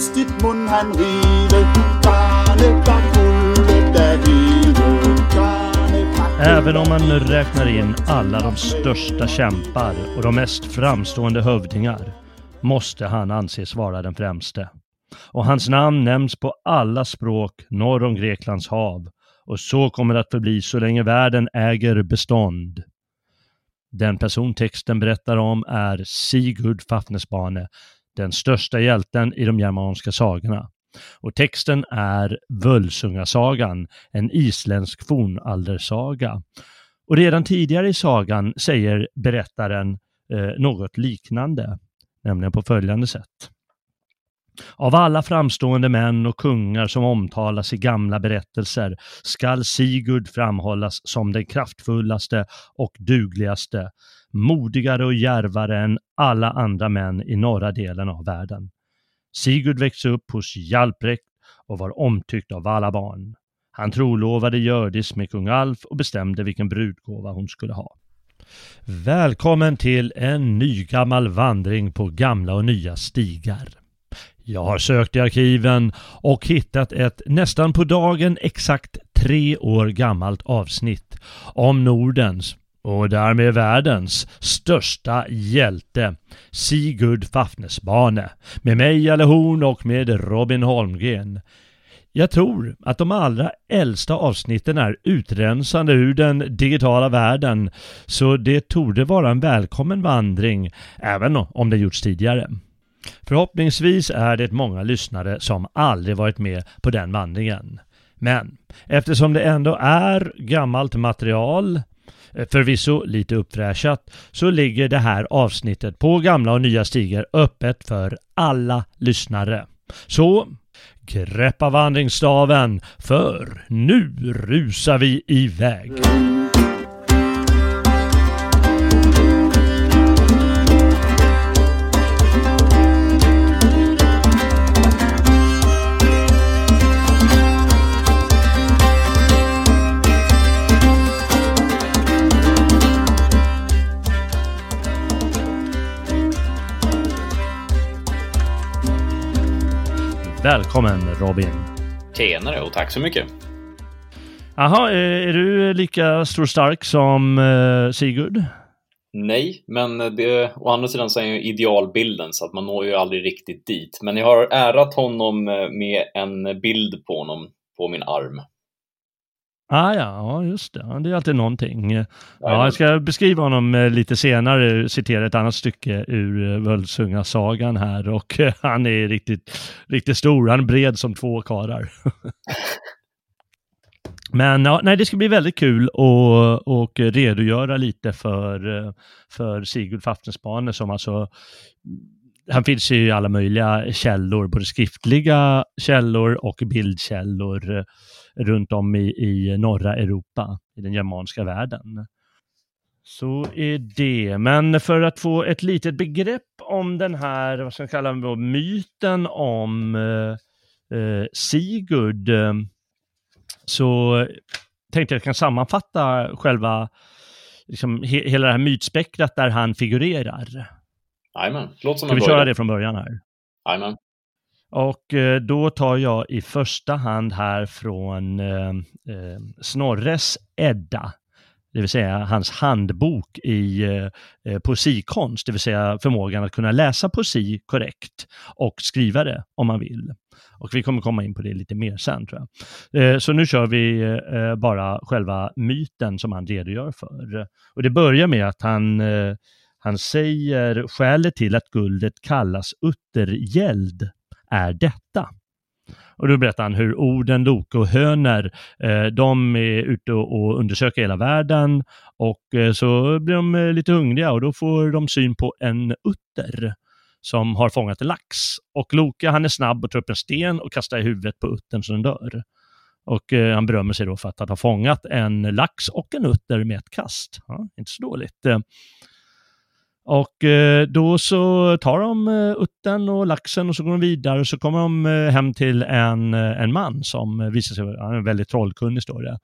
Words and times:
ryg 0.00 0.42
mun 0.42 0.68
han 0.68 0.92
ride 0.92 1.66
Även 6.42 6.76
om 6.76 6.88
man 6.88 7.00
räknar 7.20 7.68
in 7.68 7.94
alla 8.08 8.40
de 8.40 8.56
största 8.56 9.26
kämpar 9.28 9.94
och 10.16 10.22
de 10.22 10.34
mest 10.34 10.64
framstående 10.64 11.42
hövdingar 11.42 12.12
måste 12.60 13.06
han 13.06 13.30
anses 13.30 13.74
vara 13.74 14.02
den 14.02 14.14
främste. 14.14 14.68
Och 15.32 15.44
hans 15.44 15.68
namn 15.68 16.04
nämns 16.04 16.36
på 16.36 16.54
alla 16.64 17.04
språk 17.04 17.52
norr 17.70 18.04
om 18.04 18.14
Greklands 18.14 18.68
hav 18.68 19.08
och 19.46 19.60
så 19.60 19.90
kommer 19.90 20.14
det 20.14 20.20
att 20.20 20.30
förbli 20.30 20.62
så 20.62 20.78
länge 20.78 21.02
världen 21.02 21.48
äger 21.52 22.02
bestånd. 22.02 22.82
Den 23.92 24.18
person 24.18 24.54
texten 24.54 25.00
berättar 25.00 25.36
om 25.36 25.64
är 25.68 26.02
Sigurd 26.04 26.82
Fafnesbane, 26.88 27.66
den 28.16 28.32
största 28.32 28.80
hjälten 28.80 29.34
i 29.34 29.44
de 29.44 29.58
germanska 29.58 30.12
sagorna. 30.12 30.70
Och 31.20 31.34
texten 31.34 31.84
är 31.90 32.38
Völsungasagan, 32.48 33.88
en 34.12 34.30
isländsk 34.30 35.06
fornaldersaga. 35.06 36.42
Och 37.08 37.16
redan 37.16 37.44
tidigare 37.44 37.88
i 37.88 37.94
sagan 37.94 38.52
säger 38.56 39.08
berättaren 39.14 39.98
eh, 40.32 40.58
något 40.58 40.98
liknande, 40.98 41.78
nämligen 42.24 42.52
på 42.52 42.62
följande 42.62 43.06
sätt. 43.06 43.50
Av 44.76 44.94
alla 44.94 45.22
framstående 45.22 45.88
män 45.88 46.26
och 46.26 46.36
kungar 46.36 46.86
som 46.86 47.04
omtalas 47.04 47.72
i 47.72 47.76
gamla 47.76 48.20
berättelser 48.20 48.96
skall 49.22 49.64
Sigurd 49.64 50.28
framhållas 50.28 51.00
som 51.04 51.32
den 51.32 51.46
kraftfullaste 51.46 52.46
och 52.74 52.92
dugligaste, 52.98 53.90
modigare 54.32 55.04
och 55.04 55.14
djärvare 55.14 55.78
än 55.78 55.98
alla 56.16 56.50
andra 56.50 56.88
män 56.88 57.22
i 57.22 57.36
norra 57.36 57.72
delen 57.72 58.08
av 58.08 58.24
världen. 58.24 58.70
Sigurd 59.36 59.78
växte 59.78 60.08
upp 60.08 60.30
hos 60.32 60.56
Hjalprecht 60.56 61.22
och 61.66 61.78
var 61.78 61.98
omtyckt 61.98 62.52
av 62.52 62.66
alla 62.66 62.90
barn. 62.90 63.34
Han 63.70 63.90
trolovade 63.90 64.58
Hjördis 64.58 65.16
med 65.16 65.30
kung 65.30 65.48
Alf 65.48 65.84
och 65.84 65.96
bestämde 65.96 66.42
vilken 66.42 66.68
brudgåva 66.68 67.32
hon 67.32 67.48
skulle 67.48 67.72
ha. 67.72 67.96
Välkommen 68.84 69.76
till 69.76 70.12
en 70.16 70.58
nygammal 70.58 71.28
vandring 71.28 71.92
på 71.92 72.08
gamla 72.08 72.54
och 72.54 72.64
nya 72.64 72.96
stigar. 72.96 73.68
Jag 74.44 74.64
har 74.64 74.78
sökt 74.78 75.16
i 75.16 75.20
arkiven 75.20 75.92
och 76.22 76.46
hittat 76.46 76.92
ett 76.92 77.22
nästan 77.26 77.72
på 77.72 77.84
dagen 77.84 78.38
exakt 78.40 78.98
tre 79.20 79.56
år 79.56 79.86
gammalt 79.88 80.42
avsnitt 80.44 81.16
om 81.54 81.84
Nordens 81.84 82.56
och 82.82 83.08
därmed 83.08 83.54
världens 83.54 84.28
största 84.38 85.24
hjälte 85.28 86.14
Sigurd 86.50 87.24
Fafnesbane 87.24 88.30
med 88.62 88.76
mig, 88.76 89.04
Jalle 89.04 89.24
Horn 89.24 89.62
och 89.62 89.86
med 89.86 90.08
Robin 90.08 90.62
Holmgren. 90.62 91.40
Jag 92.12 92.30
tror 92.30 92.76
att 92.84 92.98
de 92.98 93.12
allra 93.12 93.50
äldsta 93.68 94.14
avsnitten 94.14 94.78
är 94.78 94.96
utrensande 95.04 95.92
ur 95.92 96.14
den 96.14 96.56
digitala 96.56 97.08
världen, 97.08 97.70
så 98.06 98.36
det 98.36 98.68
torde 98.68 99.04
vara 99.04 99.30
en 99.30 99.40
välkommen 99.40 100.02
vandring, 100.02 100.70
även 100.96 101.36
om 101.36 101.70
det 101.70 101.76
gjorts 101.76 102.00
tidigare. 102.00 102.50
Förhoppningsvis 103.22 104.10
är 104.10 104.36
det 104.36 104.52
många 104.52 104.82
lyssnare 104.82 105.40
som 105.40 105.66
aldrig 105.72 106.16
varit 106.16 106.38
med 106.38 106.64
på 106.82 106.90
den 106.90 107.12
vandringen. 107.12 107.80
Men 108.14 108.56
eftersom 108.86 109.32
det 109.32 109.42
ändå 109.42 109.78
är 109.80 110.32
gammalt 110.38 110.94
material, 110.94 111.80
Eh, 112.34 112.46
förvisso 112.52 113.04
lite 113.04 113.34
uppfräschat, 113.34 114.10
så 114.30 114.50
ligger 114.50 114.88
det 114.88 114.98
här 114.98 115.26
avsnittet 115.30 115.98
på 115.98 116.18
gamla 116.18 116.52
och 116.52 116.60
nya 116.60 116.84
stigar 116.84 117.26
öppet 117.32 117.88
för 117.88 118.18
alla 118.34 118.84
lyssnare. 118.98 119.66
Så 120.06 120.48
greppa 121.00 121.70
vandringsstaven, 121.70 122.80
för 122.98 123.64
nu 123.68 124.14
rusar 124.46 124.98
vi 124.98 125.22
iväg. 125.26 125.92
Välkommen 150.42 151.00
Robin. 151.14 151.50
Tjenare 152.16 152.60
och 152.60 152.72
tack 152.72 152.90
så 152.90 153.00
mycket. 153.00 153.26
Jaha, 154.56 154.90
är 154.90 155.32
du 155.32 155.74
lika 155.74 156.24
stor 156.24 156.44
stark 156.44 156.84
som 156.84 157.38
eh, 157.38 157.92
Sigurd? 157.92 158.44
Nej, 159.12 159.64
men 159.66 159.98
det, 159.98 160.56
å 160.56 160.68
andra 160.68 160.88
sidan 160.88 161.10
så 161.10 161.20
är 161.20 161.24
ju 161.24 161.42
idealbilden 161.42 162.32
så 162.32 162.44
att 162.44 162.52
man 162.52 162.66
når 162.66 162.86
ju 162.86 162.94
aldrig 162.94 163.24
riktigt 163.24 163.66
dit. 163.66 163.98
Men 164.02 164.16
jag 164.16 164.26
har 164.26 164.48
ärat 164.50 164.94
honom 164.94 165.48
eh, 165.48 165.68
med 165.68 166.04
en 166.14 166.60
bild 166.60 167.04
på 167.06 167.18
honom 167.18 167.48
på 167.76 167.88
min 167.88 168.02
arm. 168.02 168.40
Ah, 169.72 169.94
ja, 169.94 170.00
ja, 170.00 170.44
just 170.44 170.74
det. 170.74 171.00
Det 171.00 171.10
är 171.10 171.14
alltid 171.14 171.34
någonting. 171.34 171.92
Ja, 171.92 172.06
jag 172.40 172.74
ska 172.74 173.00
beskriva 173.00 173.42
honom 173.42 173.74
eh, 173.74 173.90
lite 173.90 174.16
senare, 174.16 174.88
citera 174.88 175.26
ett 175.26 175.34
annat 175.34 175.54
stycke 175.54 176.04
ur 176.08 176.58
Völsunga-sagan 176.58 177.76
här 177.76 178.08
och 178.08 178.40
han 178.60 178.86
är 178.86 179.08
riktigt, 179.08 179.60
riktigt 179.88 180.16
stor. 180.16 180.48
Han 180.48 180.60
är 180.60 180.64
bred 180.64 180.98
som 180.98 181.14
två 181.14 181.42
karar. 181.42 181.92
Men 184.32 184.64
ja, 184.64 184.80
nej, 184.82 184.96
det 184.96 185.06
ska 185.06 185.16
bli 185.16 185.28
väldigt 185.28 185.58
kul 185.58 185.84
att 185.84 186.62
och 186.66 187.00
redogöra 187.00 187.76
lite 187.76 188.12
för, 188.12 188.92
för 189.32 189.64
Sigurd 189.64 190.02
Fafnesbane 190.02 190.72
som 190.72 190.90
alltså 190.90 191.28
han 192.50 192.64
finns 192.64 192.90
ju 192.90 193.06
i 193.06 193.10
alla 193.10 193.28
möjliga 193.28 193.92
källor, 193.92 194.46
både 194.46 194.64
skriftliga 194.64 195.64
källor 195.80 196.44
och 196.44 196.62
bildkällor 196.66 197.84
runt 198.40 198.72
om 198.72 198.94
i, 198.94 199.00
i 199.00 199.58
norra 199.58 199.96
Europa, 199.96 200.58
i 200.76 200.80
den 200.80 200.92
germanska 200.92 201.44
världen. 201.44 202.06
Så 203.02 203.46
är 203.54 203.78
det. 203.78 204.38
Men 204.38 204.80
för 204.80 205.02
att 205.02 205.20
få 205.20 205.44
ett 205.44 205.62
litet 205.62 205.94
begrepp 205.94 206.42
om 206.62 206.98
den 206.98 207.14
här, 207.14 207.58
vad 207.58 207.72
ska 207.72 207.82
jag 207.82 207.90
kalla 207.90 208.12
det, 208.12 208.36
myten 208.36 209.26
om 209.26 209.94
eh, 209.94 210.98
eh 210.98 211.26
Sigurd, 211.32 212.28
eh, 212.28 212.52
så 213.64 214.26
tänkte 214.92 215.14
jag 215.14 215.22
kan 215.22 215.34
sammanfatta 215.34 216.30
själva, 216.36 216.88
liksom, 217.66 218.02
he, 218.02 218.28
hela 218.28 218.46
det 218.46 218.52
här 218.52 218.58
mytspektrat 218.58 219.36
där 219.36 219.48
han 219.48 219.74
figurerar. 219.74 220.70
Jajamän, 221.34 221.68
låt 221.84 221.98
som 221.98 222.08
Ska 222.08 222.14
vi 222.14 222.20
köra 222.20 222.44
det 222.44 222.54
från 222.54 222.66
början 222.66 222.94
här? 222.94 223.20
Jajamän. 223.68 223.96
Och 224.70 225.14
eh, 225.14 225.40
då 225.40 225.70
tar 225.70 225.96
jag 225.96 226.26
i 226.28 226.40
första 226.40 226.96
hand 226.96 227.32
här 227.32 227.66
från 227.66 228.40
eh, 228.40 228.68
eh 228.68 229.40
Snorres 229.60 230.38
Edda, 230.56 231.12
det 231.72 231.80
vill 231.80 231.88
säga 231.88 232.18
hans 232.18 232.50
handbok 232.50 233.38
i 233.38 233.82
eh, 233.82 234.08
eh, 234.44 234.58
poesikonst, 234.58 235.46
det 235.46 235.52
vill 235.52 235.60
säga 235.60 235.98
förmågan 236.02 236.44
att 236.44 236.52
kunna 236.52 236.72
läsa 236.72 237.08
poesi 237.08 237.60
korrekt 237.66 238.26
och 238.54 238.74
skriva 238.76 239.24
det 239.24 239.44
om 239.54 239.66
man 239.66 239.80
vill. 239.80 240.14
Och 240.58 240.68
vi 240.72 240.82
kommer 240.82 241.00
komma 241.00 241.24
in 241.24 241.34
på 241.34 241.42
det 241.42 241.54
lite 241.54 241.74
mer 241.74 241.96
sen 241.96 242.26
tror 242.26 242.46
jag. 242.92 243.02
Eh, 243.02 243.18
så 243.18 243.32
nu 243.32 243.46
kör 243.46 243.66
vi 243.66 244.00
eh, 244.02 244.56
bara 244.56 244.98
själva 245.02 245.50
myten 245.56 246.18
som 246.18 246.32
han 246.32 246.46
redogör 246.46 246.92
för. 246.92 247.46
Och 247.74 247.82
det 247.82 247.90
börjar 247.90 248.26
med 248.26 248.48
att 248.48 248.62
han, 248.62 249.02
han 249.78 249.98
säger 249.98 250.88
skälet 250.88 251.36
till 251.36 251.54
att 251.54 251.70
guldet 251.72 252.12
kallas 252.20 252.72
uttergäld 252.82 254.10
är 254.50 254.72
detta? 254.72 255.28
Och 256.16 256.28
då 256.28 256.36
berättar 256.36 256.62
han 256.62 256.74
hur 256.74 256.94
orden, 256.94 257.44
Loke 257.44 257.78
och 257.78 257.86
Höner, 257.86 258.52
eh, 258.78 259.04
de 259.04 259.56
är 259.56 259.82
ute 259.82 260.12
och 260.12 260.58
undersöker 260.58 261.02
hela 261.02 261.16
världen 261.16 261.84
och 262.16 262.54
eh, 262.54 262.72
så 262.72 263.18
blir 263.20 263.34
de 263.34 263.54
eh, 263.54 263.72
lite 263.72 263.92
hungriga 263.92 264.32
och 264.32 264.40
då 264.40 264.52
får 264.52 264.90
de 264.90 265.08
syn 265.08 265.34
på 265.34 265.54
en 265.60 265.90
utter 265.90 266.74
som 267.20 267.56
har 267.56 267.68
fångat 267.68 268.00
en 268.00 268.06
lax. 268.06 268.36
Och 268.74 268.94
Loke 268.94 269.30
han 269.30 269.44
är 269.44 269.48
snabb 269.48 269.84
och 269.84 269.90
tar 269.90 269.98
upp 269.98 270.10
en 270.10 270.16
sten 270.16 270.60
och 270.60 270.72
kastar 270.72 270.98
i 270.98 271.02
huvudet 271.02 271.38
på 271.38 271.46
uttern 271.46 271.82
så 271.82 271.92
den 271.92 272.02
dör. 272.02 272.42
Och 273.04 273.32
eh, 273.32 273.54
han 273.54 273.66
berömmer 273.66 273.92
sig 273.92 274.06
då 274.06 274.16
för 274.16 274.28
att 274.28 274.48
ha 274.48 274.56
fångat 274.56 275.04
en 275.04 275.42
lax 275.42 275.88
och 275.88 276.14
en 276.14 276.26
utter 276.26 276.64
med 276.64 276.78
ett 276.78 276.90
kast. 276.90 277.38
Ja, 277.46 277.68
inte 277.78 277.90
så 277.90 278.02
dåligt. 278.02 278.46
Och 280.04 280.44
eh, 280.44 280.86
då 280.86 281.18
så 281.18 281.76
tar 281.80 282.00
de 282.00 282.28
eh, 282.28 282.62
utten 282.62 283.08
och 283.08 283.26
laxen 283.26 283.68
och 283.68 283.76
så 283.76 283.82
går 283.82 283.90
de 283.90 284.00
vidare 284.00 284.40
och 284.40 284.46
så 284.46 284.58
kommer 284.58 284.78
de 284.78 285.06
eh, 285.06 285.32
hem 285.32 285.54
till 285.54 285.82
en, 285.82 286.34
en 286.34 286.72
man 286.72 287.04
som 287.04 287.50
visar 287.52 287.74
sig 287.74 287.84
vara 287.84 288.16
en 288.16 288.24
väldigt 288.24 288.48
trollkunnig 288.48 289.02
står 289.02 289.22
det. 289.22 289.38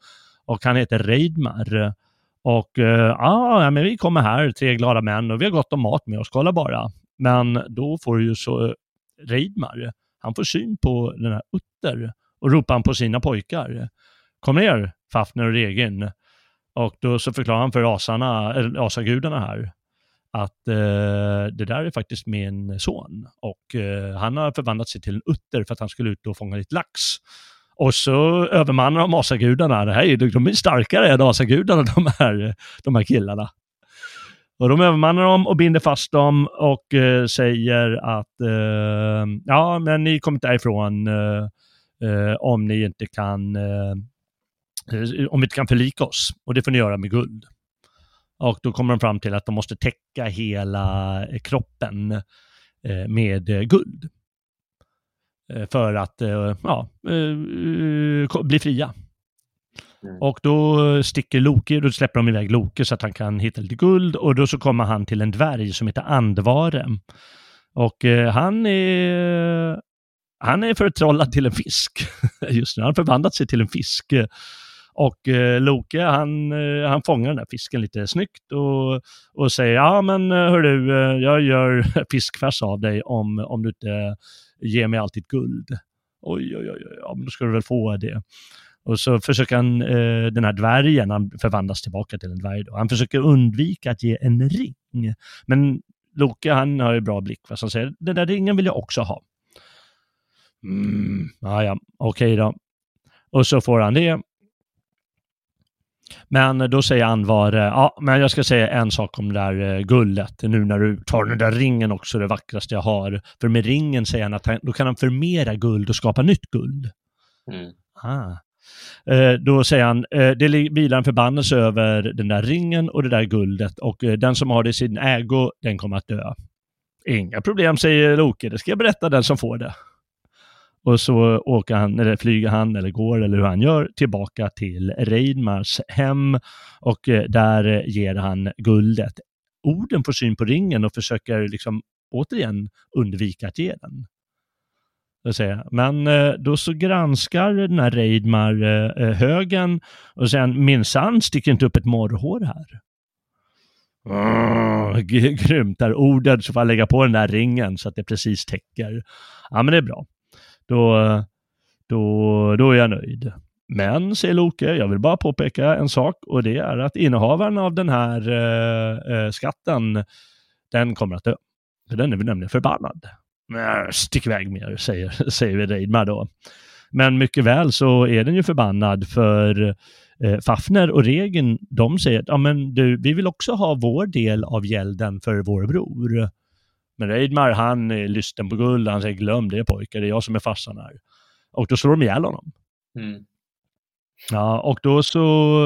Och 0.47 0.65
han 0.65 0.77
heter 0.77 0.99
Reidmar. 0.99 1.95
Och 2.43 2.71
ja, 2.75 3.71
men 3.71 3.85
vi 3.85 3.97
kommer 3.97 4.21
här, 4.21 4.53
tre 4.53 4.77
glada 4.77 5.01
män 5.01 5.31
och 5.31 5.41
vi 5.41 5.45
har 5.45 5.53
gott 5.53 5.73
om 5.73 5.81
mat 5.81 6.07
med 6.07 6.19
oss, 6.19 6.29
kolla 6.29 6.53
bara. 6.53 6.91
Men 7.19 7.63
då 7.69 7.99
får 8.05 8.23
ju 8.23 8.35
så 8.35 8.75
Reidmar, 9.29 9.93
han 10.19 10.35
får 10.35 10.45
syn 10.45 10.77
på 10.77 11.13
den 11.17 11.33
här 11.33 11.43
Utter 11.53 12.13
och 12.41 12.53
ropar 12.53 12.75
han 12.75 12.83
på 12.83 12.95
sina 12.95 13.21
pojkar. 13.21 13.89
Kom 14.41 14.57
ner, 14.57 14.93
Fafner 15.13 15.45
och 15.45 15.53
Regin. 15.53 16.11
Och 16.75 16.95
då 17.01 17.19
så 17.19 17.33
förklarar 17.33 17.61
han 17.61 17.73
för 17.73 17.95
asarna, 17.95 18.55
eller 18.55 18.87
asagudarna 18.87 19.41
här 19.41 19.73
att 20.33 20.69
eh, 20.69 21.47
det 21.53 21.65
där 21.65 21.85
är 21.85 21.91
faktiskt 21.91 22.27
min 22.27 22.81
son 22.81 23.29
och 23.41 23.81
eh, 23.81 24.17
han 24.17 24.37
har 24.37 24.53
förvandlat 24.53 24.89
sig 24.89 25.01
till 25.01 25.15
en 25.15 25.23
utter 25.27 25.65
för 25.65 25.73
att 25.73 25.81
han 25.81 25.89
skulle 25.89 26.11
ut 26.11 26.27
och 26.27 26.37
fånga 26.37 26.57
lite 26.57 26.75
lax. 26.75 26.91
Och 27.77 27.95
så 27.95 28.47
övermannar 28.47 29.01
de 29.01 29.15
asagudarna. 29.15 29.85
Det 29.85 29.93
här 29.93 30.05
är, 30.05 30.17
de 30.17 30.47
är 30.47 30.53
starkare 30.53 31.13
än 31.13 31.21
asagudarna, 31.21 31.83
de 31.83 32.07
här, 32.19 32.55
de 32.85 32.95
här 32.95 33.05
killarna. 33.05 33.51
Och 34.59 34.69
de 34.69 34.81
övermannar 34.81 35.23
dem 35.23 35.47
och 35.47 35.57
binder 35.57 35.81
fast 35.81 36.13
dem 36.13 36.49
och 36.59 36.95
eh, 36.95 37.27
säger 37.27 38.19
att 38.19 38.41
eh, 38.41 39.27
ja, 39.45 39.79
men 39.79 40.05
ni 40.05 40.21
kommer 40.21 40.37
inte 40.37 40.47
därifrån 40.47 41.07
eh, 41.07 41.45
eh 42.03 42.35
om 42.41 42.67
ni 42.67 42.85
inte 42.85 43.07
kan 43.07 43.57
eh, 43.57 43.91
eh, 44.93 45.27
om 45.31 45.41
vi 45.41 45.45
inte 45.45 45.57
kan 45.57 45.67
förlika 45.67 46.05
oss. 46.05 46.29
Och 46.47 46.55
det 46.55 46.63
får 46.63 46.71
ni 46.71 46.79
göra 46.79 46.97
med 46.97 47.11
guld. 47.11 47.45
Och 48.39 48.59
då 48.63 48.73
kommer 48.73 48.95
de 48.95 49.01
fram 49.01 49.21
till 49.21 49.35
att 49.35 49.47
de 49.47 49.55
måste 49.55 49.77
täcka 49.77 50.25
hela 50.25 51.27
eh, 51.27 51.39
kroppen 51.39 52.13
eh, 52.83 53.09
med 53.09 53.49
eh, 53.49 53.61
guld. 53.61 54.11
För 55.71 55.95
att 55.95 56.15
ja, 56.63 56.89
bli 58.45 58.59
fria. 58.59 58.95
Mm. 60.03 60.23
Och 60.23 60.39
då 60.43 61.03
sticker 61.03 61.41
Loke, 61.41 61.81
då 61.81 61.91
släpper 61.91 62.21
de 62.21 62.29
iväg 62.29 62.51
Loke 62.51 62.85
så 62.85 62.95
att 62.95 63.03
han 63.03 63.13
kan 63.13 63.41
hitta 63.41 63.61
lite 63.61 63.75
guld 63.75 64.17
och 64.17 64.35
då 64.35 64.47
så 64.47 64.59
kommer 64.59 64.85
han 64.85 65.07
till 65.07 65.21
en 65.21 65.31
dvärg 65.31 65.73
som 65.73 65.87
heter 65.87 66.03
Andvare. 66.03 66.87
Och 67.75 68.05
han 68.33 68.67
är 68.67 69.81
han 70.39 70.63
är 70.63 70.75
förtrollad 70.75 71.33
till 71.33 71.47
en 71.47 71.53
fisk. 71.53 72.09
Just 72.51 72.77
nu, 72.77 72.83
han 72.83 72.89
har 72.89 72.95
förvandlat 72.95 73.35
sig 73.35 73.47
till 73.47 73.61
en 73.61 73.69
fisk. 73.69 74.13
Och 74.99 75.29
eh, 75.29 75.61
Loke 75.61 76.03
han, 76.03 76.53
eh, 76.53 76.89
han 76.89 77.03
fångar 77.07 77.29
den 77.29 77.37
där 77.37 77.47
fisken 77.51 77.81
lite 77.81 78.07
snyggt 78.07 78.53
och, 78.53 79.03
och 79.35 79.53
säger 79.53 79.75
ja 79.75 80.03
men 80.03 80.33
eh, 80.33 80.37
hörru, 80.37 80.91
eh, 80.91 81.23
jag 81.23 81.41
gör 81.41 81.85
fiskfärs 82.11 82.63
av 82.63 82.81
dig 82.81 83.03
om, 83.03 83.39
om 83.39 83.63
du 83.63 83.69
inte 83.69 84.17
ger 84.61 84.89
mig 84.89 85.01
allt 85.01 85.13
ditt 85.13 85.29
guld. 85.29 85.69
Oj, 86.23 86.57
oj, 86.57 86.71
oj, 86.71 86.83
ja 87.01 87.15
men 87.15 87.25
då 87.25 87.31
ska 87.31 87.45
du 87.45 87.53
väl 87.53 87.63
få 87.63 87.97
det. 87.97 88.23
Och 88.85 89.01
så 89.01 89.21
försöker 89.21 89.57
han, 89.57 89.83
eh, 89.83 90.27
den 90.27 90.45
här 90.45 90.53
dvärgen, 90.53 91.11
han 91.11 91.31
förvandlas 91.41 91.83
tillbaka 91.83 92.19
till 92.19 92.31
en 92.31 92.39
dvärg 92.39 92.65
då, 92.65 92.77
han 92.77 92.89
försöker 92.89 93.19
undvika 93.19 93.91
att 93.91 94.03
ge 94.03 94.19
en 94.21 94.49
ring. 94.49 94.75
Men 95.47 95.83
Loke 96.15 96.53
han 96.53 96.81
har 96.81 96.93
ju 96.93 97.01
bra 97.01 97.21
blick, 97.21 97.41
vad 97.49 97.59
som 97.59 97.71
säger, 97.71 97.95
den 97.99 98.15
där 98.15 98.27
ringen 98.27 98.57
vill 98.57 98.67
jag 98.67 98.77
också 98.77 99.01
ha. 99.01 99.23
Mm, 100.65 101.29
ja, 101.41 101.65
ja, 101.65 101.79
okej 101.99 102.33
okay 102.33 102.37
då. 102.37 102.55
Och 103.31 103.47
så 103.47 103.61
får 103.61 103.81
han 103.81 103.95
det 103.95 104.21
men 106.29 106.71
då 106.71 106.83
säger 106.83 107.05
Anvar, 107.05 107.53
eh, 107.53 107.59
ja, 107.61 107.99
men 108.01 108.21
jag 108.21 108.31
ska 108.31 108.45
säga 108.45 108.69
en 108.69 108.91
sak 108.91 109.19
om 109.19 109.33
det 109.33 109.41
där 109.41 109.75
eh, 109.75 109.81
guldet, 109.81 110.43
nu 110.43 110.65
när 110.65 110.79
du 110.79 110.97
tar 110.97 111.25
den 111.25 111.39
där 111.39 111.53
ringen 111.53 111.93
också, 111.93 112.19
det 112.19 112.27
vackraste 112.27 112.75
jag 112.75 112.83
har. 112.83 113.21
För 113.41 113.49
med 113.49 113.67
ringen 113.67 114.07
säger 114.07 114.25
han 114.25 114.35
att 114.35 114.47
han, 114.47 114.59
då 114.63 114.73
kan 114.73 114.87
han 114.87 114.97
förmera 114.97 115.55
guld 115.55 115.89
och 115.89 115.97
skapa 115.97 116.23
nytt 116.23 116.51
guld. 116.51 116.91
Mm. 117.53 117.73
Ah. 118.03 118.37
Eh, 119.15 119.33
då 119.33 119.65
säger 119.65 119.85
han, 119.85 120.05
eh, 120.11 120.31
det 120.31 120.49
vilar 120.49 120.99
en 120.99 121.05
förbannelse 121.05 121.57
över 121.57 122.03
den 122.03 122.29
där 122.29 122.43
ringen 122.43 122.89
och 122.89 123.03
det 123.03 123.09
där 123.09 123.23
guldet 123.23 123.79
och 123.79 124.05
eh, 124.05 124.13
den 124.13 124.35
som 124.35 124.51
har 124.51 124.63
det 124.63 124.71
i 124.71 124.73
sin 124.73 124.99
ägo, 124.99 125.51
den 125.63 125.79
kommer 125.79 125.97
att 125.97 126.09
dö. 126.09 126.33
Inga 127.07 127.41
problem, 127.41 127.77
säger 127.77 128.17
Loke, 128.17 128.49
det 128.49 128.59
ska 128.59 128.71
jag 128.71 128.79
berätta 128.79 129.09
den 129.09 129.23
som 129.23 129.39
får 129.39 129.59
det. 129.59 129.75
Och 130.87 131.01
så 131.01 131.39
åker 131.39 131.75
han, 131.75 132.01
eller 132.01 132.17
flyger 132.17 132.49
han, 132.49 132.77
eller 132.77 132.91
går, 132.91 133.25
eller 133.25 133.37
hur 133.37 133.45
han 133.45 133.61
gör, 133.61 133.91
tillbaka 133.97 134.51
till 134.57 134.91
Reidmars 134.99 135.81
hem 135.89 136.39
och 136.81 137.09
eh, 137.09 137.25
där 137.29 137.85
ger 137.87 138.15
han 138.15 138.53
guldet. 138.59 139.13
Orden 139.63 140.05
får 140.05 140.13
syn 140.13 140.37
på 140.37 140.45
ringen 140.45 140.85
och 140.85 140.95
försöker 140.95 141.49
liksom 141.49 141.83
återigen 142.11 142.69
undvika 142.97 143.49
att 143.49 143.59
ge 143.59 143.75
den. 143.81 144.07
Men 145.71 146.07
eh, 146.07 146.33
då 146.33 146.57
så 146.57 146.73
granskar 146.73 147.53
den 147.53 147.79
här 147.79 147.91
Reidmar 147.91 148.63
eh, 148.63 149.13
högen 149.13 149.81
och 150.15 150.31
säger 150.31 150.47
minsann 150.47 151.21
sticker 151.23 151.51
inte 151.53 151.67
upp 151.67 151.77
ett 151.77 151.85
morrhår 151.85 152.41
här. 152.41 152.81
Oh, 154.05 154.99
grymt, 154.99 155.79
där 155.79 155.95
ordet 155.95 156.45
så 156.45 156.53
får 156.53 156.61
jag 156.61 156.67
lägga 156.67 156.87
på 156.87 157.03
den 157.03 157.13
där 157.13 157.29
ringen 157.29 157.79
så 157.79 157.89
att 157.89 157.95
det 157.95 158.05
precis 158.05 158.45
täcker. 158.45 159.03
Ja 159.51 159.63
men 159.63 159.73
det 159.73 159.79
är 159.79 159.83
bra 159.83 160.07
då, 160.69 161.25
då, 161.87 162.57
då 162.57 162.71
är 162.71 162.77
jag 162.77 162.91
nöjd. 162.91 163.33
Men, 163.69 164.17
säger 164.17 164.35
Loke, 164.35 164.75
jag 164.75 164.89
vill 164.89 164.99
bara 164.99 165.17
påpeka 165.17 165.75
en 165.77 165.89
sak 165.89 166.15
och 166.27 166.43
det 166.43 166.59
är 166.59 166.79
att 166.79 166.97
innehavaren 166.97 167.59
av 167.59 167.75
den 167.75 167.89
här 167.89 168.31
eh, 168.31 169.17
eh 169.17 169.31
skatten, 169.31 170.05
den 170.73 170.95
kommer 170.95 171.17
att 171.17 171.25
dö. 171.25 171.35
För 171.91 171.97
den 171.97 172.13
är 172.13 172.17
nämligen 172.17 172.49
förbannad. 172.49 173.09
Stick 173.91 174.27
iväg 174.27 174.51
med 174.51 174.63
er, 174.63 174.77
säger, 174.77 175.09
säger 175.31 175.67
Reidmar 175.67 176.05
då. 176.05 176.29
Men 176.91 177.19
mycket 177.19 177.45
väl 177.45 177.73
så 177.73 178.07
är 178.07 178.25
den 178.25 178.35
ju 178.35 178.43
förbannad 178.43 179.09
för 179.09 179.77
eh, 180.25 180.39
Fafner 180.47 180.91
och 180.91 181.05
Regen, 181.05 181.59
de 181.71 181.99
säger 181.99 182.21
att 182.21 182.29
ja, 182.29 182.37
men 182.37 182.75
du, 182.75 182.97
vi 183.03 183.15
vill 183.15 183.27
också 183.27 183.53
ha 183.53 183.75
vår 183.75 184.07
del 184.07 184.45
av 184.45 184.67
gälden 184.67 185.21
för 185.21 185.43
vår 185.43 185.67
bror. 185.67 186.31
Men 186.99 187.09
Reidmar, 187.09 187.51
han 187.51 187.91
är 187.91 188.09
lysten 188.09 188.49
på 188.49 188.57
guld. 188.57 188.89
Han 188.89 189.03
säger 189.03 189.15
glöm 189.15 189.49
det 189.49 189.65
pojkar, 189.65 190.01
det 190.01 190.07
är 190.07 190.09
jag 190.09 190.25
som 190.25 190.35
är 190.35 190.39
farsan 190.39 190.77
här. 190.77 190.93
Och 191.53 191.67
då 191.67 191.77
slår 191.77 191.91
de 191.91 192.03
ihjäl 192.03 192.25
honom. 192.25 192.53
Mm. 192.99 193.25
Ja, 194.31 194.61
och 194.61 194.79
då 194.83 195.03
så 195.03 195.23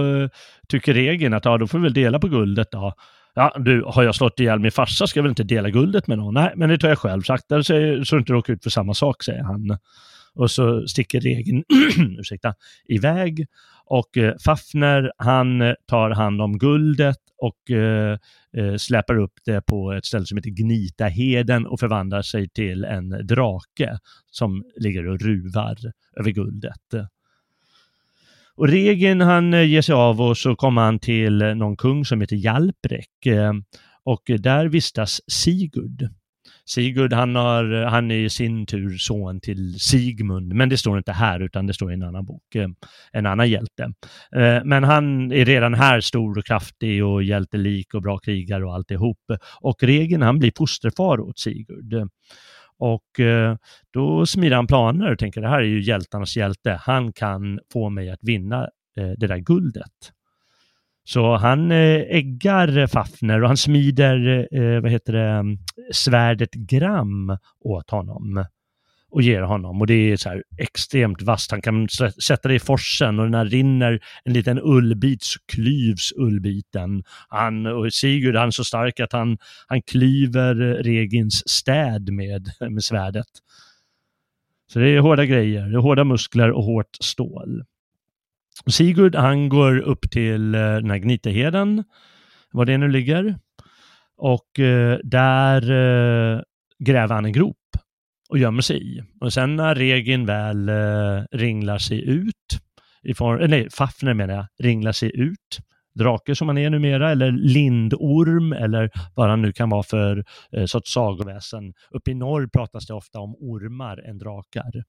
eh, 0.06 0.28
tycker 0.68 0.94
regeln 0.94 1.34
att 1.34 1.44
ja, 1.44 1.58
då 1.58 1.66
får 1.66 1.78
vi 1.78 1.82
väl 1.82 1.94
dela 1.94 2.18
på 2.18 2.28
guldet 2.28 2.70
då. 2.70 2.94
Ja, 3.34 3.56
du, 3.58 3.84
har 3.86 4.02
jag 4.02 4.14
slått 4.14 4.40
ihjäl 4.40 4.58
min 4.58 4.72
farsa 4.72 5.06
ska 5.06 5.18
jag 5.18 5.22
väl 5.22 5.30
inte 5.30 5.42
dela 5.42 5.70
guldet 5.70 6.06
med 6.06 6.18
någon? 6.18 6.34
Nej, 6.34 6.52
men 6.56 6.68
det 6.68 6.78
tar 6.78 6.88
jag 6.88 6.98
själv. 6.98 7.22
Sakta 7.22 7.62
så 7.62 7.72
du 7.72 8.18
inte 8.18 8.32
råkar 8.32 8.52
ut 8.52 8.62
för 8.62 8.70
samma 8.70 8.94
sak, 8.94 9.22
säger 9.22 9.42
han. 9.42 9.78
Och 10.34 10.50
så 10.50 10.86
sticker 10.86 11.20
regeln 11.20 11.64
ursäkta, 12.18 12.54
iväg 12.88 13.46
och 13.90 14.16
eh, 14.16 14.34
Fafner, 14.44 15.12
han 15.16 15.62
eh, 15.62 15.74
tar 15.86 16.10
hand 16.10 16.42
om 16.42 16.58
guldet 16.58 17.16
och 17.38 17.70
eh, 17.70 18.18
eh, 18.56 18.76
släpar 18.76 19.18
upp 19.18 19.32
det 19.44 19.66
på 19.66 19.92
ett 19.92 20.04
ställe 20.04 20.26
som 20.26 20.36
heter 20.36 20.50
Gnitaheden 20.50 21.66
och 21.66 21.80
förvandlar 21.80 22.22
sig 22.22 22.48
till 22.48 22.84
en 22.84 23.26
drake 23.26 23.98
som 24.30 24.64
ligger 24.76 25.08
och 25.08 25.20
ruvar 25.20 25.76
över 26.16 26.30
guldet. 26.30 26.94
Och 28.54 28.68
Regen 28.68 29.20
han 29.20 29.54
eh, 29.54 29.64
ger 29.64 29.82
sig 29.82 29.92
av 29.92 30.20
och 30.20 30.38
så 30.38 30.56
kommer 30.56 30.82
han 30.82 30.98
till 30.98 31.38
någon 31.38 31.76
kung 31.76 32.04
som 32.04 32.20
heter 32.20 32.36
Jalprek 32.36 33.26
och 34.04 34.22
där 34.38 34.66
vistas 34.66 35.20
Sigurd. 35.26 36.08
Sigurd, 36.64 37.12
han, 37.12 37.36
har, 37.36 37.84
han 37.84 38.10
är 38.10 38.14
i 38.14 38.30
sin 38.30 38.66
tur 38.66 38.98
son 38.98 39.40
till 39.40 39.80
Sigmund, 39.80 40.54
men 40.54 40.68
det 40.68 40.76
står 40.76 40.98
inte 40.98 41.12
här 41.12 41.40
utan 41.40 41.66
det 41.66 41.74
står 41.74 41.90
i 41.90 41.94
en 41.94 42.02
annan 42.02 42.24
bok, 42.24 42.54
eh, 42.54 42.68
en 43.12 43.26
annan 43.26 43.50
hjälte. 43.50 43.82
Eh, 44.36 44.64
men 44.64 44.84
han 44.84 45.32
är 45.32 45.44
redan 45.44 45.74
här 45.74 46.00
stor 46.00 46.38
och 46.38 46.44
kraftig 46.44 47.04
och 47.04 47.22
hjältelik 47.22 47.94
och 47.94 48.02
bra 48.02 48.18
krigare 48.18 48.64
och 48.64 48.74
alltihop. 48.74 49.18
Och 49.60 49.82
Regen, 49.82 50.22
han 50.22 50.38
blir 50.38 50.52
fosterfar 50.56 51.20
åt 51.20 51.38
Sigurd. 51.38 52.08
Och 52.78 53.20
eh, 53.20 53.56
då 53.92 54.26
smider 54.26 54.56
han 54.56 54.66
planer 54.66 55.12
och 55.12 55.18
tänker 55.18 55.40
det 55.40 55.48
här 55.48 55.60
är 55.60 55.66
ju 55.66 55.82
hjältarnas 55.82 56.36
hjälte. 56.36 56.80
Han 56.80 57.12
kan 57.12 57.60
få 57.72 57.88
mig 57.88 58.10
att 58.10 58.22
vinna 58.22 58.68
det 58.94 59.26
där 59.26 59.38
guldet. 59.38 60.12
Så 61.12 61.36
han 61.36 61.70
eh, 61.70 62.00
äggar 62.00 62.86
Fafner 62.86 63.42
och 63.42 63.48
han 63.48 63.56
smider, 63.56 64.48
eh, 64.52 64.80
vad 64.80 64.90
heter 64.90 65.12
det, 65.12 65.28
mm, 65.28 65.58
svärdet 65.92 66.54
Gram 66.54 67.36
åt 67.60 67.90
honom 67.90 68.44
och 69.10 69.22
ger 69.22 69.42
honom. 69.42 69.80
Och 69.80 69.86
det 69.86 69.94
är 69.94 70.16
så 70.16 70.28
här 70.28 70.42
extremt 70.58 71.22
vasst. 71.22 71.50
Han 71.50 71.62
kan 71.62 71.88
sätta 72.26 72.48
det 72.48 72.54
i 72.54 72.58
forsen 72.58 73.20
och 73.20 73.30
när 73.30 73.44
det 73.44 73.50
rinner 73.50 74.00
en 74.24 74.32
liten 74.32 74.60
ullbit 74.62 75.22
så 75.22 75.38
klyvs 75.52 76.12
ullbiten. 76.16 77.02
Han, 77.28 77.66
och 77.66 77.92
Sigurd 77.92 78.36
han 78.36 78.46
är 78.46 78.50
så 78.50 78.64
stark 78.64 79.00
att 79.00 79.12
han, 79.12 79.38
han 79.66 79.82
klyver 79.82 80.62
eh, 80.62 80.82
Regins 80.82 81.48
städ 81.48 82.12
med, 82.12 82.50
med 82.70 82.84
svärdet. 82.84 83.26
Så 84.72 84.78
det 84.78 84.88
är 84.88 85.00
hårda 85.00 85.24
grejer, 85.24 85.66
det 85.66 85.76
är 85.76 85.80
hårda 85.80 86.04
muskler 86.04 86.50
och 86.50 86.64
hårt 86.64 86.96
stål. 87.00 87.64
Sigurd 88.66 89.14
han 89.14 89.48
går 89.48 89.78
upp 89.78 90.10
till 90.10 90.54
eh, 90.54 90.60
den 90.60 90.90
här 90.90 90.98
Gniteheden, 90.98 91.84
var 92.52 92.64
det 92.64 92.78
nu 92.78 92.88
ligger. 92.88 93.38
Och 94.16 94.60
eh, 94.60 94.98
där 95.04 95.62
eh, 95.70 96.40
gräver 96.78 97.14
han 97.14 97.24
en 97.24 97.32
grop 97.32 97.56
och 98.28 98.38
gömmer 98.38 98.62
sig 98.62 98.96
i. 98.96 99.02
Och 99.20 99.32
sen 99.32 99.56
när 99.56 99.74
Regin 99.74 100.26
väl 100.26 100.68
eh, 100.68 101.24
ringlar 101.32 101.78
sig 101.78 102.08
ut, 102.08 102.60
i 103.02 103.14
form, 103.14 103.40
eh, 103.40 103.48
nej, 103.48 103.70
Fafner 103.70 104.14
menar 104.14 104.34
jag, 104.34 104.46
ringlar 104.58 104.92
sig 104.92 105.20
ut 105.20 105.58
drake 105.94 106.34
som 106.34 106.48
han 106.48 106.58
är 106.58 106.70
numera, 106.70 107.10
eller 107.10 107.32
lindorm, 107.32 108.52
eller 108.52 108.90
vad 109.14 109.30
han 109.30 109.42
nu 109.42 109.52
kan 109.52 109.70
vara 109.70 109.82
för 109.82 110.24
eh, 110.52 110.64
sorts 110.64 110.92
sagoväsen. 110.92 111.74
Uppe 111.90 112.10
i 112.10 112.14
norr 112.14 112.46
pratas 112.46 112.86
det 112.86 112.94
ofta 112.94 113.20
om 113.20 113.34
ormar 113.38 114.08
än 114.08 114.18
drakar. 114.18 114.84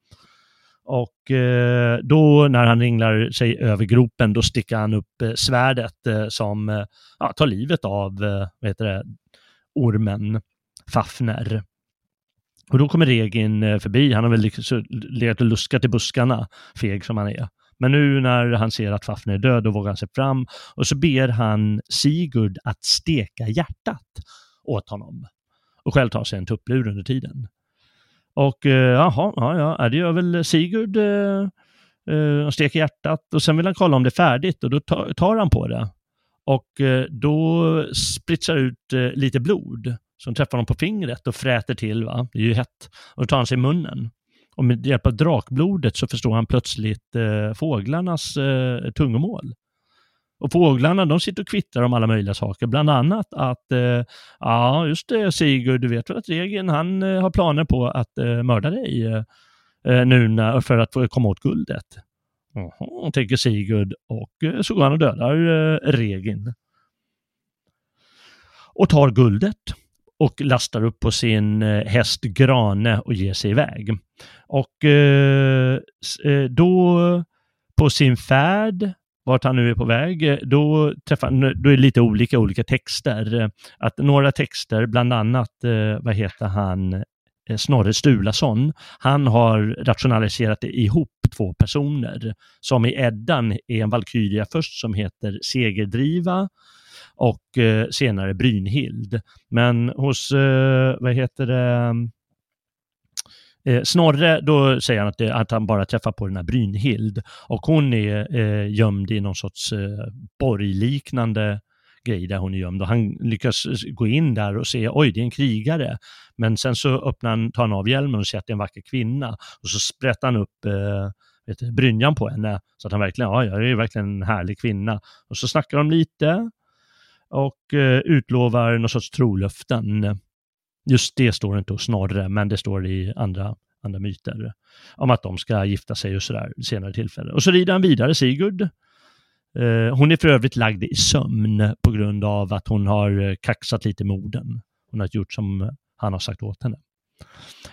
Och 0.86 1.32
eh, 1.32 2.00
då 2.04 2.48
när 2.48 2.66
han 2.66 2.80
ringlar 2.80 3.30
sig 3.30 3.58
över 3.58 3.86
gropen, 3.86 4.34
då 4.34 4.42
sticker 4.42 4.76
han 4.76 4.94
upp 4.94 5.22
eh, 5.24 5.34
svärdet 5.34 6.08
eh, 6.08 6.26
som 6.30 6.70
eh, 6.70 6.86
ja, 7.20 7.34
tar 7.34 7.48
livet 7.48 7.86
av 7.86 8.24
eh, 8.24 8.48
vad 8.60 8.70
heter 8.70 8.86
det, 8.86 9.04
ormen 9.76 10.42
Fafner. 10.94 11.64
Och 12.72 12.78
då 12.78 12.88
kommer 12.88 13.06
Regin 13.06 13.64
eh, 13.64 13.80
förbi, 13.80 14.14
han 14.14 14.24
har 14.24 14.32
väl 14.32 14.40
liksom 14.40 14.86
legat 14.90 15.42
och 15.42 15.48
luskat 15.48 15.86
i 15.86 15.88
buskarna, 15.88 16.48
feg 16.76 17.06
som 17.06 17.18
han 17.18 17.28
är. 17.28 17.48
Men 17.80 17.92
nu 17.92 18.22
när 18.22 18.52
han 18.52 18.72
ser 18.72 18.92
att 18.92 19.06
Fafner 19.06 19.34
är 19.34 19.38
död, 19.38 19.64
då 19.64 19.72
vågar 19.72 19.90
han 19.90 19.98
sig 19.98 20.08
fram 20.16 20.46
och 20.76 20.88
så 20.88 20.96
ber 20.96 21.28
han 21.28 21.82
Sigurd 21.90 22.58
att 22.64 22.84
steka 22.84 23.48
hjärtat 23.48 24.08
åt 24.64 24.90
honom 24.90 25.28
och 25.84 25.94
själv 25.94 26.10
tar 26.10 26.24
sig 26.24 26.40
en 26.40 26.46
tupplur 26.46 26.88
under 26.88 27.04
tiden. 27.04 27.48
Och 28.34 28.66
eh, 28.66 28.92
jaha, 28.92 29.34
ja, 29.36 29.76
ja, 29.80 29.90
det 29.90 29.98
gör 29.98 30.12
väl 30.12 30.44
Sigurd 30.44 30.98
eh, 30.98 31.48
eh, 32.16 32.50
steker 32.50 32.80
hjärtat 32.80 33.34
och 33.34 33.44
sen 33.44 33.58
vill 33.58 33.66
han 33.66 33.76
kolla 33.76 33.96
om 33.96 34.04
det 34.04 34.10
är 34.10 34.12
färdigt 34.12 34.64
och 34.64 34.70
då 34.70 34.80
tar 34.80 35.38
han 35.38 35.50
på 35.50 35.68
det. 35.68 35.90
Och 36.46 36.82
eh, 36.82 37.06
då 37.10 37.86
spritsar 37.94 38.56
ut 38.56 38.94
eh, 38.94 39.00
lite 39.00 39.40
blod 39.40 39.96
som 40.18 40.34
träffar 40.36 40.52
honom 40.52 40.66
på 40.66 40.74
fingret 40.74 41.28
och 41.28 41.36
fräter 41.36 41.76
till, 41.76 42.06
va? 42.06 42.28
det 42.34 42.40
är 42.40 42.44
ju 42.44 42.54
hett, 42.54 42.90
och 43.16 43.24
då 43.24 43.28
tar 43.28 43.38
han 43.38 43.48
sig 43.48 43.58
i 43.58 43.62
munnen. 43.62 44.10
Och 44.56 44.66
med 44.66 44.86
hjälp 44.86 45.08
av 45.08 45.16
drakblodet 45.16 45.98
så 45.98 46.08
förstår 46.08 46.34
han 46.36 46.46
plötsligt 46.46 47.16
eh, 47.16 47.54
fåglarnas 47.54 48.38
eh, 48.38 48.92
tungomål. 48.92 49.54
Och 50.42 50.52
fåglarna 50.52 51.06
de 51.06 51.20
sitter 51.20 51.44
och 51.44 51.48
kvittrar 51.48 51.84
om 51.84 51.94
alla 51.94 52.08
möjliga 52.08 52.34
saker, 52.34 52.68
bland 52.68 52.90
annat 52.90 53.34
att, 53.34 53.72
eh, 53.72 54.04
ja 54.40 54.88
just 54.88 55.08
det 55.08 55.32
Sigurd, 55.32 55.82
du 55.82 55.88
vet 55.88 56.10
väl 56.10 56.18
att 56.18 56.30
Regin 56.30 56.70
han 56.70 57.04
eh, 57.04 57.22
har 57.22 57.30
planer 57.30 57.64
på 57.66 57.88
att 57.88 58.18
eh, 58.18 58.44
mörda 58.44 58.70
dig 58.70 59.06
eh, 59.06 59.24
eh 59.94 60.06
nu 60.06 60.28
när, 60.28 60.62
för 60.62 60.78
att 60.78 60.94
få 60.94 61.08
komma 61.08 61.30
åt 61.30 61.40
guldet. 61.40 61.86
Jaha, 62.54 63.12
tänker 63.12 63.36
Sigurd 63.36 63.94
och 64.08 64.44
eh, 64.44 64.62
så 64.62 64.76
går 64.76 64.84
han 64.84 64.92
och 64.92 65.00
dödar 65.00 65.36
eh, 65.36 65.78
Regin. 65.92 66.54
Och 68.74 68.90
tar 68.90 69.10
guldet 69.10 69.58
och 70.20 70.42
lastar 70.42 70.84
upp 70.84 71.00
på 71.00 71.12
sin 71.12 71.62
eh, 71.62 71.86
häst 71.86 72.22
Grane 72.24 73.00
och 73.00 73.14
ger 73.14 73.34
sig 73.34 73.52
iväg. 73.52 73.98
Och 74.48 74.86
då 76.50 77.00
på 77.78 77.90
sin 77.90 78.18
färd 78.18 78.94
vart 79.32 79.44
han 79.44 79.56
nu 79.56 79.70
är 79.70 79.76
på 79.76 79.86
väg, 79.86 80.24
eh, 80.24 80.38
då, 80.42 80.94
träffar, 81.08 81.32
då 81.54 81.70
är 81.70 81.76
det 81.76 81.82
lite 81.82 82.02
olika 82.02 82.40
olika 82.40 82.64
texter. 82.64 83.42
Eh, 83.42 83.50
att 83.78 83.98
några 83.98 84.32
texter, 84.32 84.86
bland 84.86 85.14
annat, 85.14 85.64
eh, 85.64 86.00
vad 86.02 86.16
heter 86.16 86.46
han, 86.46 87.04
Snorre 87.58 87.94
Sturlason, 87.94 88.74
han 89.00 89.28
har 89.28 89.76
rationaliserat 89.84 90.64
ihop 90.64 91.10
två 91.38 91.54
personer 91.54 92.34
som 92.60 92.86
i 92.86 92.94
Eddan 92.94 93.52
är 93.52 93.84
en 93.84 93.90
valkyria 93.90 94.46
först 94.52 94.80
som 94.80 94.94
heter 94.94 95.40
Segerdriva 95.44 96.50
och 97.16 97.42
senare 97.92 98.34
Brynhild. 98.34 99.22
Men 99.50 99.90
hos, 99.90 100.32
vad 101.00 101.14
heter 101.14 101.46
det, 101.46 101.94
Eh, 103.66 103.82
Snorre, 103.84 104.42
då 104.42 104.82
säger 104.82 105.00
han 105.00 105.10
att, 105.10 105.18
det, 105.18 105.34
att, 105.34 105.52
han 105.52 105.66
bara 105.66 105.86
träffar 105.86 106.12
på 106.12 106.28
den 106.28 106.36
här 106.36 106.44
Brynhild 106.44 107.22
och 107.48 107.62
hon 107.62 107.94
är 107.94 108.36
eh, 108.36 108.74
gömd 108.74 109.12
i 109.12 109.22
någon 109.22 109.36
sorts 109.36 109.72
eh, 109.72 110.06
borgliknande 110.40 111.60
grej 112.06 112.28
där 112.28 112.38
hon 112.38 112.54
är 112.54 112.58
gömd 112.58 112.82
och 112.82 112.88
han 112.88 113.10
lyckas 113.20 113.66
eh, 113.66 113.94
gå 113.94 114.08
in 114.08 114.34
där 114.34 114.58
och 114.58 114.68
se, 114.68 114.90
oj, 114.90 115.12
det 115.12 115.20
är 115.20 115.24
en 115.24 115.32
krigare. 115.32 115.98
Men 116.38 116.58
sen 116.58 116.76
så 116.76 117.10
öppnar 117.10 117.30
han, 117.30 117.52
tar 117.52 117.64
han 117.64 117.74
av 117.74 117.90
hjälmen 117.90 118.20
och 118.20 118.28
ser 118.28 118.38
att 118.38 118.48
det 118.48 118.52
är 118.52 118.56
en 118.56 118.60
vacker 118.60 118.82
kvinna 118.82 119.38
och 119.62 119.70
så 119.70 119.80
sprättar 119.80 120.28
han 120.28 120.36
upp 120.36 120.66
eh, 120.66 121.12
vet, 121.46 121.74
brynjan 121.74 122.16
på 122.16 122.30
henne 122.30 122.60
så 122.78 122.88
att 122.88 122.92
han 122.92 123.02
verkligen, 123.02 123.32
ja, 123.32 123.46
jag 123.46 123.70
är 123.70 123.76
verkligen 123.76 124.22
en 124.22 124.28
härlig 124.28 124.60
kvinna. 124.60 125.00
Och 125.30 125.38
så 125.38 125.48
snackar 125.48 125.78
de 125.78 125.92
lite 125.92 126.52
och 127.30 127.74
eh, 127.74 128.00
utlovar 128.00 128.78
någon 128.78 128.90
sorts 128.90 129.10
trolöften. 129.10 130.20
Just 130.90 131.16
det 131.16 131.32
står 131.32 131.60
inte 131.60 131.74
hos 131.74 131.84
Snorre, 131.84 132.30
men 132.30 132.48
det 132.48 132.58
står 132.58 132.88
i 132.88 133.14
andra, 133.16 133.56
andra 133.84 134.00
myter 134.00 134.54
om 134.96 135.12
att 135.12 135.24
de 135.24 135.38
ska 135.38 135.66
gifta 135.66 135.96
sig 135.96 136.16
och 136.16 136.24
sådär 136.24 136.54
senare 136.64 136.94
tillfälle. 136.94 137.32
Och 137.32 137.44
så 137.44 137.52
rider 137.52 137.74
han 137.74 137.82
vidare, 137.82 138.16
Sigurd. 138.16 138.62
Eh, 139.60 139.96
hon 139.98 140.12
är 140.12 140.18
för 140.18 140.28
övrigt 140.28 140.56
lagd 140.56 140.84
i 140.84 140.96
sömn 140.96 141.76
på 141.84 141.92
grund 141.92 142.24
av 142.24 142.54
att 142.54 142.68
hon 142.68 142.88
har 142.88 143.30
eh, 143.30 143.36
kaxat 143.42 143.86
lite 143.86 144.04
med 144.04 144.16
orden. 144.16 144.62
Hon 144.92 145.00
har 145.00 145.10
gjort 145.12 145.34
som 145.34 145.70
han 145.98 146.14
har 146.14 146.20
sagt 146.20 146.44
åt 146.44 146.64
henne. 146.64 146.78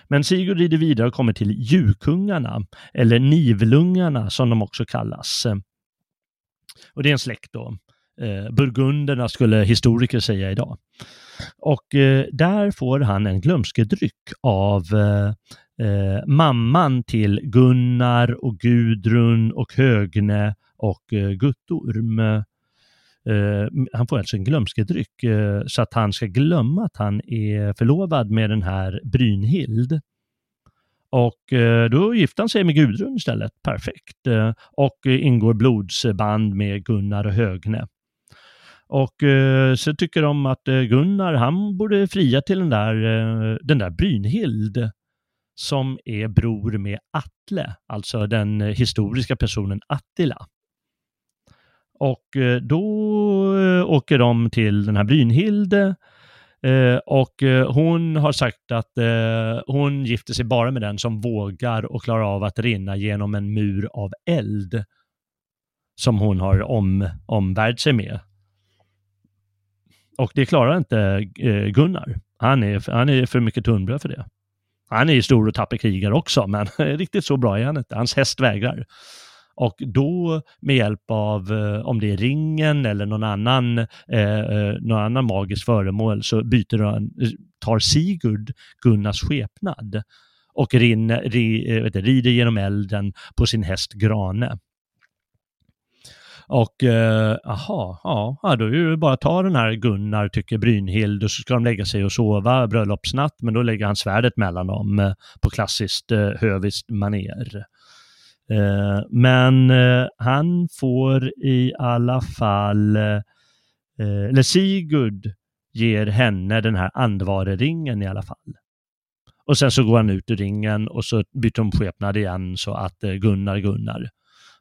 Men 0.07 0.23
Sigurd 0.23 0.57
rider 0.57 0.77
vidare 0.77 1.07
och 1.07 1.13
kommer 1.13 1.33
till 1.33 1.51
Djurkungarna, 1.51 2.65
eller 2.93 3.19
Nivlungarna 3.19 4.29
som 4.29 4.49
de 4.49 4.61
också 4.61 4.85
kallas. 4.85 5.45
Och 6.93 7.03
det 7.03 7.09
är 7.09 7.13
en 7.13 7.19
släkt 7.19 7.53
då. 7.53 7.77
Eh, 8.21 8.51
Burgunderna 8.51 9.29
skulle 9.29 9.57
historiker 9.57 10.19
säga 10.19 10.51
idag. 10.51 10.77
Och 11.57 11.95
eh, 11.95 12.25
där 12.31 12.71
får 12.71 12.99
han 12.99 13.27
en 13.27 13.41
glömskedryck 13.41 14.13
av 14.41 14.83
eh, 14.93 15.27
eh, 15.87 16.25
mamman 16.27 17.03
till 17.03 17.39
Gunnar 17.43 18.45
och 18.45 18.57
Gudrun 18.57 19.51
och 19.51 19.73
Högne 19.73 20.55
och 20.77 21.13
eh, 21.13 21.29
Guttorm. 21.29 22.19
Eh, 22.19 23.67
han 23.93 24.07
får 24.07 24.17
alltså 24.17 24.35
en 24.35 24.43
glömskedryck 24.43 25.23
eh, 25.23 25.61
så 25.67 25.81
att 25.81 25.93
han 25.93 26.13
ska 26.13 26.25
glömma 26.25 26.85
att 26.85 26.97
han 26.97 27.21
är 27.27 27.73
förlovad 27.77 28.31
med 28.31 28.49
den 28.49 28.63
här 28.63 29.01
Brynhild. 29.03 30.01
Och 31.11 31.53
eh, 31.53 31.89
då 31.89 32.15
gifter 32.15 32.43
han 32.43 32.49
sig 32.49 32.63
med 32.63 32.75
Gudrun 32.75 33.15
istället, 33.15 33.51
perfekt. 33.63 34.27
Eh, 34.27 34.53
och 34.71 35.05
eh, 35.05 35.25
ingår 35.25 35.53
blodsband 35.53 36.55
med 36.55 36.85
Gunnar 36.85 37.25
och 37.25 37.33
Högne. 37.33 37.87
Och 38.89 39.23
eh, 39.23 39.75
så 39.75 39.93
tycker 39.93 40.21
de 40.21 40.45
att 40.45 40.67
eh, 40.67 40.81
Gunnar, 40.81 41.33
han 41.33 41.77
borde 41.77 42.07
fria 42.07 42.41
till 42.41 42.59
den 42.59 42.69
där, 42.69 42.95
eh, 42.95 43.57
den 43.61 43.77
där 43.77 43.89
Brynhild 43.89 44.91
som 45.55 45.99
är 46.05 46.27
bror 46.27 46.77
med 46.77 46.99
Atle, 47.11 47.75
alltså 47.87 48.27
den 48.27 48.61
eh, 48.61 48.67
historiska 48.67 49.35
personen 49.35 49.79
Attila. 49.87 50.37
Och 51.99 52.35
eh, 52.35 52.61
då 52.61 52.83
eh, 53.57 53.89
åker 53.89 54.17
de 54.17 54.49
till 54.49 54.85
den 54.85 54.97
här 54.97 55.03
Brynhild 55.03 55.73
eh, 55.73 56.97
och 57.05 57.43
eh, 57.43 57.71
hon 57.71 58.15
har 58.15 58.31
sagt 58.31 58.71
att 58.71 58.97
eh, 58.97 59.61
hon 59.67 60.05
gifter 60.05 60.33
sig 60.33 60.45
bara 60.45 60.71
med 60.71 60.81
den 60.81 60.97
som 60.97 61.21
vågar 61.21 61.85
och 61.85 62.03
klarar 62.03 62.35
av 62.35 62.43
att 62.43 62.59
rinna 62.59 62.95
genom 62.95 63.35
en 63.35 63.53
mur 63.53 63.89
av 63.93 64.11
eld 64.29 64.83
som 66.01 66.19
hon 66.19 66.39
har 66.39 66.61
om, 66.61 67.09
omvärd 67.25 67.79
sig 67.79 67.93
med. 67.93 68.19
Och 70.19 70.31
det 70.35 70.45
klarar 70.45 70.77
inte 70.77 71.29
eh, 71.39 71.65
Gunnar. 71.65 72.15
Han 72.37 72.63
är, 72.63 72.91
han 72.91 73.09
är 73.09 73.25
för 73.25 73.39
mycket 73.39 73.65
tunnbröd 73.65 74.01
för 74.01 74.09
det. 74.09 74.25
Han 74.89 75.09
är 75.09 75.13
ju 75.13 75.21
stor 75.21 75.47
och 75.47 75.53
tapper 75.53 75.77
krigare 75.77 76.13
också, 76.13 76.47
men 76.47 76.65
riktigt 76.77 77.25
så 77.25 77.37
bra 77.37 77.59
är 77.59 77.63
han 77.63 77.77
inte. 77.77 77.95
Hans 77.95 78.15
häst 78.15 78.39
vägrar. 78.39 78.85
Och 79.55 79.75
då 79.79 80.41
med 80.61 80.75
hjälp 80.75 81.11
av, 81.11 81.51
eh, 81.51 81.85
om 81.85 81.99
det 81.99 82.11
är 82.11 82.17
ringen 82.17 82.85
eller 82.85 83.05
någon 83.05 83.23
annan, 83.23 83.77
eh, 83.77 84.39
eh 84.39 84.73
någon 84.81 84.99
annan 84.99 85.25
magisk 85.25 85.65
föremål, 85.65 86.23
så 86.23 86.43
byter 86.43 86.83
han, 86.83 87.09
tar 87.59 87.79
Sigurd 87.79 88.51
Gunnars 88.81 89.21
skepnad 89.21 90.03
och 90.53 90.73
rinner, 90.73 91.21
ri, 91.21 91.81
vet, 91.81 91.95
rider 91.95 92.31
genom 92.31 92.57
elden 92.57 93.13
på 93.37 93.45
sin 93.45 93.63
häst 93.63 93.93
Grane. 93.93 94.57
Och 96.51 96.83
eh, 96.83 97.37
aha, 97.45 97.99
ja, 98.43 98.55
då 98.55 98.65
är 98.65 98.89
det 98.89 98.97
bara 98.97 99.13
att 99.13 99.21
ta 99.21 99.43
den 99.43 99.55
här 99.55 99.73
Gunnar, 99.73 100.29
tycker 100.29 100.57
Brynhild, 100.57 101.23
och 101.23 101.31
så 101.31 101.41
ska 101.41 101.53
de 101.53 101.63
lägga 101.63 101.85
sig 101.85 102.05
och 102.05 102.11
sova 102.11 102.67
bröllopsnatt, 102.67 103.35
men 103.41 103.53
då 103.53 103.61
lägger 103.61 103.85
han 103.85 103.95
svärdet 103.95 104.37
mellan 104.37 104.67
dem 104.67 104.99
eh, 104.99 105.13
på 105.41 105.49
klassiskt 105.49 106.11
eh, 106.11 106.29
höviskt 106.41 106.89
maner. 106.89 107.65
Eh, 108.51 109.01
men 109.09 109.69
eh, 109.69 110.07
han 110.17 110.67
får 110.79 111.27
i 111.43 111.73
alla 111.79 112.21
fall, 112.21 112.95
eh, 112.95 113.03
eh 113.99 114.25
eller 114.29 114.43
Sigurd 114.43 115.33
ger 115.73 116.05
henne 116.05 116.61
den 116.61 116.75
här 116.75 116.91
andvareringen 116.93 118.01
i 118.01 118.07
alla 118.07 118.23
fall. 118.23 118.55
Och 119.45 119.57
sen 119.57 119.71
så 119.71 119.83
går 119.83 119.97
han 119.97 120.09
ut 120.09 120.31
ur 120.31 120.35
ringen 120.35 120.87
och 120.87 121.05
så 121.05 121.23
byter 121.41 121.55
de 121.55 121.71
skepnad 121.71 122.17
igen 122.17 122.57
så 122.57 122.73
att 122.73 123.03
eh, 123.03 123.13
Gunnar 123.13 123.57
Gunnar. 123.57 124.09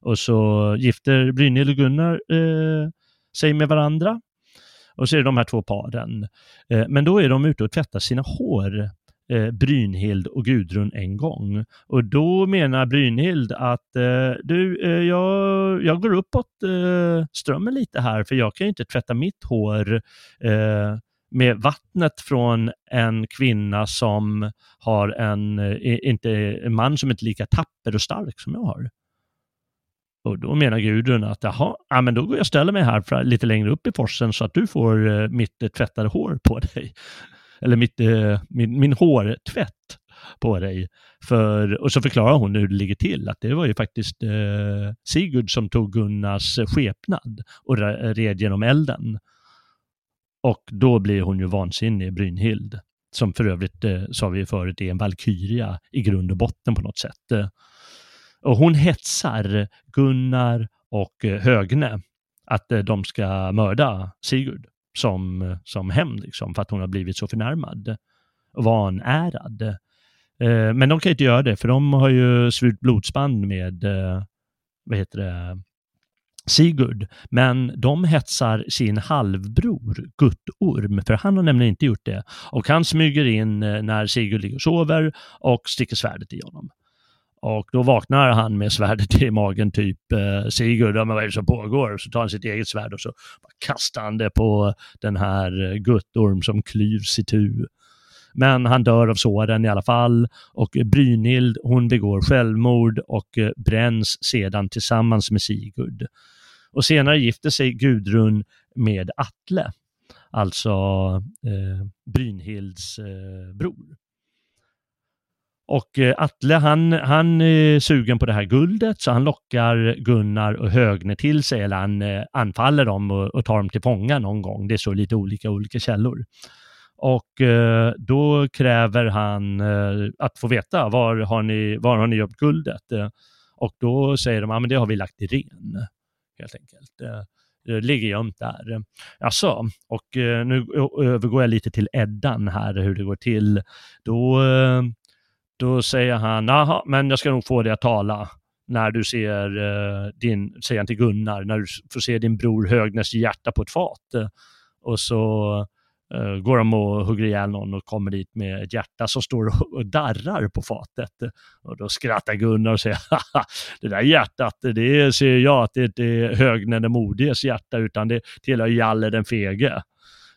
Och 0.01 0.19
så 0.19 0.77
gifter 0.79 1.33
Brynhild 1.33 1.71
och 1.71 1.77
Gunnar 1.77 2.21
eh, 2.33 2.91
sig 3.37 3.55
med 3.55 3.69
varandra. 3.69 4.21
Och 4.95 5.09
så 5.09 5.17
är 5.17 5.19
det 5.19 5.25
de 5.25 5.37
här 5.37 5.45
två 5.45 5.63
paren. 5.63 6.27
Eh, 6.69 6.85
men 6.89 7.05
då 7.05 7.19
är 7.19 7.29
de 7.29 7.45
ute 7.45 7.65
och 7.65 7.73
tvättar 7.73 7.99
sina 7.99 8.23
hår 8.23 8.91
eh, 9.33 9.51
Brynhild 9.51 10.27
och 10.27 10.45
Gudrun 10.45 10.91
en 10.95 11.17
gång. 11.17 11.65
Och 11.87 12.05
då 12.05 12.47
menar 12.47 12.87
Brynhild 12.87 13.53
att 13.53 13.97
eh, 13.97 14.33
du, 14.43 14.83
eh, 14.85 15.03
jag, 15.03 15.85
jag 15.85 16.03
går 16.03 16.13
uppåt 16.15 16.63
eh, 16.63 17.27
strömmen 17.33 17.75
lite 17.75 18.01
här 18.01 18.25
för 18.25 18.35
jag 18.35 18.55
kan 18.55 18.65
ju 18.65 18.69
inte 18.69 18.85
tvätta 18.85 19.15
mitt 19.15 19.45
hår 19.45 19.95
eh, 20.41 20.99
med 21.31 21.57
vattnet 21.57 22.21
från 22.21 22.71
en 22.91 23.27
kvinna 23.27 23.87
som 23.87 24.53
har 24.79 25.09
en, 25.09 25.59
eh, 25.59 25.99
inte, 26.03 26.31
en 26.65 26.75
man 26.75 26.99
som 26.99 27.11
inte 27.11 27.25
är 27.25 27.29
lika 27.29 27.47
tapper 27.47 27.95
och 27.95 28.03
stark 28.03 28.41
som 28.41 28.55
jag 28.55 28.63
har. 28.63 28.91
Och 30.25 30.39
då 30.39 30.55
menar 30.55 30.79
Gudrun 30.79 31.25
att 31.25 31.43
jaha, 31.43 31.75
ja, 31.89 32.01
men 32.01 32.15
då 32.15 32.23
går 32.23 32.37
jag 32.37 32.41
och 32.41 32.47
ställer 32.47 32.73
mig 32.73 32.83
här 32.83 33.25
lite 33.25 33.47
längre 33.47 33.71
upp 33.71 33.87
i 33.87 33.93
forsen 33.97 34.33
så 34.33 34.45
att 34.45 34.55
du 34.55 34.67
får 34.67 35.09
eh, 35.09 35.29
mitt 35.29 35.63
eh, 35.63 35.69
tvättade 35.69 36.09
hår 36.09 36.39
på 36.45 36.59
dig. 36.59 36.95
Eller 37.61 37.77
mitt, 37.77 38.01
eh, 38.01 38.41
min, 38.49 38.81
min 38.81 38.93
hårtvätt 38.93 39.99
på 40.41 40.59
dig. 40.59 40.89
För, 41.29 41.83
och 41.83 41.93
så 41.93 42.03
förklarar 42.03 42.35
hon 42.35 42.55
hur 42.55 42.69
det 42.69 42.75
ligger 42.75 42.95
till, 42.95 43.29
att 43.29 43.39
det 43.41 43.55
var 43.55 43.67
ju 43.67 43.75
faktiskt 43.75 44.23
eh, 44.23 44.95
Sigurd 45.09 45.51
som 45.51 45.69
tog 45.69 45.93
Gunnars 45.93 46.59
eh, 46.59 46.67
skepnad 46.67 47.41
och 47.65 47.79
red 48.17 48.41
genom 48.41 48.63
elden. 48.63 49.19
Och 50.43 50.63
då 50.73 50.99
blir 50.99 51.23
hon 51.23 51.39
ju 51.39 51.47
vansinnig, 51.47 52.15
Brynhild. 52.15 52.79
Som 53.11 53.33
för 53.33 53.45
övrigt, 53.45 53.85
eh, 53.85 54.03
sa 54.13 54.29
vi 54.29 54.47
förut, 54.47 54.81
är 54.81 54.91
en 54.91 54.99
valkyria 54.99 55.79
i 55.93 56.03
grund 56.03 56.31
och 56.31 56.37
botten 56.37 56.75
på 56.75 56.83
något 56.83 56.99
sätt. 56.99 57.51
Och 58.43 58.57
hon 58.57 58.75
hetsar 58.75 59.69
Gunnar 59.93 60.69
och 60.91 61.25
eh, 61.25 61.41
Högne 61.41 62.01
att 62.47 62.73
eh, 62.73 62.79
de 62.79 63.05
ska 63.05 63.53
mörda 63.53 64.13
Sigurd 64.21 64.67
som, 64.99 65.43
eh, 65.43 65.59
som 65.65 65.91
hämnd, 65.91 66.21
liksom, 66.21 66.55
för 66.55 66.63
att 66.63 66.71
hon 66.71 66.81
har 66.81 66.87
blivit 66.87 67.17
så 67.17 67.29
förnärmad 67.29 67.97
och 68.53 68.65
vanärad. 68.65 69.77
Men 70.75 70.89
de 70.89 71.01
kan 71.01 71.11
inte 71.11 71.25
göra 71.25 71.43
det, 71.43 71.57
för 71.57 71.69
de 71.69 71.93
har 71.93 72.09
ju 72.09 72.51
svurit 72.51 72.81
blodsband 72.81 73.47
med, 73.47 73.85
vad 74.85 74.99
heter 74.99 75.19
det, 75.19 75.63
Sigurd, 76.47 77.09
men 77.31 77.73
de 77.81 78.05
hetsar 78.05 78.65
sin 78.69 78.99
halvbror 78.99 80.11
Guttorm, 80.19 81.03
för 81.07 81.15
han 81.15 81.37
har 81.37 81.43
nämligen 81.43 81.71
inte 81.71 81.87
gjort 81.87 82.05
det. 82.05 82.23
Och 82.53 82.69
han 82.69 82.85
smyger 82.85 83.25
in 83.25 83.61
när 83.61 84.07
Sigurd 84.07 84.41
ligger 84.41 84.57
och 84.57 84.63
sover 84.63 85.13
och 85.41 85.61
sticker 85.67 85.97
svärdet 85.97 86.33
i 86.33 86.41
honom. 86.45 86.71
Och 87.43 87.69
då 87.73 87.83
vaknar 87.83 88.31
han 88.31 88.59
med 88.59 88.73
svärdet 88.73 89.23
i 89.23 89.31
magen, 89.31 89.73
typ 89.73 90.13
eh, 90.13 90.49
Sigurd, 90.49 90.95
men 90.95 91.09
vad 91.09 91.23
är 91.23 91.27
det 91.27 91.33
som 91.33 91.47
pågår? 91.47 91.99
Så 91.99 92.11
tar 92.11 92.21
han 92.21 92.31
sitt 92.31 92.45
eget 92.45 92.69
svärd 92.69 92.93
och 92.93 93.01
så 93.01 93.13
kastar 93.67 94.03
han 94.03 94.19
det 94.19 94.31
på 94.31 94.75
den 95.01 95.17
här 95.17 95.73
eh, 95.73 95.75
Guttorm 95.75 96.43
som 96.43 96.63
klyvs 96.63 97.19
i 97.19 97.25
tu. 97.25 97.67
Men 98.35 98.67
han 98.67 98.85
dör 98.85 99.09
av 99.09 99.15
såren 99.15 99.65
i 99.65 99.69
alla 99.69 99.83
fall 99.83 100.29
och 100.53 100.77
Brynhild 100.85 101.59
hon 101.63 101.89
begår 101.89 102.23
självmord 102.23 102.99
och 102.99 103.39
eh, 103.39 103.51
bränns 103.57 104.25
sedan 104.25 104.69
tillsammans 104.69 105.31
med 105.31 105.43
Sigurd. 105.43 106.07
Och 106.73 106.85
senare 106.85 107.19
gifter 107.19 107.51
sig 107.51 107.73
Gudrun 107.73 108.45
med 108.75 109.11
Atle, 109.17 109.73
alltså 110.31 110.71
eh, 111.47 111.87
Brynhilds 112.07 112.99
eh, 112.99 113.55
bror. 113.55 113.97
Och 115.69 115.99
eh, 115.99 116.15
Atle 116.19 116.55
han, 116.55 116.93
han 116.93 117.41
eh, 117.41 117.47
är 117.47 117.81
sugen 117.81 118.19
på 118.19 118.27
det 118.27 118.33
här 118.33 118.45
guldet 118.45 119.01
så 119.01 119.11
han 119.11 119.25
lockar 119.25 119.95
Gunnar 119.99 120.55
och 120.55 120.71
Högne 120.71 121.17
till 121.17 121.43
sig 121.43 121.61
eller 121.61 121.77
han 121.77 122.03
eh, 122.03 122.25
anfaller 122.33 122.85
dem 122.85 123.11
och, 123.11 123.35
och 123.35 123.45
tar 123.45 123.57
dem 123.57 123.69
till 123.69 123.83
fånga 123.83 124.19
någon 124.19 124.43
gång. 124.43 124.69
Det 124.69 124.75
är 124.75 124.79
så 124.79 124.93
lite 124.93 125.17
olika 125.17 125.51
olika 125.51 125.79
källor. 125.79 126.25
Och 126.97 127.41
eh, 127.41 127.93
då 127.99 128.49
kräver 128.49 129.05
han 129.05 129.61
att 130.19 130.39
få 130.39 130.49
veta 130.49 130.89
var 130.89 131.17
har 131.17 131.43
ni, 131.43 131.77
var 131.77 131.97
har 131.97 132.07
ni 132.07 132.17
gömt 132.17 132.37
guldet? 132.37 132.83
och 133.61 133.73
då 133.81 134.17
säger 134.17 134.41
de 134.41 134.51
att 134.51 134.63
ja, 134.63 134.69
det 134.69 134.75
har 134.75 134.87
vi 134.87 134.97
lagt 134.97 135.23
i 135.23 135.27
ren, 135.27 135.87
helt 136.39 136.55
enkelt. 136.55 137.25
Det 137.65 137.81
ligger 137.81 138.09
gömt 138.09 138.39
där. 138.39 138.83
Alltså, 139.21 139.65
och 139.89 140.07
nu 140.47 140.67
övergår 141.03 141.43
jag 141.43 141.51
lite 141.51 141.71
till 141.71 141.89
Eddan 141.93 142.49
här, 142.49 142.75
hur 142.75 142.95
det 142.95 143.05
går 143.05 143.17
till. 143.17 143.63
Då 144.05 144.43
då 145.59 145.83
säger 145.83 146.15
han, 146.15 146.49
jaha, 146.49 146.83
men 146.87 147.11
jag 147.11 147.19
ska 147.19 147.31
nog 147.31 147.47
få 147.47 147.63
dig 147.63 147.73
att 147.73 147.81
tala 147.81 148.29
när 148.67 148.91
du 148.91 149.05
ser 149.05 149.57
eh, 149.57 150.09
din, 150.15 150.55
säger 150.65 150.79
han 150.79 150.87
till 150.87 150.97
Gunnar, 150.97 151.45
när 151.45 151.59
du 151.59 151.67
får 151.93 152.01
se 152.01 152.19
din 152.19 152.37
bror 152.37 152.67
Högnäs 152.67 153.15
hjärta 153.15 153.53
på 153.53 153.63
ett 153.63 153.71
fat. 153.71 154.31
Och 154.83 155.01
så 155.01 155.55
eh, 156.15 156.35
går 156.43 156.59
de 156.59 156.75
och 156.75 157.07
hugger 157.07 157.25
ihjäl 157.25 157.51
någon 157.51 157.75
och 157.75 157.85
kommer 157.85 158.11
dit 158.11 158.35
med 158.35 158.63
ett 158.63 158.73
hjärta 158.73 159.09
som 159.09 159.23
står 159.23 159.47
och 159.75 159.87
darrar 159.87 160.49
på 160.49 160.63
fatet. 160.63 161.33
Och 161.63 161.77
då 161.77 161.89
skrattar 161.89 162.35
Gunnar 162.35 162.73
och 162.73 162.81
säger, 162.81 162.99
haha, 163.11 163.45
det 163.81 163.89
där 163.89 164.01
hjärtat, 164.01 164.55
det 164.75 165.15
ser 165.15 165.39
jag 165.39 165.65
att 165.65 165.75
det 165.75 165.85
inte 165.85 166.05
är 166.05 166.35
Högne 166.35 166.79
den 166.79 166.93
modiges 166.93 167.45
hjärta, 167.45 167.79
utan 167.79 168.09
det 168.09 168.21
tillhör 168.43 168.69
Jalle 168.69 169.11
den 169.11 169.25
fege 169.25 169.83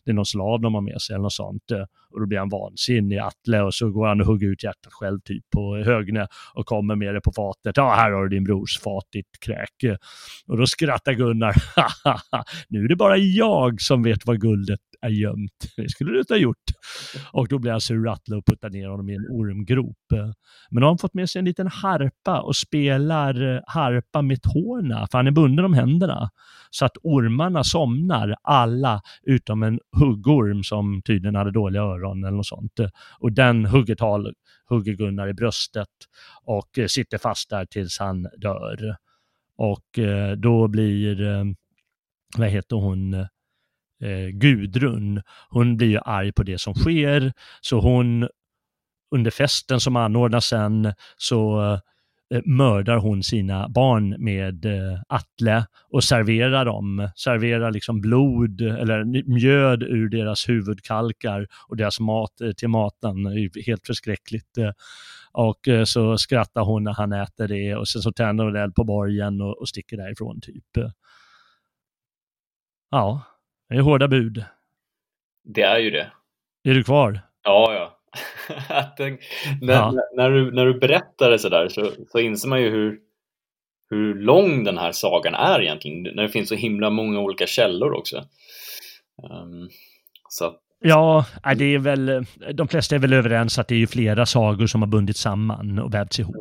det 0.05 0.11
är 0.11 0.15
någon 0.15 0.25
slav 0.25 0.61
de 0.61 0.73
har 0.73 0.81
med 0.81 1.01
sig 1.01 1.13
eller 1.13 1.23
något 1.23 1.33
sånt. 1.33 1.71
Och 2.13 2.19
då 2.19 2.25
blir 2.25 2.39
han 2.39 2.49
vansinnig, 2.49 3.17
Atle, 3.17 3.61
och 3.61 3.73
så 3.73 3.89
går 3.89 4.07
han 4.07 4.21
och 4.21 4.27
hugger 4.27 4.47
ut 4.47 4.63
hjärtat 4.63 4.93
själv 4.93 5.19
typ 5.19 5.43
på 5.49 5.75
Högne 5.75 6.27
och 6.53 6.65
kommer 6.65 6.95
med 6.95 7.13
det 7.13 7.21
på 7.21 7.31
fatet. 7.31 7.77
Ja, 7.77 7.93
här 7.93 8.11
har 8.11 8.23
du 8.23 8.29
din 8.29 8.43
brors 8.43 8.79
fat, 8.79 9.05
ditt 9.11 9.39
kräk. 9.45 9.99
Och 10.47 10.57
då 10.57 10.65
skrattar 10.65 11.13
Gunnar. 11.13 11.55
nu 12.69 12.83
är 12.83 12.87
det 12.87 12.95
bara 12.95 13.17
jag 13.17 13.81
som 13.81 14.03
vet 14.03 14.25
var 14.25 14.35
guldet 14.35 14.79
är 15.01 15.09
gömt. 15.09 15.73
Det 15.77 15.89
skulle 15.89 16.11
du 16.11 16.19
inte 16.19 16.33
ha 16.33 16.39
gjort. 16.39 16.63
Och 17.31 17.47
då 17.47 17.59
blir 17.59 17.71
han 17.71 17.81
sur 17.81 18.11
Atle 18.11 18.35
och 18.35 18.45
puttar 18.45 18.69
ner 18.69 18.87
honom 18.87 19.09
i 19.09 19.15
en 19.15 19.25
ormgrop. 19.29 19.97
Men 20.69 20.81
då 20.81 20.85
har 20.85 20.91
han 20.91 20.97
fått 20.97 21.13
med 21.13 21.29
sig 21.29 21.39
en 21.39 21.45
liten 21.45 21.67
harpa 21.67 22.41
och 22.41 22.55
spelar 22.55 23.55
eh, 23.55 23.61
harpa 23.67 24.21
med 24.21 24.41
tårna, 24.41 25.07
för 25.11 25.17
han 25.17 25.27
är 25.27 25.31
bunden 25.31 25.65
om 25.65 25.73
händerna. 25.73 26.29
Så 26.69 26.85
att 26.85 26.97
ormarna 27.03 27.63
somnar, 27.63 28.35
alla 28.41 29.01
utom 29.23 29.63
en 29.63 29.79
huggorm 29.99 30.63
som 30.63 31.01
tydligen 31.01 31.35
hade 31.35 31.51
dåliga 31.51 31.81
öron 31.81 32.00
eller 32.09 32.37
något 32.37 32.47
sånt. 32.47 32.79
Och 33.19 33.31
den 33.31 33.65
hugger, 33.65 33.95
tal, 33.95 34.33
hugger 34.69 34.93
Gunnar 34.93 35.27
i 35.27 35.33
bröstet 35.33 35.87
och 36.43 36.79
eh, 36.79 36.87
sitter 36.87 37.17
fast 37.17 37.49
där 37.49 37.65
tills 37.65 37.99
han 37.99 38.27
dör. 38.37 38.95
Och 39.57 39.99
eh, 39.99 40.31
då 40.31 40.67
blir, 40.67 41.21
eh, 41.21 41.43
vad 42.37 42.49
heter 42.49 42.75
hon, 42.75 43.27
Gudrun, 44.33 45.21
hon 45.49 45.77
blir 45.77 45.87
ju 45.87 45.99
arg 46.05 46.31
på 46.31 46.43
det 46.43 46.57
som 46.57 46.73
sker, 46.73 47.33
så 47.61 47.79
hon 47.79 48.29
under 49.15 49.31
festen 49.31 49.79
som 49.79 49.95
anordnas 49.95 50.45
sen 50.45 50.93
så 51.17 51.79
mördar 52.45 52.97
hon 52.97 53.23
sina 53.23 53.69
barn 53.69 54.15
med 54.19 54.65
eh, 54.65 55.01
Atle 55.07 55.65
och 55.89 56.03
serverar 56.03 56.65
dem, 56.65 57.09
serverar 57.15 57.71
liksom 57.71 58.01
blod 58.01 58.61
eller 58.61 59.03
mjöd 59.33 59.83
ur 59.83 60.09
deras 60.09 60.49
huvudkalkar 60.49 61.47
och 61.67 61.77
deras 61.77 61.99
mat 61.99 62.41
eh, 62.41 62.51
till 62.51 62.67
maten. 62.67 63.25
Helt 63.65 63.87
förskräckligt. 63.87 64.57
Och 65.33 65.67
så 65.85 66.17
skrattar 66.17 66.61
hon 66.61 66.83
när 66.83 66.93
han 66.93 67.13
äter 67.13 67.47
det 67.47 67.75
och 67.75 67.87
sen 67.87 68.01
så 68.01 68.11
tänder 68.11 68.43
hon 68.43 68.55
eld 68.55 68.75
på 68.75 68.83
borgen 68.83 69.41
och, 69.41 69.61
och 69.61 69.69
sticker 69.69 69.97
därifrån 69.97 70.41
typ. 70.41 70.63
Ja, 72.91 73.21
det 73.69 73.75
är 73.75 73.81
hårda 73.81 74.07
bud. 74.07 74.45
Det 75.43 75.61
är 75.61 75.79
ju 75.79 75.89
det. 75.89 76.11
Är 76.63 76.73
du 76.73 76.83
kvar? 76.83 77.19
Ja, 77.43 77.73
ja. 77.73 78.00
när, 79.61 79.73
ja. 79.73 79.93
när, 80.15 80.31
du, 80.31 80.51
när 80.51 80.65
du 80.65 80.79
berättar 80.79 81.31
det 81.31 81.39
sådär 81.39 81.69
så, 81.69 81.91
så 82.11 82.19
inser 82.19 82.49
man 82.49 82.61
ju 82.61 82.69
hur, 82.69 82.99
hur 83.89 84.15
lång 84.15 84.63
den 84.63 84.77
här 84.77 84.91
sagan 84.91 85.35
är 85.35 85.61
egentligen, 85.61 86.15
när 86.15 86.23
det 86.23 86.29
finns 86.29 86.49
så 86.49 86.55
himla 86.55 86.89
många 86.89 87.19
olika 87.19 87.47
källor 87.47 87.93
också. 87.93 88.17
Um, 89.23 89.69
så 90.29 90.53
Ja, 90.83 91.25
det 91.57 91.65
är 91.65 91.79
väl, 91.79 92.25
de 92.53 92.67
flesta 92.67 92.95
är 92.95 92.99
väl 92.99 93.13
överens 93.13 93.59
att 93.59 93.67
det 93.67 93.75
är 93.75 93.79
ju 93.79 93.87
flera 93.87 94.25
sagor 94.25 94.67
som 94.67 94.81
har 94.81 94.87
bundits 94.87 95.19
samman 95.19 95.79
och 95.79 95.93
vävts 95.93 96.19
ihop. 96.19 96.35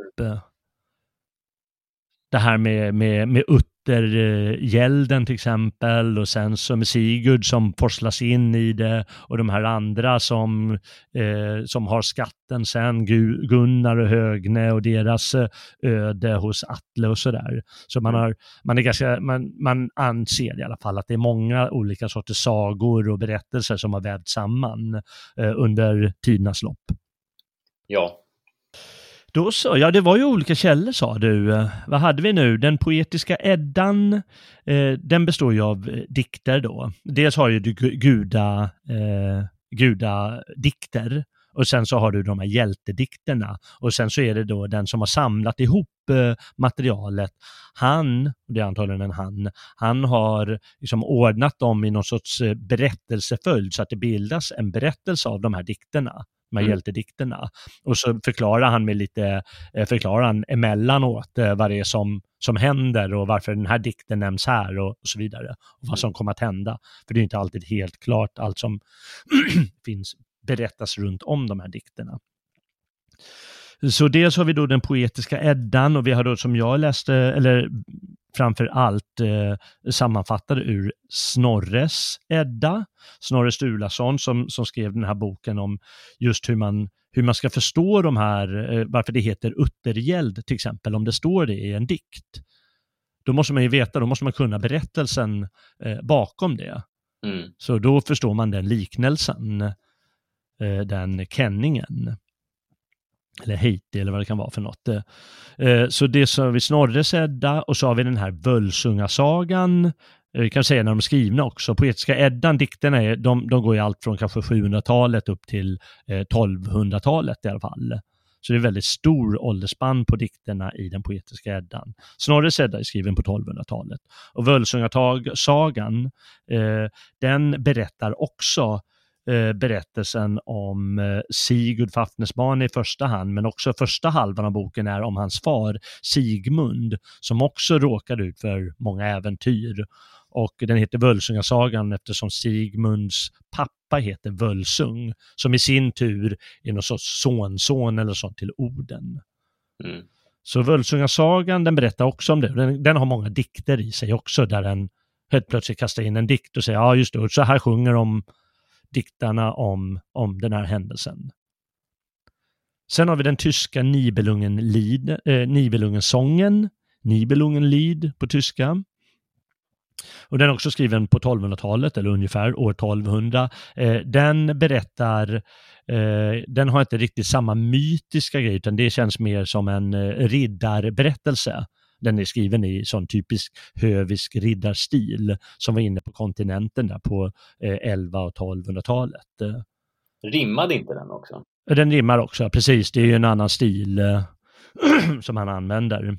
Det 2.31 2.39
här 2.39 2.59
med, 2.59 2.95
med, 2.95 3.29
med 3.29 3.45
Uttergälden 3.49 5.27
till 5.27 5.35
exempel 5.35 6.19
och 6.19 6.29
sen 6.29 6.57
så 6.57 6.77
med 6.77 6.89
Sigurd 6.89 7.51
som 7.51 7.73
forslas 7.79 8.23
in 8.23 8.55
i 8.55 8.73
det 8.73 9.05
och 9.29 9.39
de 9.39 9.49
här 9.49 9.63
andra 9.63 10.21
som, 10.21 10.71
eh, 11.15 11.65
som 11.67 11.87
har 11.87 12.03
skatten 12.03 12.67
sen, 12.67 13.07
Gunnar 13.49 13.97
och 13.97 14.09
Högne 14.09 14.73
och 14.73 14.83
deras 14.83 15.35
eh, 15.35 15.49
öde 15.83 16.35
hos 16.35 16.65
Atle 16.65 17.09
och 17.09 17.19
sådär. 17.19 17.63
Så 17.87 18.01
man, 18.01 18.15
mm. 18.15 18.23
har, 18.23 18.35
man, 18.65 18.79
är 18.79 18.83
ganska, 18.83 19.21
man, 19.21 19.63
man 19.63 19.91
anser 19.97 20.61
i 20.61 20.63
alla 20.63 20.77
fall 20.77 20.99
att 20.99 21.09
det 21.09 21.15
är 21.15 21.19
många 21.19 21.71
olika 21.71 22.09
sorters 22.09 22.37
sagor 22.37 23.09
och 23.09 23.19
berättelser 23.19 23.77
som 23.77 23.93
har 23.93 24.01
vävts 24.01 24.33
samman 24.33 24.95
eh, 25.37 25.53
under 25.57 26.13
tidernas 26.25 26.63
lopp. 26.63 26.85
Ja, 27.87 28.20
då 29.33 29.53
så, 29.53 29.77
ja 29.77 29.91
det 29.91 30.01
var 30.01 30.17
ju 30.17 30.25
olika 30.25 30.55
källor 30.55 30.93
sa 30.93 31.19
du. 31.19 31.55
Eh, 31.55 31.69
vad 31.87 32.01
hade 32.01 32.23
vi 32.23 32.33
nu? 32.33 32.57
Den 32.57 32.79
poetiska 32.79 33.37
Eddan, 33.41 34.13
eh, 34.67 34.93
den 34.99 35.27
består 35.27 35.53
ju 35.53 35.61
av 35.63 35.89
eh, 35.89 36.03
dikter 36.09 36.61
då. 36.61 36.93
Dels 37.05 37.37
har 37.37 37.49
ju 37.49 37.61
du 37.61 37.73
guda, 37.73 38.71
eh, 38.89 39.45
gudadikter 39.77 41.25
Och 41.55 41.69
sen 41.69 41.87
så 41.87 41.99
har 41.99 42.13
du 42.13 42.23
de 42.23 42.39
här 42.39 42.47
hjältedikterna. 42.47 43.59
Och 43.81 43.95
sen 43.95 44.11
så 44.11 44.21
är 44.21 44.35
det 44.35 44.45
då 44.45 44.67
den 44.67 44.87
som 44.87 45.01
har 45.01 45.07
samlat 45.07 45.61
ihop 45.61 45.89
eh, 46.11 46.35
materialet. 46.59 47.31
Han, 47.75 48.33
det 48.49 48.61
är 48.61 48.65
antagligen 48.65 49.01
en 49.01 49.11
han, 49.11 49.51
han 49.77 50.05
har 50.05 50.59
liksom 50.81 51.05
ordnat 51.05 51.59
dem 51.59 51.85
i 51.85 51.91
någon 51.91 52.05
sorts 52.05 52.41
eh, 52.41 52.55
berättelseföljd 52.55 53.75
så 53.75 53.83
att 53.83 53.89
det 53.91 53.97
bildas 53.97 54.53
en 54.59 54.71
berättelse 54.71 55.29
av 55.29 55.41
de 55.41 55.55
här 55.55 55.63
dikterna 55.63 56.25
här 56.57 56.63
mm. 56.63 56.71
hjältedikterna. 56.71 57.49
Och 57.85 57.99
så 57.99 58.21
förklarar 58.25 58.71
han 58.71 58.85
med 58.85 58.97
lite, 58.97 59.43
eh, 59.75 59.87
förklarar 59.87 60.27
han 60.27 60.45
emellanåt 60.49 61.39
eh, 61.39 61.55
vad 61.55 61.71
det 61.71 61.79
är 61.79 61.85
som, 61.85 62.21
som 62.39 62.57
händer 62.57 63.15
och 63.15 63.27
varför 63.27 63.55
den 63.55 63.67
här 63.67 63.79
dikten 63.79 64.19
nämns 64.19 64.47
här 64.47 64.79
och, 64.79 64.89
och 64.89 65.09
så 65.09 65.19
vidare. 65.19 65.49
Och 65.51 65.79
vad 65.81 65.89
mm. 65.89 65.97
som 65.97 66.13
kommer 66.13 66.31
att 66.31 66.41
hända. 66.41 66.79
För 67.07 67.15
det 67.15 67.21
är 67.21 67.23
inte 67.23 67.39
alltid 67.39 67.65
helt 67.65 68.01
klart 68.01 68.39
allt 68.39 68.59
som 68.59 68.81
finns 69.85 70.15
berättas 70.47 70.99
runt 70.99 71.23
om 71.23 71.47
de 71.47 71.61
här 71.61 71.69
dikterna. 71.69 72.19
Så 73.91 74.09
dels 74.09 74.37
har 74.37 74.45
vi 74.45 74.53
då 74.53 74.67
den 74.67 74.81
poetiska 74.81 75.43
Eddan 75.43 75.97
och 75.97 76.07
vi 76.07 76.13
har 76.13 76.25
då 76.25 76.37
som 76.37 76.57
jag 76.57 76.81
läste, 76.81 77.15
eller 77.15 77.69
framför 78.37 78.67
allt 78.67 79.21
eh, 79.21 79.91
sammanfattade 79.91 80.61
ur 80.61 80.93
Snorres 81.09 82.17
Edda, 82.29 82.85
Snorre 83.21 83.53
Sturlason 83.53 84.19
som, 84.19 84.49
som 84.49 84.67
skrev 84.67 84.93
den 84.93 85.05
här 85.05 85.15
boken 85.15 85.59
om 85.59 85.79
just 86.19 86.49
hur 86.49 86.57
man, 86.57 86.89
hur 87.13 87.23
man 87.23 87.35
ska 87.35 87.51
förstå 87.51 88.03
de 88.03 88.17
här, 88.17 88.73
eh, 88.73 88.85
varför 88.89 89.13
det 89.13 89.21
heter 89.21 89.63
uttergäld 89.63 90.47
till 90.47 90.55
exempel, 90.55 90.95
om 90.95 91.05
det 91.05 91.13
står 91.13 91.47
det 91.47 91.55
i 91.55 91.73
en 91.73 91.87
dikt. 91.87 92.43
Då 93.25 93.33
måste 93.33 93.53
man 93.53 93.63
ju 93.63 93.69
veta, 93.69 94.01
då 94.01 94.07
måste 94.07 94.25
man 94.25 94.33
kunna 94.33 94.59
berättelsen 94.59 95.49
eh, 95.85 96.03
bakom 96.03 96.57
det. 96.57 96.83
Mm. 97.27 97.53
Så 97.59 97.79
då 97.79 98.01
förstår 98.01 98.35
man 98.35 98.51
den 98.51 98.69
liknelsen, 98.69 99.61
eh, 100.61 100.81
den 100.87 101.27
kenningen 101.27 102.17
eller 103.45 103.57
Haiti 103.57 104.01
eller 104.01 104.13
vad 104.13 104.21
det 104.21 104.25
kan 104.25 104.39
vara 104.39 104.51
för 104.51 104.61
något. 104.61 104.89
Eh, 104.89 105.69
eh 105.69 105.89
så 105.89 106.07
det 106.07 106.27
som 106.27 106.53
vi 106.53 106.61
Snorres 106.61 107.15
Edda 107.15 107.63
och 107.63 107.77
så 107.77 107.87
har 107.87 107.95
vi 107.95 108.03
den 108.03 108.17
här 108.17 108.31
Völsungasagan. 108.31 109.85
Eh, 109.85 110.41
vi 110.41 110.51
kan 110.51 110.65
säga 110.65 110.83
när 110.83 110.91
de 110.91 110.99
är 110.99 111.03
skrivna 111.03 111.45
också. 111.45 111.75
Poetiska 111.75 112.19
Eddan, 112.19 112.59
dikterna, 112.59 113.03
är, 113.03 113.17
de, 113.17 113.49
de 113.49 113.63
går 113.63 113.75
ju 113.75 113.81
allt 113.81 114.05
från 114.05 114.17
kanske 114.17 114.41
700-talet 114.41 115.29
upp 115.29 115.47
till 115.47 115.79
eh, 116.09 116.21
1200-talet 116.21 117.39
i 117.45 117.49
alla 117.49 117.61
fall. 117.61 118.01
Så 118.41 118.53
det 118.53 118.59
är 118.59 118.61
väldigt 118.61 118.85
stor 118.85 119.43
åldersspann 119.43 120.05
på 120.05 120.17
dikterna 120.17 120.75
i 120.75 120.89
den 120.89 121.03
poetiska 121.03 121.57
Eddan. 121.57 121.95
Snorres 122.19 122.61
Edda 122.61 122.79
är 122.79 122.83
skriven 122.83 123.15
på 123.15 123.23
1200-talet. 123.23 124.01
Och 124.33 124.47
Völsungasagan, 124.47 126.05
eh, 126.51 126.91
den 127.21 127.63
berättar 127.63 128.23
också 128.23 128.63
Eh, 128.73 128.81
berättelsen 129.55 130.41
om 130.45 130.99
eh, 130.99 131.21
Sigurd 131.31 131.93
Fafnesbane 131.93 132.65
i 132.65 132.69
första 132.69 133.07
hand, 133.07 133.35
men 133.35 133.47
också 133.47 133.73
första 133.79 134.09
halvan 134.09 134.45
av 134.45 134.53
boken 134.53 134.87
är 134.87 135.03
om 135.03 135.17
hans 135.17 135.41
far 135.41 135.79
Sigmund, 136.03 136.97
som 137.21 137.43
också 137.43 137.79
råkade 137.79 138.25
ut 138.25 138.41
för 138.41 138.75
många 138.79 139.07
äventyr. 139.07 139.85
Och 140.33 140.55
den 140.59 140.77
heter 140.77 140.99
Völsungasagan 140.99 141.93
eftersom 141.93 142.31
Sigmunds 142.31 143.29
pappa 143.57 143.97
heter 143.97 144.31
Völsung, 144.31 145.13
som 145.37 145.55
i 145.55 145.59
sin 145.59 145.93
tur 145.93 146.37
är 146.63 146.73
någon 146.73 146.83
sorts 146.83 147.23
sonson 147.23 147.99
eller 147.99 148.15
sånt 148.15 148.37
till 148.37 148.51
Oden. 148.57 149.21
Mm. 149.85 150.03
Så 150.43 150.63
Völsungasagan, 150.63 151.65
den 151.65 151.75
berättar 151.75 152.05
också 152.05 152.33
om 152.33 152.41
det. 152.41 152.55
Den, 152.55 152.83
den, 152.83 152.97
har 152.97 153.07
många 153.07 153.29
dikter 153.29 153.81
i 153.81 153.93
sig 153.93 154.13
också, 154.13 154.47
där 154.47 154.63
den 154.63 154.89
helt 155.31 155.47
plötsligt 155.47 155.79
kastar 155.79 156.03
in 156.03 156.17
en 156.17 156.27
dikt 156.27 156.57
och 156.57 156.65
säger 156.65 156.79
ja 156.79 156.95
just 156.95 157.13
det, 157.13 157.29
så 157.31 157.43
här 157.43 157.59
sjunger 157.59 157.93
de 157.93 158.23
diktarna 158.95 159.53
om, 159.53 160.01
om 160.13 160.39
den 160.41 160.53
här 160.53 160.65
händelsen. 160.65 161.31
Sen 162.93 163.09
har 163.09 163.17
vi 163.17 163.23
den 163.23 163.37
tyska 163.37 163.83
Nibelungen-sången, 163.83 165.09
eh, 165.25 165.49
Nibelungen 165.49 166.03
Nibelungenlied 167.03 168.13
på 168.19 168.27
tyska. 168.27 168.85
Och 170.29 170.39
den 170.39 170.49
är 170.49 170.53
också 170.53 170.71
skriven 170.71 171.09
på 171.09 171.19
1200-talet, 171.19 171.97
eller 171.97 172.11
ungefär 172.11 172.59
år 172.59 172.71
1200. 172.71 173.51
Eh, 173.77 173.97
den 173.97 174.59
berättar, 174.59 175.35
eh, 175.89 176.43
den 176.47 176.69
har 176.69 176.81
inte 176.81 176.97
riktigt 176.97 177.27
samma 177.27 177.55
mytiska 177.55 178.41
grej, 178.41 178.55
utan 178.55 178.77
det 178.77 178.91
känns 178.91 179.19
mer 179.19 179.45
som 179.45 179.69
en 179.69 179.95
eh, 179.95 180.29
riddarberättelse. 180.29 181.67
Den 182.01 182.19
är 182.19 182.25
skriven 182.25 182.65
i 182.65 182.85
sån 182.85 183.07
typisk 183.07 183.53
hövisk 183.75 184.37
riddarstil 184.37 185.37
som 185.59 185.75
var 185.75 185.83
inne 185.83 186.01
på 186.01 186.13
kontinenten 186.13 186.87
där 186.87 186.99
på 186.99 187.33
11 187.61 188.21
och 188.21 188.33
1200-talet. 188.33 189.23
Rimmade 190.23 190.75
inte 190.75 190.95
den 190.95 191.11
också? 191.11 191.43
Den 191.71 191.91
rimmar 191.91 192.19
också, 192.19 192.51
precis. 192.51 192.93
Det 192.93 193.01
är 193.01 193.07
ju 193.07 193.15
en 193.15 193.25
annan 193.25 193.49
stil 193.49 194.01
som 195.23 195.37
han 195.37 195.49
använder. 195.49 196.19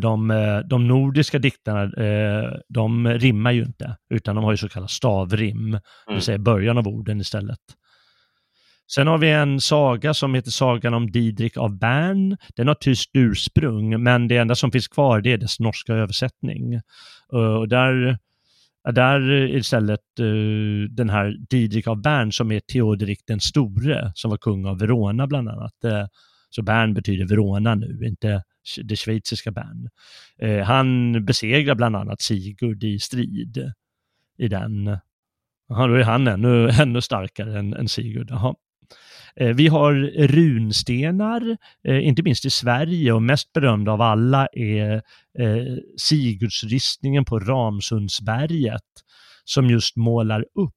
De, 0.00 0.28
de, 0.66 0.88
nordiska 0.88 1.38
diktarna, 1.38 1.90
de 2.68 3.08
rimmar 3.08 3.52
ju 3.52 3.62
inte, 3.62 3.96
utan 4.14 4.34
de 4.36 4.44
har 4.44 4.50
ju 4.50 4.56
så 4.56 4.68
kallat 4.68 4.90
stavrim, 4.90 5.66
mm. 5.66 5.80
det 6.06 6.12
vill 6.12 6.22
säga 6.22 6.38
början 6.38 6.78
av 6.78 6.88
orden 6.88 7.20
istället. 7.20 7.60
Sen 8.94 9.06
har 9.06 9.18
vi 9.18 9.30
en 9.30 9.60
saga 9.60 10.14
som 10.14 10.34
heter 10.34 10.50
Sagan 10.50 10.94
om 10.94 11.10
Didrik 11.10 11.56
av 11.56 11.78
Bern. 11.78 12.36
Den 12.56 12.68
har 12.68 12.74
tyskt 12.74 13.10
ursprung, 13.14 14.02
men 14.02 14.28
det 14.28 14.36
enda 14.36 14.54
som 14.54 14.72
finns 14.72 14.88
kvar 14.88 15.20
det 15.20 15.32
är 15.32 15.38
dess 15.38 15.60
norska 15.60 15.94
översättning. 15.94 16.74
Eh, 17.32 17.38
och 17.38 17.68
där, 17.68 18.18
där 18.92 19.30
istället 19.56 20.00
uh, 20.20 20.88
den 20.90 21.10
här 21.10 21.36
Didrik 21.50 21.86
av 21.86 22.02
Bern 22.02 22.32
som 22.32 22.52
är 22.52 22.60
Theoderik 22.60 23.20
den 23.26 23.40
store, 23.40 24.12
som 24.14 24.30
var 24.30 24.38
kung 24.38 24.66
av 24.66 24.78
Verona 24.78 25.26
bland 25.26 25.48
annat. 25.48 25.74
Uh, 25.84 26.06
så 26.50 26.62
Bern 26.62 26.94
betyder 26.94 27.24
Verona 27.24 27.74
nu, 27.74 28.00
inte 28.06 28.42
det 28.82 28.96
schweiziska 28.96 29.50
Bern. 29.50 29.88
Uh, 30.42 30.62
han 30.62 31.12
besegrar 31.24 31.74
bland 31.74 31.96
annat 31.96 32.20
Sigurd 32.20 32.84
i 32.84 32.98
strid 32.98 33.72
i 34.38 34.48
den. 34.48 34.88
Aha, 35.70 35.86
då 35.86 35.94
är 35.94 36.04
han 36.04 36.28
ännu, 36.28 36.68
ännu 36.80 37.00
starkare 37.00 37.58
än, 37.58 37.74
än 37.74 37.88
Sigurd. 37.88 38.30
Aha. 38.30 38.56
Eh, 39.36 39.54
vi 39.54 39.68
har 39.68 39.94
runstenar, 40.28 41.56
eh, 41.84 42.06
inte 42.08 42.22
minst 42.22 42.44
i 42.44 42.50
Sverige 42.50 43.12
och 43.12 43.22
mest 43.22 43.52
berömd 43.52 43.88
av 43.88 44.00
alla 44.00 44.48
är 44.52 44.94
eh, 45.38 45.76
Sigurdsristningen 45.96 47.24
på 47.24 47.38
Ramsundsberget 47.38 48.82
som 49.44 49.70
just 49.70 49.96
målar 49.96 50.44
upp 50.54 50.74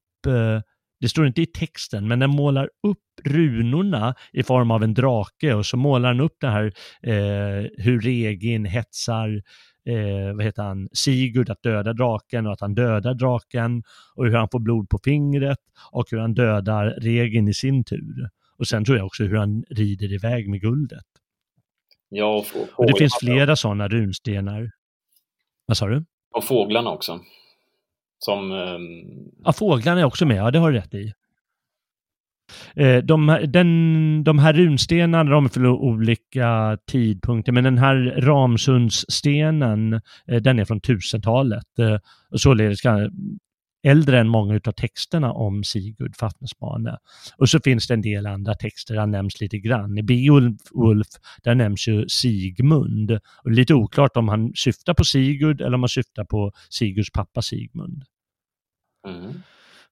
det 1.03 1.09
står 1.09 1.27
inte 1.27 1.41
i 1.41 1.45
texten, 1.45 2.07
men 2.07 2.19
den 2.19 2.29
målar 2.29 2.69
upp 2.87 2.99
runorna 3.23 4.15
i 4.33 4.43
form 4.43 4.71
av 4.71 4.83
en 4.83 4.93
drake 4.93 5.53
och 5.53 5.65
så 5.65 5.77
målar 5.77 6.09
den 6.09 6.21
upp 6.21 6.35
det 6.39 6.47
här 6.47 6.65
eh, 7.01 7.69
hur 7.77 8.01
Regin 8.01 8.65
hetsar 8.65 9.41
eh, 9.85 10.35
vad 10.35 10.43
heter 10.43 10.63
han, 10.63 10.89
Sigurd 10.93 11.49
att 11.49 11.63
döda 11.63 11.93
draken 11.93 12.47
och 12.47 12.53
att 12.53 12.61
han 12.61 12.75
dödar 12.75 13.13
draken 13.13 13.83
och 14.15 14.25
hur 14.25 14.35
han 14.35 14.47
får 14.51 14.59
blod 14.59 14.89
på 14.89 14.99
fingret 15.03 15.59
och 15.91 16.05
hur 16.11 16.17
han 16.17 16.33
dödar 16.33 16.85
Regin 16.85 17.47
i 17.47 17.53
sin 17.53 17.83
tur. 17.83 18.29
Och 18.57 18.67
sen 18.67 18.85
tror 18.85 18.97
jag 18.97 19.05
också 19.05 19.23
hur 19.23 19.35
han 19.35 19.63
rider 19.69 20.13
iväg 20.13 20.49
med 20.49 20.61
guldet. 20.61 21.05
Ja, 22.09 22.25
och, 22.25 22.61
och, 22.61 22.79
och 22.79 22.87
det 22.87 22.97
finns 22.97 23.17
flera 23.19 23.55
sådana 23.55 23.87
runstenar. 23.87 24.71
Vad 25.65 25.77
sa 25.77 25.87
du? 25.87 26.05
Och 26.35 26.43
fåglarna 26.43 26.89
också. 26.89 27.19
Som, 28.19 28.51
um... 28.51 29.31
Ja, 29.43 29.53
fåglarna 29.53 29.99
är 29.99 30.05
också 30.05 30.25
med, 30.25 30.37
ja 30.37 30.51
det 30.51 30.59
har 30.59 30.71
du 30.71 30.77
rätt 30.77 30.93
i. 30.93 31.13
Eh, 32.75 32.97
de, 32.97 33.39
den, 33.47 34.23
de 34.23 34.39
här 34.39 34.53
runstenarna 34.53 35.31
de 35.31 35.45
är 35.45 35.49
för 35.49 35.67
olika 35.67 36.77
tidpunkter, 36.91 37.51
men 37.51 37.63
den 37.63 37.77
här 37.77 37.95
Ramsundsstenen, 38.17 39.93
eh, 40.27 40.41
den 40.41 40.59
är 40.59 40.65
från 40.65 40.81
1000-talet. 40.81 41.79
Eh, 41.79 41.97
således 42.35 42.81
äldre 43.83 44.19
än 44.19 44.27
många 44.27 44.55
av 44.55 44.71
texterna 44.71 45.33
om 45.33 45.63
Sigurd 45.63 46.15
Fafnesbane. 46.15 46.97
Och 47.37 47.49
så 47.49 47.59
finns 47.59 47.87
det 47.87 47.93
en 47.93 48.01
del 48.01 48.27
andra 48.27 48.53
texter, 48.53 48.95
han 48.95 49.11
nämns 49.11 49.41
lite 49.41 49.57
grann. 49.57 49.97
I 49.97 50.03
Beowulf, 50.03 51.07
där 51.43 51.55
nämns 51.55 51.87
ju 51.87 52.05
Sigmund. 52.07 53.19
Och 53.43 53.51
lite 53.51 53.73
oklart 53.73 54.17
om 54.17 54.27
han 54.27 54.51
syftar 54.55 54.93
på 54.93 55.03
Sigurd 55.03 55.61
eller 55.61 55.75
om 55.75 55.83
han 55.83 55.89
syftar 55.89 56.25
på 56.25 56.51
Sigurds 56.69 57.11
pappa 57.11 57.41
Sigmund. 57.41 58.03
Mm. 59.07 59.33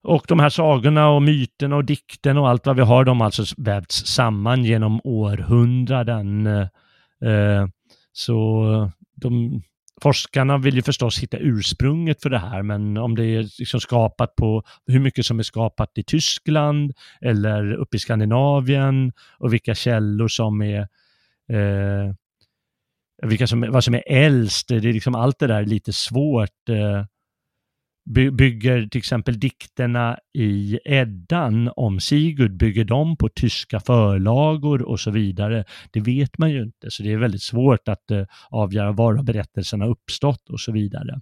Och 0.02 0.24
de 0.28 0.40
här 0.40 0.48
sagorna 0.48 1.08
och 1.08 1.22
myterna 1.22 1.76
och 1.76 1.84
dikten 1.84 2.38
och 2.38 2.48
allt 2.48 2.66
vad 2.66 2.76
vi 2.76 2.82
har, 2.82 3.04
de 3.04 3.20
har 3.20 3.24
alltså 3.26 3.44
vävts 3.56 4.06
samman 4.06 4.64
genom 4.64 5.00
århundraden. 5.04 6.46
Eh, 6.46 7.66
så 8.12 8.90
de, 9.14 9.62
forskarna 10.02 10.58
vill 10.58 10.74
ju 10.74 10.82
förstås 10.82 11.18
hitta 11.18 11.38
ursprunget 11.38 12.22
för 12.22 12.30
det 12.30 12.38
här, 12.38 12.62
men 12.62 12.96
om 12.96 13.14
det 13.14 13.24
är 13.24 13.42
liksom 13.58 13.80
skapat 13.80 14.36
på 14.36 14.62
hur 14.86 15.00
mycket 15.00 15.26
som 15.26 15.38
är 15.38 15.42
skapat 15.42 15.98
i 15.98 16.04
Tyskland 16.04 16.92
eller 17.20 17.72
uppe 17.72 17.96
i 17.96 18.00
Skandinavien 18.00 19.12
och 19.38 19.52
vilka 19.52 19.74
källor 19.74 20.28
som 20.28 20.62
är 20.62 20.80
eh, 21.48 22.14
vilka 23.22 23.46
som, 23.46 23.66
vad 23.70 23.84
som 23.84 23.94
är 23.94 24.02
äldst, 24.06 24.68
det 24.68 24.76
är 24.76 24.92
liksom 24.92 25.14
allt 25.14 25.38
det 25.38 25.46
där 25.46 25.62
är 25.62 25.66
lite 25.66 25.92
svårt. 25.92 26.68
Eh, 26.68 27.04
bygger 28.10 28.86
till 28.86 28.98
exempel 28.98 29.40
dikterna 29.40 30.18
i 30.34 30.78
Eddan 30.84 31.70
om 31.76 32.00
Sigurd, 32.00 32.56
bygger 32.56 32.84
de 32.84 33.16
på 33.16 33.28
tyska 33.28 33.80
förlagor 33.80 34.82
och 34.82 35.00
så 35.00 35.10
vidare? 35.10 35.64
Det 35.90 36.00
vet 36.00 36.38
man 36.38 36.50
ju 36.50 36.62
inte, 36.62 36.90
så 36.90 37.02
det 37.02 37.12
är 37.12 37.16
väldigt 37.16 37.42
svårt 37.42 37.88
att 37.88 38.10
uh, 38.10 38.24
avgöra 38.50 38.92
var 38.92 39.14
har 39.80 39.88
uppstått 39.88 40.50
och 40.50 40.60
så 40.60 40.72
vidare. 40.72 41.20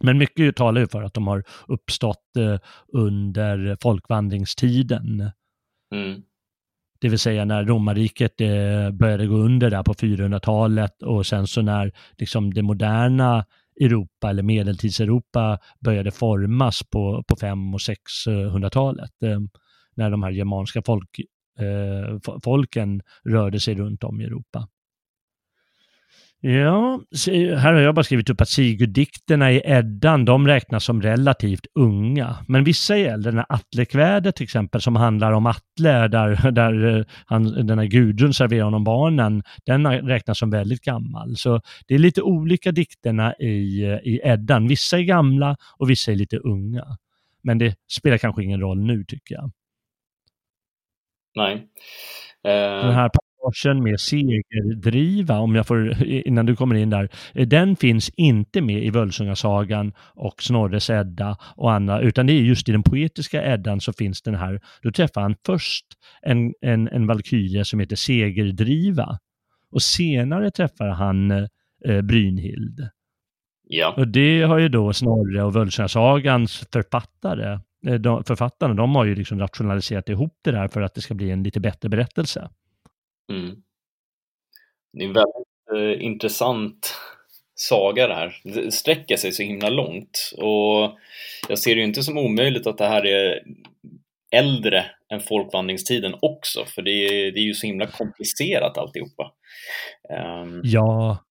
Men 0.00 0.18
mycket 0.18 0.56
talar 0.56 0.80
ju 0.80 0.86
för 0.86 1.02
att 1.02 1.14
de 1.14 1.26
har 1.26 1.44
uppstått 1.68 2.24
uh, 2.38 2.58
under 2.92 3.76
folkvandringstiden. 3.82 5.30
Mm. 5.94 6.22
Det 7.00 7.08
vill 7.08 7.18
säga 7.18 7.44
när 7.44 7.64
romarriket 7.64 8.40
eh, 8.40 8.90
började 8.92 9.26
gå 9.26 9.36
under 9.36 9.70
där 9.70 9.82
på 9.82 9.94
400-talet 9.94 11.02
och 11.02 11.26
sen 11.26 11.46
så 11.46 11.62
när 11.62 11.92
liksom 12.18 12.54
det 12.54 12.62
moderna 12.62 13.44
Europa 13.80 14.30
eller 14.30 14.42
medeltidseuropa 14.42 15.58
började 15.80 16.10
formas 16.10 16.82
på, 16.90 17.24
på 17.26 17.36
500 17.36 17.74
och 17.74 17.80
600-talet. 17.80 19.22
Eh, 19.22 19.40
när 19.94 20.10
de 20.10 20.22
här 20.22 20.30
germanska 20.30 20.82
folk, 20.86 21.20
eh, 21.58 22.34
folken 22.44 23.02
rörde 23.24 23.60
sig 23.60 23.74
runt 23.74 24.04
om 24.04 24.20
i 24.20 24.24
Europa. 24.24 24.68
Ja, 26.46 27.00
här 27.56 27.72
har 27.72 27.80
jag 27.80 27.94
bara 27.94 28.04
skrivit 28.04 28.30
upp 28.30 28.40
att 28.40 28.48
Sigurddikterna 28.48 29.52
i 29.52 29.62
Eddan, 29.64 30.24
de 30.24 30.46
räknas 30.46 30.84
som 30.84 31.02
relativt 31.02 31.66
unga. 31.74 32.36
Men 32.48 32.64
vissa 32.64 32.98
är 32.98 33.12
äldre, 33.12 33.30
den 33.30 33.38
här 33.38 33.46
Atlekvädet 33.48 34.36
till 34.36 34.44
exempel, 34.44 34.80
som 34.80 34.96
handlar 34.96 35.32
om 35.32 35.46
Atle, 35.46 36.08
där, 36.08 36.50
där 36.50 36.98
eh, 36.98 37.04
han, 37.26 37.66
den 37.66 37.78
här 37.78 37.86
Gudrun 37.86 38.34
serverar 38.34 38.64
honom 38.64 38.84
barnen, 38.84 39.42
den 39.66 39.86
räknas 39.86 40.38
som 40.38 40.50
väldigt 40.50 40.80
gammal. 40.80 41.36
Så 41.36 41.60
det 41.86 41.94
är 41.94 41.98
lite 41.98 42.22
olika 42.22 42.72
dikterna 42.72 43.34
i, 43.34 43.84
i 44.04 44.20
Eddan. 44.24 44.68
Vissa 44.68 44.98
är 44.98 45.02
gamla 45.02 45.56
och 45.78 45.90
vissa 45.90 46.12
är 46.12 46.16
lite 46.16 46.36
unga. 46.36 46.84
Men 47.42 47.58
det 47.58 47.76
spelar 47.90 48.18
kanske 48.18 48.42
ingen 48.42 48.60
roll 48.60 48.80
nu 48.80 49.04
tycker 49.04 49.34
jag. 49.34 49.50
Nej. 51.36 51.66
Den 52.42 52.94
här 52.94 53.08
passagen 53.44 53.82
med 53.82 54.00
segerdriva, 54.00 55.38
om 55.38 55.54
jag 55.54 55.66
får, 55.66 56.02
innan 56.04 56.46
du 56.46 56.56
kommer 56.56 56.74
in 56.74 56.90
där, 56.90 57.08
den 57.44 57.76
finns 57.76 58.10
inte 58.16 58.60
med 58.60 58.84
i 58.84 58.90
Völsungasagan 58.90 59.92
och 60.14 60.42
Snorres 60.42 60.90
Edda 60.90 61.36
och 61.56 61.72
andra, 61.72 62.00
utan 62.00 62.26
det 62.26 62.32
är 62.32 62.40
just 62.40 62.68
i 62.68 62.72
den 62.72 62.82
poetiska 62.82 63.52
Eddan 63.52 63.80
så 63.80 63.92
finns 63.92 64.22
den 64.22 64.34
här. 64.34 64.60
Då 64.82 64.92
träffar 64.92 65.20
han 65.20 65.34
först 65.46 65.86
en, 66.22 66.52
en, 66.60 66.88
en 66.88 67.06
valkyria 67.06 67.64
som 67.64 67.80
heter 67.80 67.96
Segerdriva 67.96 69.18
och 69.74 69.82
senare 69.82 70.50
träffar 70.50 70.88
han 70.88 71.30
eh, 71.30 72.02
Brynhild. 72.02 72.88
Ja. 73.68 73.94
Och 73.96 74.08
det 74.08 74.42
har 74.42 74.58
ju 74.58 74.68
då 74.68 74.92
Snorre 74.92 75.42
och 75.42 75.56
Völsungasagans 75.56 76.66
författare, 76.72 77.58
eh, 77.86 77.94
de, 77.94 78.24
författarna, 78.24 78.74
de 78.74 78.94
har 78.94 79.04
ju 79.04 79.14
liksom 79.14 79.38
rationaliserat 79.38 80.08
ihop 80.08 80.38
det 80.44 80.50
där 80.50 80.68
för 80.68 80.82
att 80.82 80.94
det 80.94 81.00
ska 81.00 81.14
bli 81.14 81.30
en 81.30 81.42
lite 81.42 81.60
bättre 81.60 81.88
berättelse. 81.88 82.48
Mm. 83.32 83.62
Det 84.92 85.04
är 85.04 85.08
en 85.08 85.12
väldigt 85.12 85.98
eh, 86.00 86.06
intressant 86.06 86.96
saga 87.54 88.06
det 88.06 88.14
här. 88.14 88.40
Det 88.44 88.72
sträcker 88.72 89.16
sig 89.16 89.32
så 89.32 89.42
himla 89.42 89.68
långt 89.68 90.32
och 90.36 90.98
jag 91.48 91.58
ser 91.58 91.74
det 91.74 91.80
ju 91.80 91.86
inte 91.86 92.02
som 92.02 92.18
omöjligt 92.18 92.66
att 92.66 92.78
det 92.78 92.86
här 92.86 93.06
är 93.06 93.42
äldre 94.34 94.86
än 95.12 95.20
folkvandringstiden 95.20 96.14
också, 96.22 96.64
för 96.64 96.82
det 96.82 96.90
är, 96.90 97.32
det 97.32 97.40
är 97.40 97.44
ju 97.44 97.54
så 97.54 97.66
himla 97.66 97.86
komplicerat 97.86 98.78
alltihopa. 98.78 99.32
Um... 100.42 100.60
Ja. 100.64 101.24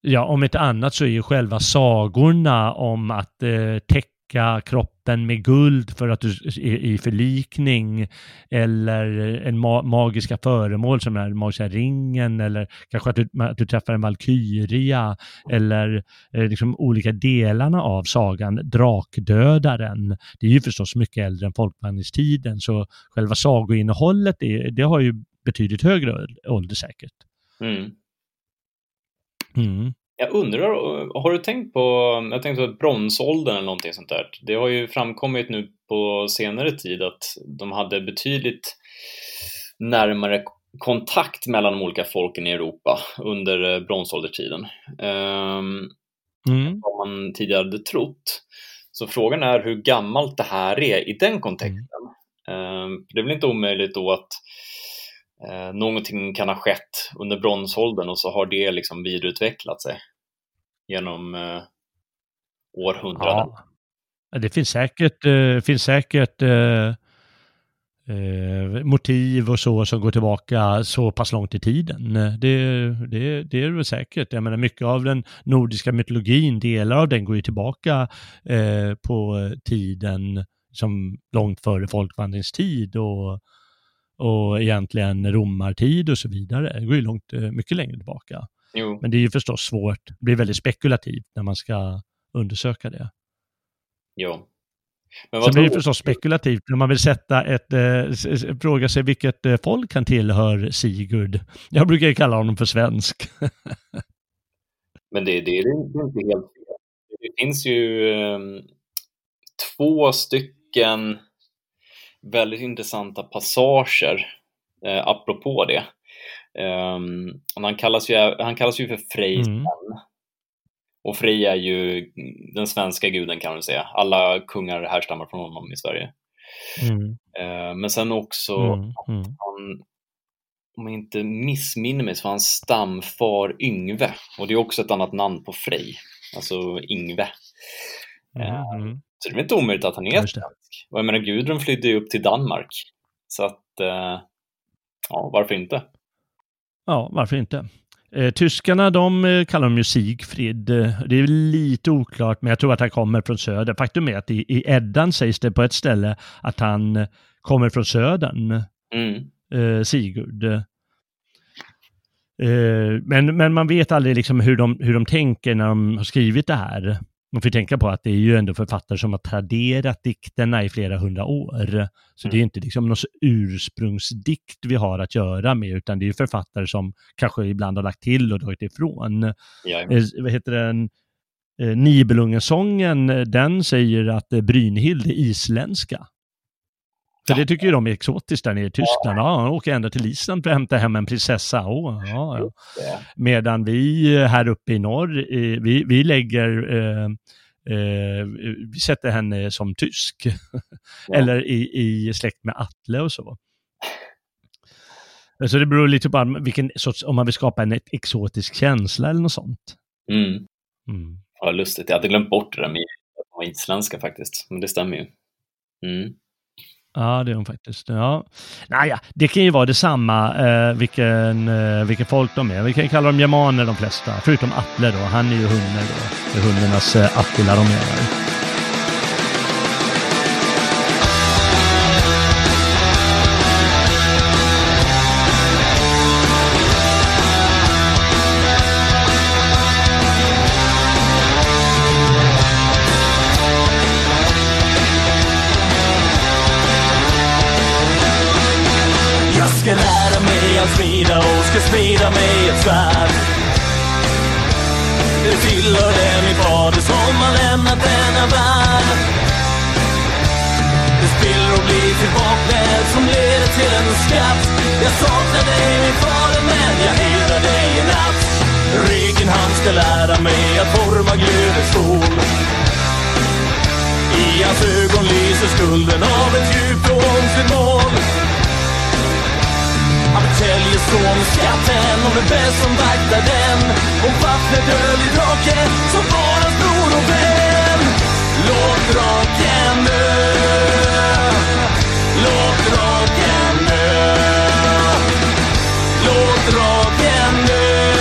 Ja, 0.00 0.24
om 0.24 0.42
ett 0.42 0.54
annat 0.54 0.94
så 0.94 1.04
är 1.04 1.08
ju 1.08 1.22
själva 1.22 1.60
sagorna 1.60 2.72
om 2.72 3.10
att 3.10 3.42
eh, 3.42 3.78
täcka 4.26 4.60
kroppen 4.60 5.26
med 5.26 5.44
guld 5.44 5.96
för 5.96 6.08
att 6.08 6.20
du 6.20 6.28
är 6.28 6.60
i 6.60 6.98
förlikning 6.98 8.08
eller 8.50 9.06
en 9.44 9.58
ma 9.58 9.82
magiska 9.82 10.38
föremål 10.42 11.00
som 11.00 11.16
är 11.16 11.34
magiska 11.34 11.68
ringen 11.68 12.40
eller 12.40 12.68
kanske 12.90 13.10
att 13.10 13.16
du, 13.16 13.28
att 13.40 13.58
du 13.58 13.66
träffar 13.66 13.94
en 13.94 14.00
valkyria 14.00 15.16
eller 15.50 16.04
eh, 16.32 16.48
liksom 16.48 16.76
olika 16.76 17.12
delarna 17.12 17.82
av 17.82 18.02
sagan, 18.02 18.60
drakdödaren. 18.64 20.16
Det 20.40 20.46
är 20.46 20.50
ju 20.50 20.60
förstås 20.60 20.96
mycket 20.96 21.26
äldre 21.26 21.46
än 21.46 21.52
folkvandringstiden 21.52 22.60
så 22.60 22.86
själva 23.10 23.34
sagoinnehållet 23.34 24.36
det, 24.38 24.70
det 24.70 24.82
har 24.82 25.00
ju 25.00 25.14
betydligt 25.44 25.82
högre 25.82 26.26
ålder 26.48 26.74
säkert. 26.74 27.12
Mm. 27.60 27.90
Mm. 29.56 29.94
Jag 30.16 30.30
undrar, 30.30 30.68
har 31.22 31.32
du 31.32 31.38
tänkt 31.38 31.72
på, 31.72 31.80
jag 32.30 32.42
tänkte 32.42 32.66
på 32.66 32.72
bronsåldern 32.72 33.56
eller 33.56 33.66
någonting 33.66 33.92
sånt 33.92 34.08
där. 34.08 34.30
Det 34.42 34.54
har 34.54 34.68
ju 34.68 34.88
framkommit 34.88 35.50
nu 35.50 35.68
på 35.88 36.26
senare 36.28 36.72
tid 36.72 37.02
att 37.02 37.22
de 37.58 37.72
hade 37.72 38.00
betydligt 38.00 38.76
närmare 39.78 40.42
kontakt 40.78 41.46
mellan 41.46 41.72
de 41.72 41.82
olika 41.82 42.04
folken 42.04 42.46
i 42.46 42.50
Europa 42.50 43.00
under 43.18 43.74
eh, 43.74 43.80
bronsåldertiden. 43.80 44.66
Um, 44.98 45.90
mm. 46.48 46.80
Vad 46.82 47.08
man 47.08 47.32
tidigare 47.34 47.64
hade 47.64 47.78
trott. 47.78 48.42
Så 48.90 49.06
frågan 49.06 49.42
är 49.42 49.64
hur 49.64 49.74
gammalt 49.82 50.36
det 50.36 50.42
här 50.42 50.80
är 50.80 51.08
i 51.08 51.12
den 51.20 51.40
kontexten. 51.40 51.78
Mm. 52.48 52.82
Um, 52.82 53.06
det 53.08 53.20
är 53.20 53.24
väl 53.24 53.34
inte 53.34 53.46
omöjligt 53.46 53.94
då 53.94 54.12
att 54.12 54.28
eh, 55.48 55.72
någonting 55.72 56.34
kan 56.34 56.48
ha 56.48 56.56
skett 56.56 57.10
under 57.18 57.40
bronsåldern 57.40 58.08
och 58.08 58.18
så 58.18 58.30
har 58.30 58.46
det 58.46 58.72
liksom 58.72 59.02
vidareutvecklat 59.02 59.82
sig 59.82 59.98
genom 60.88 61.34
eh, 61.34 61.62
århundraden. 62.76 63.52
Ja. 64.30 64.38
Det 64.38 64.50
finns 64.54 64.70
säkert, 64.70 65.24
eh, 65.24 65.60
finns 65.60 65.82
säkert 65.82 66.42
eh, 66.42 66.88
eh, 68.08 68.84
motiv 68.84 69.50
och 69.50 69.60
så 69.60 69.86
som 69.86 70.00
går 70.00 70.10
tillbaka 70.10 70.84
så 70.84 71.12
pass 71.12 71.32
långt 71.32 71.54
i 71.54 71.60
tiden. 71.60 72.14
Det, 72.14 72.96
det, 73.06 73.42
det 73.42 73.62
är 73.62 73.70
det 73.70 73.84
säkert. 73.84 74.32
Jag 74.32 74.42
menar 74.42 74.56
mycket 74.56 74.86
av 74.86 75.04
den 75.04 75.24
nordiska 75.44 75.92
mytologin, 75.92 76.60
delar 76.60 76.96
av 76.96 77.08
den 77.08 77.24
går 77.24 77.36
ju 77.36 77.42
tillbaka 77.42 78.08
eh, 78.44 78.94
på 79.08 79.50
tiden 79.64 80.44
som 80.72 81.18
långt 81.32 81.60
före 81.60 81.88
folkvandringstid 81.88 82.96
och 82.96 83.40
och 84.18 84.62
egentligen 84.62 85.32
romartid 85.32 86.10
och 86.10 86.18
så 86.18 86.28
vidare. 86.28 86.80
Det 86.80 86.86
går 86.86 86.94
ju 86.94 87.02
långt, 87.02 87.32
eh, 87.32 87.40
mycket 87.40 87.76
längre 87.76 87.96
tillbaka. 87.96 88.46
Jo. 88.74 88.98
Men 89.02 89.10
det 89.10 89.16
är 89.16 89.20
ju 89.20 89.30
förstås 89.30 89.60
svårt, 89.60 90.08
det 90.08 90.24
blir 90.24 90.36
väldigt 90.36 90.56
spekulativt 90.56 91.26
när 91.34 91.42
man 91.42 91.56
ska 91.56 92.00
undersöka 92.34 92.90
det. 92.90 93.10
Jo. 94.16 94.46
Men 95.30 95.42
Sen 95.42 95.52
blir 95.52 95.62
det 95.62 95.70
förstås 95.70 95.98
spekulativt 95.98 96.62
när 96.68 96.76
man 96.76 96.88
vill 96.88 96.98
sätta 96.98 97.44
ett, 97.44 97.72
eh, 97.72 98.56
fråga 98.60 98.88
sig 98.88 99.02
vilket 99.02 99.46
eh, 99.46 99.56
folk 99.64 99.94
han 99.94 100.04
tillhör 100.04 100.70
Sigurd. 100.70 101.40
Jag 101.70 101.86
brukar 101.86 102.12
kalla 102.12 102.36
honom 102.36 102.56
för 102.56 102.64
svensk. 102.64 103.22
Men 105.10 105.24
det, 105.24 105.40
det, 105.40 105.50
är 105.50 105.84
inte 105.84 105.98
helt 105.98 106.12
fel. 106.14 106.42
Det 107.20 107.42
finns 107.42 107.66
ju 107.66 108.10
eh, 108.10 108.38
två 109.76 110.12
stycken 110.12 111.18
väldigt 112.32 112.60
intressanta 112.60 113.22
passager 113.22 114.26
eh, 114.86 115.08
apropå 115.08 115.64
det. 115.64 115.84
Um, 116.62 117.40
han, 117.54 117.74
kallas 117.74 118.10
ju, 118.10 118.16
han 118.38 118.56
kallas 118.56 118.80
ju 118.80 118.88
för 118.88 118.98
Frejs 119.12 119.46
mm. 119.46 119.64
Och 121.04 121.16
Frej 121.16 121.46
är 121.46 121.54
ju 121.54 122.10
den 122.54 122.66
svenska 122.66 123.08
guden 123.08 123.40
kan 123.40 123.52
man 123.52 123.62
säga. 123.62 123.82
Alla 123.82 124.40
kungar 124.40 124.82
härstammar 124.82 125.26
från 125.26 125.40
honom 125.40 125.72
i 125.72 125.76
Sverige. 125.76 126.12
Mm. 126.82 127.02
Uh, 127.40 127.74
men 127.76 127.90
sen 127.90 128.12
också 128.12 128.56
mm. 128.56 128.92
Mm. 129.08 129.22
han, 129.38 129.82
om 130.76 130.86
jag 130.86 130.92
inte 130.92 131.24
missminner 131.24 132.04
mig 132.04 132.14
så 132.14 132.28
var 132.28 132.30
hans 132.30 132.46
stamfar 132.46 133.62
Yngve 133.62 134.14
och 134.38 134.46
det 134.46 134.54
är 134.54 134.58
också 134.58 134.82
ett 134.82 134.90
annat 134.90 135.12
namn 135.12 135.44
på 135.44 135.52
Frej, 135.52 135.96
alltså 136.36 136.80
Yngve. 136.90 137.28
Uh, 138.36 138.96
så 139.18 139.30
det 139.30 139.36
är 139.36 139.42
inte 139.42 139.54
omöjligt 139.54 139.84
att 139.84 139.96
han 139.96 140.06
är 140.06 140.10
svensk. 140.10 140.86
Och 140.90 140.98
jag 140.98 141.06
menar 141.06 141.18
Gudrun 141.18 141.60
flydde 141.60 141.88
ju 141.88 141.96
upp 141.96 142.10
till 142.10 142.22
Danmark. 142.22 142.68
Så 143.28 143.44
att, 143.44 143.64
uh, 143.80 144.20
ja, 145.08 145.30
varför 145.32 145.54
inte? 145.54 145.82
Ja, 146.86 147.08
varför 147.12 147.36
inte? 147.36 147.68
Eh, 148.12 148.30
tyskarna 148.30 148.90
de 148.90 149.24
eh, 149.24 149.44
kallar 149.44 149.66
honom 149.66 149.78
ju 149.78 149.84
Sigfrid. 149.84 150.70
Eh, 150.70 151.02
det 151.06 151.16
är 151.16 151.26
lite 151.26 151.90
oklart, 151.90 152.42
men 152.42 152.48
jag 152.48 152.58
tror 152.58 152.72
att 152.72 152.80
han 152.80 152.90
kommer 152.90 153.22
från 153.26 153.38
söder. 153.38 153.74
Faktum 153.78 154.08
är 154.08 154.16
att 154.16 154.30
i, 154.30 154.44
i 154.48 154.62
Eddan 154.66 155.12
sägs 155.12 155.38
det 155.38 155.50
på 155.50 155.62
ett 155.62 155.72
ställe 155.72 156.16
att 156.40 156.60
han 156.60 156.96
eh, 156.96 157.08
kommer 157.40 157.70
från 157.70 157.84
södern, 157.84 158.62
mm. 158.94 159.24
eh, 159.54 159.82
Sigurd. 159.82 160.44
Eh, 160.44 160.60
men, 163.02 163.36
men 163.36 163.52
man 163.52 163.66
vet 163.66 163.92
aldrig 163.92 164.16
liksom 164.16 164.40
hur, 164.40 164.56
de, 164.56 164.78
hur 164.80 164.94
de 164.94 165.06
tänker 165.06 165.54
när 165.54 165.66
de 165.66 165.96
har 165.96 166.04
skrivit 166.04 166.46
det 166.46 166.54
här 166.54 166.98
man 167.36 167.42
får 167.42 167.50
tänka 167.50 167.78
på 167.78 167.88
att 167.88 168.02
det 168.02 168.10
är 168.10 168.14
ju 168.14 168.36
ändå 168.36 168.54
författare 168.54 168.98
som 168.98 169.12
har 169.12 169.18
traderat 169.18 170.02
dikterna 170.02 170.64
i 170.64 170.68
flera 170.68 170.98
hundra 170.98 171.24
år. 171.24 171.88
Så 172.14 172.28
mm. 172.28 172.32
det 172.32 172.38
är 172.38 172.42
inte 172.42 172.60
liksom 172.60 172.88
någon 172.88 172.96
ursprungsdikt 173.20 174.58
vi 174.66 174.74
har 174.74 174.98
att 174.98 175.14
göra 175.14 175.54
med, 175.54 175.76
utan 175.76 175.98
det 175.98 176.08
är 176.08 176.12
författare 176.12 176.66
som 176.66 176.92
kanske 177.16 177.46
ibland 177.46 177.78
har 177.78 177.82
lagt 177.82 178.02
till 178.02 178.32
och 178.32 178.38
dragit 178.38 178.62
ifrån. 178.62 179.32
Ja. 179.64 179.80
Eh, 179.80 180.02
vad 180.22 180.32
heter 180.32 180.52
den? 180.52 180.88
eh, 181.62 181.76
Nibelungensången, 181.76 183.06
den 183.26 183.64
säger 183.64 184.06
att 184.06 184.32
eh, 184.32 184.40
Brynhild 184.40 185.06
är 185.06 185.12
isländska. 185.12 186.06
För 187.28 187.34
det 187.34 187.46
tycker 187.46 187.66
ju 187.66 187.72
de 187.72 187.86
är 187.86 187.90
exotiskt 187.90 188.44
där 188.44 188.54
nere 188.54 188.66
i 188.66 188.70
Tyskland. 188.70 189.18
Ja, 189.18 189.40
han 189.40 189.48
åker 189.48 189.72
ända 189.72 189.90
till 189.90 190.06
Island 190.06 190.42
för 190.42 190.50
att 190.50 190.54
hämta 190.54 190.76
hem 190.76 190.96
en 190.96 191.06
prinsessa. 191.06 191.60
Oh, 191.60 192.02
ja, 192.08 192.38
ja. 192.38 192.50
Medan 193.16 193.64
vi 193.64 194.18
här 194.26 194.48
uppe 194.48 194.72
i 194.72 194.78
norr, 194.78 195.26
vi, 195.60 195.84
vi 195.84 196.04
lägger 196.04 196.74
eh, 196.74 197.08
Eh, 197.70 198.26
vi 198.72 198.80
sätter 198.80 199.10
henne 199.10 199.50
som 199.50 199.74
tysk. 199.74 200.26
Ja. 201.08 201.14
Eller 201.14 201.46
i, 201.46 201.70
i 201.72 202.14
släkt 202.14 202.44
med 202.44 202.54
Atle 202.56 203.00
och 203.00 203.12
så. 203.12 203.36
Så 205.48 205.58
det 205.58 205.66
beror 205.66 205.88
lite 205.88 206.10
på 206.10 206.38
vilken 206.40 206.70
sorts, 206.76 207.04
om 207.04 207.16
man 207.16 207.26
vill 207.26 207.32
skapa 207.32 207.62
en 207.62 207.80
exotisk 207.92 208.54
känsla 208.54 209.10
eller 209.10 209.20
något 209.20 209.32
sånt. 209.32 209.76
Mm. 210.12 210.46
Mm. 210.88 211.18
Ja, 211.40 211.50
lustigt. 211.50 211.88
Jag 211.88 211.96
hade 211.96 212.08
glömt 212.08 212.30
bort 212.30 212.56
det 212.56 212.62
där 212.62 212.68
med 212.68 212.82
isländska 213.48 214.00
faktiskt, 214.00 214.46
men 214.50 214.60
det 214.60 214.68
stämmer 214.68 214.96
ju. 214.96 215.06
Mm. 215.86 216.14
Ja, 216.96 217.22
det 217.24 217.30
är 217.30 217.34
de 217.34 217.44
faktiskt. 217.44 217.88
Ja. 217.88 218.24
Naja, 218.68 219.00
det 219.14 219.28
kan 219.28 219.42
ju 219.42 219.50
vara 219.50 219.66
detsamma 219.66 220.34
eh, 220.34 220.72
vilken, 220.72 221.48
eh, 221.48 221.84
vilken 221.84 222.06
folk 222.06 222.34
de 222.34 222.50
är. 222.50 222.62
Vi 222.62 222.72
kan 222.72 222.82
ju 222.82 222.88
kalla 222.88 223.06
dem 223.06 223.20
germaner 223.20 223.66
de 223.66 223.76
flesta, 223.76 224.12
förutom 224.22 224.52
Atle 224.52 224.90
då. 224.90 224.98
Han 224.98 225.26
är 225.26 225.36
ju 225.36 225.46
hunden 225.46 225.86
då. 225.88 226.16
Det 226.32 226.38
är 226.38 226.42
hunnernas 226.42 226.96
eh, 226.96 227.18
Attila 227.18 227.54
de 227.54 227.64
menar. 227.64 228.25
Skatt. 264.04 264.42
Jag 264.84 264.92
saknar 265.02 265.44
dig 265.52 265.68
min 265.84 265.96
fader 266.04 266.42
men 266.50 266.72
jag 266.86 266.94
hedrar 267.02 267.40
dig 267.48 267.66
i 267.80 267.82
natt. 267.92 268.20
Reken 268.88 269.28
han 269.28 269.50
ska 269.60 269.70
lära 269.72 270.20
mig 270.20 270.58
att 270.62 270.70
forma 270.78 271.12
glödens 271.22 271.70
sol. 271.72 272.14
I 274.24 274.42
hans 274.42 274.62
ögon 274.64 275.04
lyser 275.04 275.48
skulden 275.56 276.02
av 276.02 276.30
ett 276.38 276.48
djupt 276.54 276.90
och 276.90 276.96
ångsligt 276.96 277.50
mål. 277.54 277.92
Han 280.14 280.22
förtäljer 280.22 280.80
så 280.90 280.96
om 281.12 281.20
skatten, 281.32 281.98
om 282.06 282.12
det 282.14 282.26
bäst 282.34 282.62
som 282.62 282.72
vaktar 282.76 283.22
den. 283.32 283.58
Om 284.06 284.14
vattnet 284.22 284.64
döljer 284.70 285.12
draken 285.16 285.70
som 285.92 286.04
var 286.12 286.38
hans 286.42 286.56
bror 286.60 286.90
och 286.98 287.08
vän. 287.10 287.80
Låt 288.48 288.82
draken 288.92 289.84
dö. 289.84 290.36
Låt 292.24 292.58
draken 292.70 292.95
Låt 296.16 296.52
draken 296.52 297.46
dö. 297.46 297.92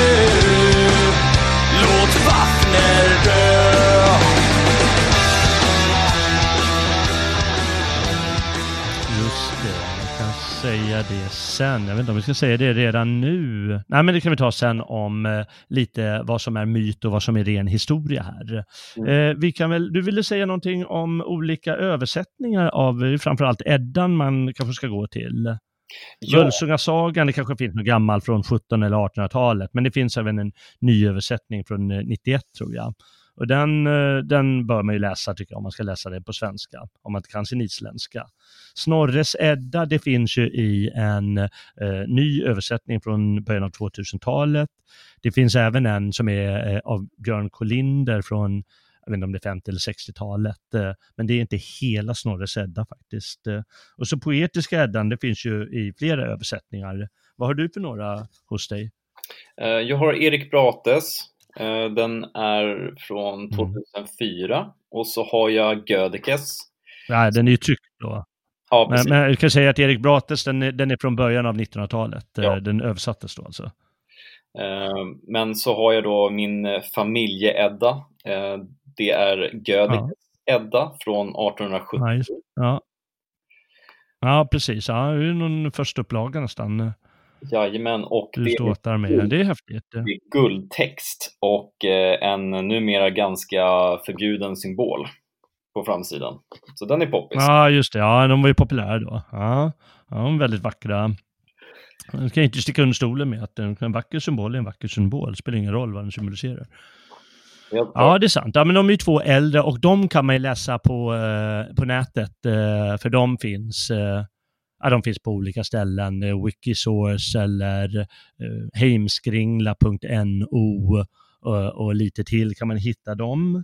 Låt 1.82 2.10
Fafner 2.10 3.25
dö. 3.25 3.56
säga 10.65 10.97
det 10.97 11.30
sen. 11.30 11.88
Jag 11.88 11.95
vet 11.95 11.99
inte 11.99 12.12
om 12.12 12.15
vi 12.15 12.21
ska 12.21 12.34
säga 12.34 12.58
det 12.58 12.73
redan 12.73 13.21
nu. 13.21 13.67
Nej, 13.88 14.04
men 14.04 14.15
det 14.15 14.21
kan 14.21 14.32
vi 14.32 14.38
ta 14.38 14.51
sen 14.51 14.82
om 14.82 15.25
eh, 15.25 15.45
lite 15.67 16.21
vad 16.23 16.41
som 16.41 16.58
är 16.58 16.65
myt 16.65 17.06
och 17.06 17.12
vad 17.12 17.23
som 17.23 17.38
är 17.38 17.43
ren 17.43 17.67
historia 17.67 18.23
här. 18.23 18.63
Mm. 18.97 19.30
Eh, 19.30 19.36
vi 19.38 19.51
kan 19.51 19.69
väl, 19.69 19.93
du 19.93 20.01
ville 20.01 20.23
säga 20.23 20.45
någonting 20.45 20.86
om 20.86 21.21
olika 21.21 21.75
översättningar 21.75 22.67
av 22.67 23.06
eh, 23.06 23.17
framförallt 23.17 23.62
Eddan 23.65 24.15
man 24.15 24.54
kanske 24.54 24.73
ska 24.73 24.88
gå 24.88 25.08
till. 25.08 25.58
Ja. 26.19 26.39
Völsungasagan, 26.39 27.28
det 27.28 27.34
kanske 27.34 27.58
finns 27.58 27.76
något 27.76 27.86
gammalt 27.86 28.26
från 28.26 28.39
1700 28.39 28.88
eller 28.88 28.98
1800-talet, 28.98 29.69
men 29.74 29.84
det 29.84 29.91
finns 29.91 30.17
även 30.17 30.39
en 30.39 30.52
ny 30.80 31.08
översättning 31.08 31.65
från 31.65 31.91
eh, 31.91 32.04
91 32.04 32.41
tror 32.58 32.76
jag. 32.76 32.93
Och 33.38 33.48
den, 33.48 33.88
eh, 33.88 34.17
den 34.17 34.67
bör 34.67 34.84
man 34.84 34.95
ju 34.95 35.00
läsa 35.00 35.34
tycker 35.34 35.54
jag, 35.54 35.58
om 35.58 35.63
man 35.63 35.71
ska 35.71 35.84
läsa 35.84 36.10
det 36.10 36.21
på 36.21 36.34
svenska, 36.34 36.80
om 37.02 37.12
man 37.12 37.19
inte 37.19 37.30
kan 37.30 37.45
sin 37.45 37.62
isländska. 37.62 38.26
Snorres 38.74 39.36
Edda, 39.39 39.86
det 39.86 40.00
finns 40.00 40.38
ju 40.38 40.48
i 40.48 40.91
en 40.95 41.38
eh, 41.38 41.50
ny 42.08 42.43
översättning 42.43 43.02
från 43.02 43.43
början 43.43 43.63
av 43.63 43.71
2000-talet. 43.71 44.69
Det 45.21 45.32
finns 45.32 45.56
även 45.56 45.86
en 45.86 46.13
som 46.13 46.30
är 46.30 46.74
eh, 46.74 46.80
av 46.80 47.08
Björn 47.17 47.50
Kolinder 47.50 48.21
från 48.21 48.63
jag 49.06 49.12
vet 49.12 49.18
inte 49.18 49.26
om 49.26 49.32
det 49.32 49.38
är 49.38 49.50
50 49.50 49.70
eller 49.70 49.80
60-talet, 49.80 50.74
eh, 50.76 50.91
men 51.18 51.28
det 51.28 51.34
är 51.34 51.41
inte 51.41 51.60
hela 51.82 52.13
Snorres 52.13 52.58
Edda 52.58 52.86
faktiskt. 52.86 53.48
Eh. 53.48 53.62
Och 53.98 54.08
så 54.08 54.20
poetiska 54.20 54.84
Eddan, 54.84 55.10
det 55.10 55.18
finns 55.22 55.46
ju 55.46 55.63
i 55.63 55.94
flera 56.00 56.26
översättningar. 56.26 57.10
Vad 57.36 57.50
har 57.50 57.54
du 57.54 57.70
för 57.70 57.80
några 57.80 58.28
hos 58.50 58.68
dig? 58.68 58.91
Eh, 59.62 59.68
jag 59.68 59.98
har 59.98 60.13
Erik 60.13 60.52
Brates, 60.52 61.20
den 61.96 62.24
är 62.24 62.94
från 62.98 63.52
2004 63.52 64.58
mm. 64.58 64.70
och 64.91 65.08
så 65.08 65.24
har 65.24 65.50
jag 65.50 65.89
Gödekes. 65.89 66.58
Nej, 67.10 67.32
den 67.32 67.48
är 67.48 67.52
ju 67.52 67.58
tryckt 67.58 68.00
då. 68.00 68.26
Ja, 68.70 68.88
men, 68.89 69.10
men 69.10 69.30
jag 69.30 69.39
kan 69.39 69.50
säga 69.50 69.70
att 69.70 69.80
Erik 69.80 70.00
Brates, 70.00 70.44
den 70.44 70.63
är, 70.63 70.72
den 70.72 70.91
är 70.91 70.98
från 71.02 71.15
början 71.15 71.46
av 71.46 71.56
1900-talet. 71.56 72.28
Ja. 72.38 72.60
Den 72.60 72.82
översattes 72.82 73.36
då 73.36 73.46
alltså. 73.46 73.72
Men 75.28 75.56
så 75.56 75.76
har 75.76 75.94
jag 75.94 76.04
då 76.04 76.30
min 76.30 76.82
familjeedda. 76.96 78.06
Det 78.98 79.12
är 79.12 79.38
Gödekes 79.70 80.12
ja. 80.46 80.56
Edda 80.56 80.96
från 81.00 81.28
1870. 81.28 82.00
Ja, 82.00 82.36
ja. 82.56 82.82
ja, 84.20 84.48
precis. 84.52 84.88
Ja, 84.88 85.12
det 85.12 85.26
är 85.26 85.34
någon 85.34 85.72
första 85.72 86.02
upplaga 86.02 86.40
nästan. 86.40 86.94
Jajamän, 87.52 88.04
och 88.04 88.30
du 88.34 88.44
det, 88.44 88.84
där 88.84 88.98
med. 88.98 89.30
det 89.30 89.40
är 89.40 89.44
häftigt. 89.44 89.84
Det 89.92 89.98
är 90.00 90.32
guldtext 90.32 91.38
och 91.40 91.86
eh, 91.86 92.32
en 92.32 92.52
numera 92.52 93.10
ganska 93.10 93.62
förbjuden 94.06 94.56
symbol 94.56 95.08
på 95.74 95.84
framsidan. 95.86 96.40
Så 96.76 96.86
den 96.86 97.02
är 97.02 97.06
poppis. 97.06 97.38
Ja, 97.48 97.70
just 97.70 97.94
det. 97.94 98.00
Ja, 98.00 98.28
de 98.28 98.42
var 98.42 98.48
ju 98.48 98.54
populära 98.54 99.00
då. 99.00 99.22
Ja, 99.32 99.72
ja 100.10 100.16
de 100.16 100.36
är 100.36 100.40
väldigt 100.40 100.64
vackra. 100.64 101.12
Man 102.14 102.30
ska 102.30 102.42
inte 102.42 102.62
sticka 102.62 102.82
under 102.82 102.94
stolen 102.94 103.30
med 103.30 103.44
att 103.44 103.60
en 103.60 103.92
vacker 103.92 104.20
symbol 104.20 104.56
är 104.56 104.60
en 104.60 104.66
vacker 104.66 104.88
symbol. 104.88 105.32
Det 105.32 105.38
spelar 105.38 105.58
ingen 105.58 105.74
roll 105.74 105.94
vad 105.94 106.04
den 106.04 106.12
symboliserar. 106.12 106.68
Ja, 107.94 108.18
det 108.18 108.26
är 108.26 108.28
sant. 108.28 108.56
Ja, 108.56 108.66
men 108.66 108.76
de 108.76 108.88
är 108.88 108.92
ju 108.92 108.98
två 108.98 109.22
äldre 109.22 109.62
och 109.62 109.80
de 109.80 110.08
kan 110.08 110.26
man 110.26 110.36
ju 110.36 110.40
läsa 110.40 110.80
på, 110.80 111.14
eh, 111.14 111.76
på 111.76 111.86
nätet, 111.86 112.46
eh, 112.46 112.98
för 113.02 113.10
de 113.10 113.38
finns, 113.38 113.92
eh, 113.92 114.26
ja, 114.84 114.90
de 114.90 115.04
finns 115.04 115.20
på 115.20 115.32
olika 115.32 115.64
ställen. 115.64 116.24
Eh, 116.24 116.46
Wikisource 116.46 117.40
eller 117.40 118.00
eh, 118.00 118.06
heimskringla.no 118.74 121.06
och, 121.42 121.86
och, 121.86 121.96
lite 121.96 122.24
till 122.24 122.56
kan 122.56 122.68
man 122.68 122.78
hitta 122.78 123.16
dem. 123.16 123.64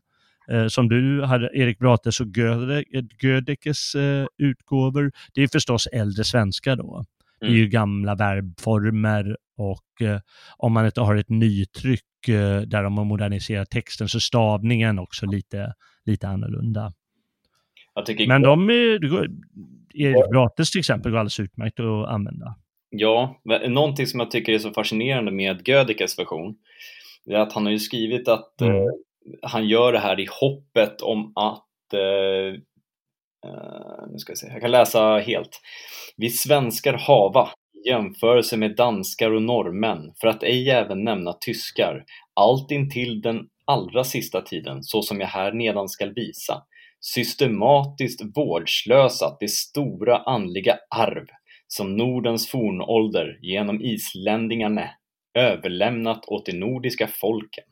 Eh, 0.52 0.68
som 0.68 0.90
du 0.90 1.24
hade, 1.24 1.50
Erik 1.54 1.80
Brates 1.80 2.20
och 2.20 2.28
Gödekes 3.22 3.96
eh, 3.96 4.26
utgåvor. 4.38 5.12
Det 5.34 5.42
är 5.42 5.48
förstås 5.48 5.88
äldre 5.88 6.24
svenska 6.24 6.76
då. 6.76 7.06
Det 7.40 7.48
är 7.48 7.52
ju 7.52 7.60
mm. 7.60 7.70
gamla 7.70 8.16
verbformer 8.16 9.38
och 9.58 10.08
eh, 10.08 10.20
om 10.58 10.74
man 10.74 10.86
inte 10.86 11.02
har 11.02 11.16
ett 11.16 11.30
nytryck 11.30 12.02
eh, 12.02 12.11
där 12.28 12.84
de 12.84 12.98
har 12.98 13.06
moderniserat 13.06 13.70
texten 13.70 14.10
så 14.10 14.20
stavningen 14.20 15.00
också 15.00 15.26
lite, 15.26 15.74
lite 16.06 16.28
annorlunda. 16.28 16.94
Men 18.28 18.42
de 18.42 18.70
är, 18.70 19.00
Erik 19.94 20.30
Brates 20.32 20.72
till 20.72 20.80
exempel 20.80 21.12
går 21.12 21.20
alldeles 21.20 21.40
utmärkt 21.40 21.80
att 21.80 22.08
använda. 22.08 22.56
Ja, 22.90 23.42
någonting 23.68 24.08
som 24.08 24.20
jag 24.20 24.32
tycker 24.32 24.54
är 24.54 24.60
så 24.60 24.72
fascinerande 24.72 25.32
med 25.32 25.68
Gödekes 25.68 26.20
version 26.20 26.56
är 27.26 27.36
att 27.36 27.54
han 27.54 27.66
har 27.66 27.72
ju 27.72 27.80
skrivit 27.80 28.28
att 28.28 28.62
mm. 28.62 28.76
eh, 28.76 28.84
han 29.42 29.68
gör 29.68 29.94
det 29.94 30.00
här 30.00 30.20
i 30.20 30.28
hoppet 30.42 31.02
om 31.02 31.34
att 31.36 31.94
eh, 31.94 32.62
Uh, 33.46 34.12
nu 34.12 34.18
ska 34.18 34.32
jag 34.32 34.38
se, 34.38 34.48
jag 34.48 34.62
kan 34.62 34.72
läsa 34.72 35.18
helt. 35.18 35.62
Vi 36.18 36.30
svenskar 36.30 36.94
hava, 36.94 37.50
jämförelse 37.88 38.58
med 38.58 38.76
danskar 38.76 39.32
och 39.32 39.42
norrmän, 39.42 40.14
för 40.22 40.28
att 40.28 40.44
ej 40.44 40.70
även 40.70 41.04
nämna 41.04 41.34
tyskar, 41.34 42.04
allt 42.34 42.72
intill 42.72 43.22
den 43.22 43.48
allra 43.66 44.04
sista 44.04 44.42
tiden, 44.42 44.84
så 44.84 45.02
som 45.02 45.20
jag 45.20 45.28
här 45.28 45.52
nedan 45.52 45.90
skall 45.90 46.14
visa, 46.14 46.64
systematiskt 47.00 48.22
vårdslösat 48.36 49.38
det 49.40 49.50
stora 49.50 50.18
andliga 50.18 50.78
arv 50.96 51.26
som 51.68 51.98
Nordens 51.98 52.50
fornålder 52.50 53.40
genom 53.42 53.82
islänningarna 53.82 54.90
överlämnat 55.34 56.26
åt 56.26 56.46
de 56.46 56.54
nordiska 56.54 57.08
folken. 57.08 57.64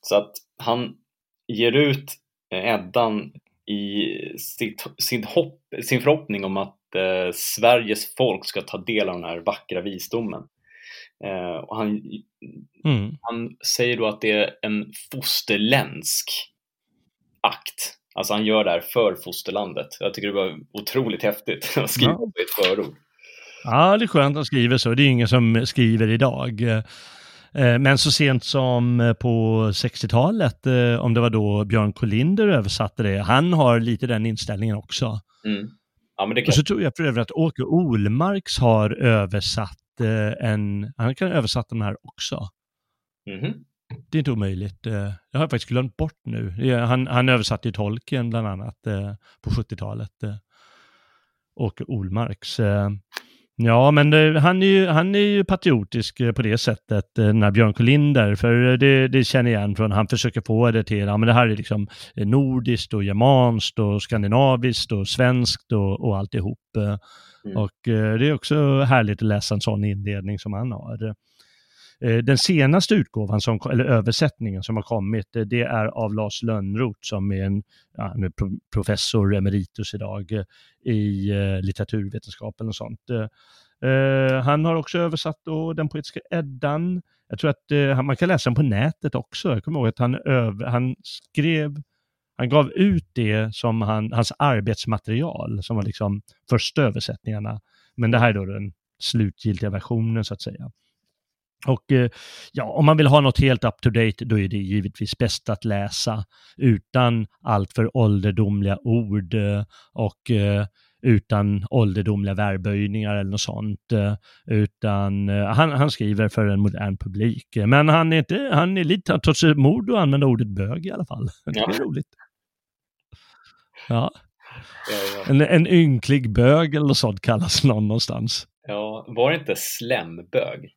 Så 0.00 0.16
att 0.16 0.32
han 0.58 0.96
ger 1.48 1.72
ut 1.72 2.12
eh, 2.50 2.74
Eddan 2.74 3.32
i 3.66 4.38
sitt, 4.38 4.84
sin, 4.98 5.24
hopp, 5.24 5.60
sin 5.82 6.00
förhoppning 6.00 6.44
om 6.44 6.56
att 6.56 6.94
eh, 6.94 7.32
Sveriges 7.32 8.14
folk 8.14 8.46
ska 8.46 8.60
ta 8.62 8.78
del 8.78 9.08
av 9.08 9.14
den 9.14 9.30
här 9.30 9.38
vackra 9.38 9.80
visdomen. 9.80 10.42
Eh, 11.24 11.56
och 11.56 11.76
han, 11.76 12.02
mm. 12.84 13.16
han 13.20 13.56
säger 13.76 13.96
då 13.96 14.06
att 14.06 14.20
det 14.20 14.30
är 14.30 14.50
en 14.62 14.92
fosterländsk 15.12 16.28
akt. 17.40 17.98
Alltså 18.14 18.34
han 18.34 18.44
gör 18.44 18.64
det 18.64 18.70
här 18.70 18.80
för 18.80 19.16
fosterlandet. 19.24 19.88
Jag 20.00 20.14
tycker 20.14 20.28
det 20.28 20.34
var 20.34 20.58
otroligt 20.72 21.22
häftigt 21.22 21.74
att 21.76 21.90
skriva 21.90 22.12
ja. 22.12 22.32
ett 22.42 22.66
förord. 22.66 22.94
Ja, 23.64 23.96
det 23.96 24.04
är 24.04 24.06
skönt 24.06 24.32
att 24.32 24.36
han 24.36 24.44
skriver 24.44 24.76
så. 24.76 24.94
Det 24.94 25.02
är 25.02 25.08
ingen 25.08 25.28
som 25.28 25.66
skriver 25.66 26.08
idag. 26.08 26.62
Eh, 27.54 27.78
men 27.78 27.98
så 27.98 28.12
sent 28.12 28.44
som 28.44 29.00
eh, 29.00 29.12
på 29.12 29.62
60-talet, 29.72 30.66
eh, 30.66 31.00
om 31.00 31.14
det 31.14 31.20
var 31.20 31.30
då 31.30 31.64
Björn 31.64 31.92
Kolinder 31.92 32.48
översatte 32.48 33.02
det, 33.02 33.18
han 33.18 33.52
har 33.52 33.80
lite 33.80 34.06
den 34.06 34.26
inställningen 34.26 34.76
också. 34.76 35.20
Mm. 35.44 35.68
Ja. 36.16 36.34
Och 36.46 36.54
så 36.54 36.62
tror 36.62 36.82
jag 36.82 36.96
för 36.96 37.04
övrigt 37.04 37.22
att 37.22 37.30
Åke 37.30 37.62
Olmarks 37.62 38.58
har 38.58 38.90
översatt 38.90 39.78
en, 40.40 40.92
han 40.96 41.14
kan 41.14 41.32
översatt 41.32 41.68
de 41.68 41.80
här 41.80 41.96
också. 42.02 42.48
Mm. 43.26 43.52
Det 44.10 44.16
är 44.16 44.18
inte 44.18 44.30
omöjligt. 44.30 44.82
Det 44.82 45.14
har 45.32 45.40
jag 45.40 45.50
faktiskt 45.50 45.68
glömt 45.68 45.96
bort 45.96 46.20
nu. 46.24 46.70
Han, 46.76 47.06
han 47.06 47.28
översatte 47.28 47.68
ju 47.68 47.72
Tolkien 47.72 48.30
bland 48.30 48.46
annat 48.46 48.78
på 49.42 49.50
70-talet. 49.50 50.10
Åke 51.54 51.84
Olmarks. 51.84 52.60
Ja, 53.56 53.90
men 53.90 54.10
det, 54.10 54.40
han, 54.40 54.62
är 54.62 54.66
ju, 54.66 54.86
han 54.86 55.14
är 55.14 55.18
ju 55.18 55.44
patriotisk 55.44 56.20
eh, 56.20 56.32
på 56.32 56.42
det 56.42 56.58
sättet, 56.58 57.18
eh, 57.18 57.32
när 57.32 57.50
Björn 57.50 57.74
Kolinder, 57.74 58.34
för 58.34 58.76
det, 58.76 59.08
det 59.08 59.24
känner 59.24 59.50
jag 59.50 59.60
igen 59.60 59.76
från, 59.76 59.92
han 59.92 60.08
försöker 60.08 60.42
få 60.46 60.70
det 60.70 60.84
till, 60.84 60.98
ja 60.98 61.16
men 61.16 61.26
det 61.26 61.32
här 61.32 61.48
är 61.48 61.56
liksom 61.56 61.88
eh, 62.16 62.26
nordiskt 62.26 62.94
och 62.94 63.04
germanskt 63.04 63.78
och 63.78 64.02
skandinaviskt 64.02 64.92
och 64.92 65.08
svenskt 65.08 65.72
och, 65.72 66.00
och 66.00 66.18
alltihop. 66.18 66.58
Mm. 67.44 67.56
Och 67.56 67.70
det 67.84 68.28
är 68.28 68.34
också 68.34 68.80
härligt 68.82 69.22
att 69.22 69.28
läsa 69.28 69.54
en 69.54 69.60
sån 69.60 69.84
inledning 69.84 70.38
som 70.38 70.52
han 70.52 70.72
har. 70.72 71.14
Eh, 72.02 72.16
den 72.18 72.38
senaste 72.38 72.94
utgåvan, 72.94 73.40
som, 73.40 73.60
eller 73.70 73.84
översättningen 73.84 74.62
som 74.62 74.76
har 74.76 74.82
kommit, 74.82 75.36
eh, 75.36 75.42
det 75.42 75.62
är 75.62 75.86
av 75.86 76.14
Lars 76.14 76.42
Lönnroth 76.42 76.98
som 77.00 77.32
är 77.32 77.44
en 77.44 77.62
ja, 77.96 78.14
professor 78.72 79.34
emeritus 79.34 79.94
idag 79.94 80.32
eh, 80.32 80.44
i 80.92 81.32
litteraturvetenskapen 81.62 82.68
och 82.68 82.74
sånt. 82.74 83.00
han 84.44 84.64
har 84.64 84.74
också 84.74 84.98
översatt 84.98 85.36
då 85.44 85.72
den 85.72 85.88
poetiska 85.88 86.20
Eddan. 86.30 87.02
Jag 87.28 87.38
tror 87.38 87.50
att 87.50 88.04
man 88.04 88.16
kan 88.16 88.28
läsa 88.28 88.50
den 88.50 88.54
på 88.54 88.62
nätet 88.62 89.14
också. 89.14 89.48
Jag 89.48 89.64
kommer 89.64 89.80
ihåg 89.80 89.88
att 89.88 89.98
han, 89.98 90.14
över, 90.14 90.66
han 90.66 90.94
skrev 91.02 91.82
han 92.36 92.48
gav 92.48 92.72
ut 92.72 93.06
det 93.12 93.54
som 93.54 93.82
han, 93.82 94.12
hans 94.12 94.32
arbetsmaterial, 94.38 95.62
som 95.62 95.76
var 95.76 95.82
liksom 95.82 96.22
första 96.50 96.82
översättningarna. 96.82 97.60
Men 97.96 98.10
det 98.10 98.18
här 98.18 98.28
är 98.28 98.34
då 98.34 98.44
den 98.44 98.72
slutgiltiga 98.98 99.70
versionen 99.70 100.24
så 100.24 100.34
att 100.34 100.42
säga. 100.42 100.70
Och 101.66 101.92
eh, 101.92 102.10
ja, 102.52 102.64
om 102.64 102.86
man 102.86 102.96
vill 102.96 103.06
ha 103.06 103.20
något 103.20 103.40
helt 103.40 103.64
up 103.64 103.80
to 103.82 103.90
date, 103.90 104.24
då 104.24 104.38
är 104.38 104.48
det 104.48 104.56
givetvis 104.56 105.18
bäst 105.18 105.48
att 105.48 105.64
läsa 105.64 106.24
utan 106.56 107.26
alltför 107.42 107.96
ålderdomliga 107.96 108.78
ord 108.82 109.34
eh, 109.34 109.64
och 109.92 110.30
eh, 110.30 110.66
utan 111.02 111.66
ålderdomliga 111.70 112.34
verböjningar 112.34 113.16
eller 113.16 113.30
något 113.30 113.40
sånt. 113.40 113.80
Utan 114.46 115.28
han, 115.28 115.72
han 115.72 115.90
skriver 115.90 116.28
för 116.28 116.46
en 116.46 116.60
modern 116.60 116.96
publik. 116.96 117.46
Men 117.66 117.88
han 117.88 118.12
är 118.12 118.18
inte, 118.18 118.50
han 118.52 118.78
är 118.78 118.84
lite, 118.84 119.20
trots 119.20 119.42
mod 119.42 119.90
att 119.90 119.98
använda 119.98 120.26
ordet 120.26 120.46
bög 120.46 120.86
i 120.86 120.90
alla 120.90 121.06
fall. 121.06 121.28
Det 121.44 121.60
är 121.60 121.74
ja. 121.78 121.84
roligt. 121.84 122.06
Ja. 123.88 124.10
ja, 124.90 125.24
ja. 125.26 125.30
En, 125.30 125.40
en 125.40 125.66
ynklig 125.66 126.32
bög 126.32 126.74
eller 126.74 126.86
något 126.86 126.96
sånt 126.96 127.20
kallas 127.20 127.64
någon 127.64 127.88
någonstans. 127.88 128.46
Ja, 128.66 129.04
var 129.08 129.30
det 129.30 129.38
inte 129.38 129.54
slembög? 129.56 130.72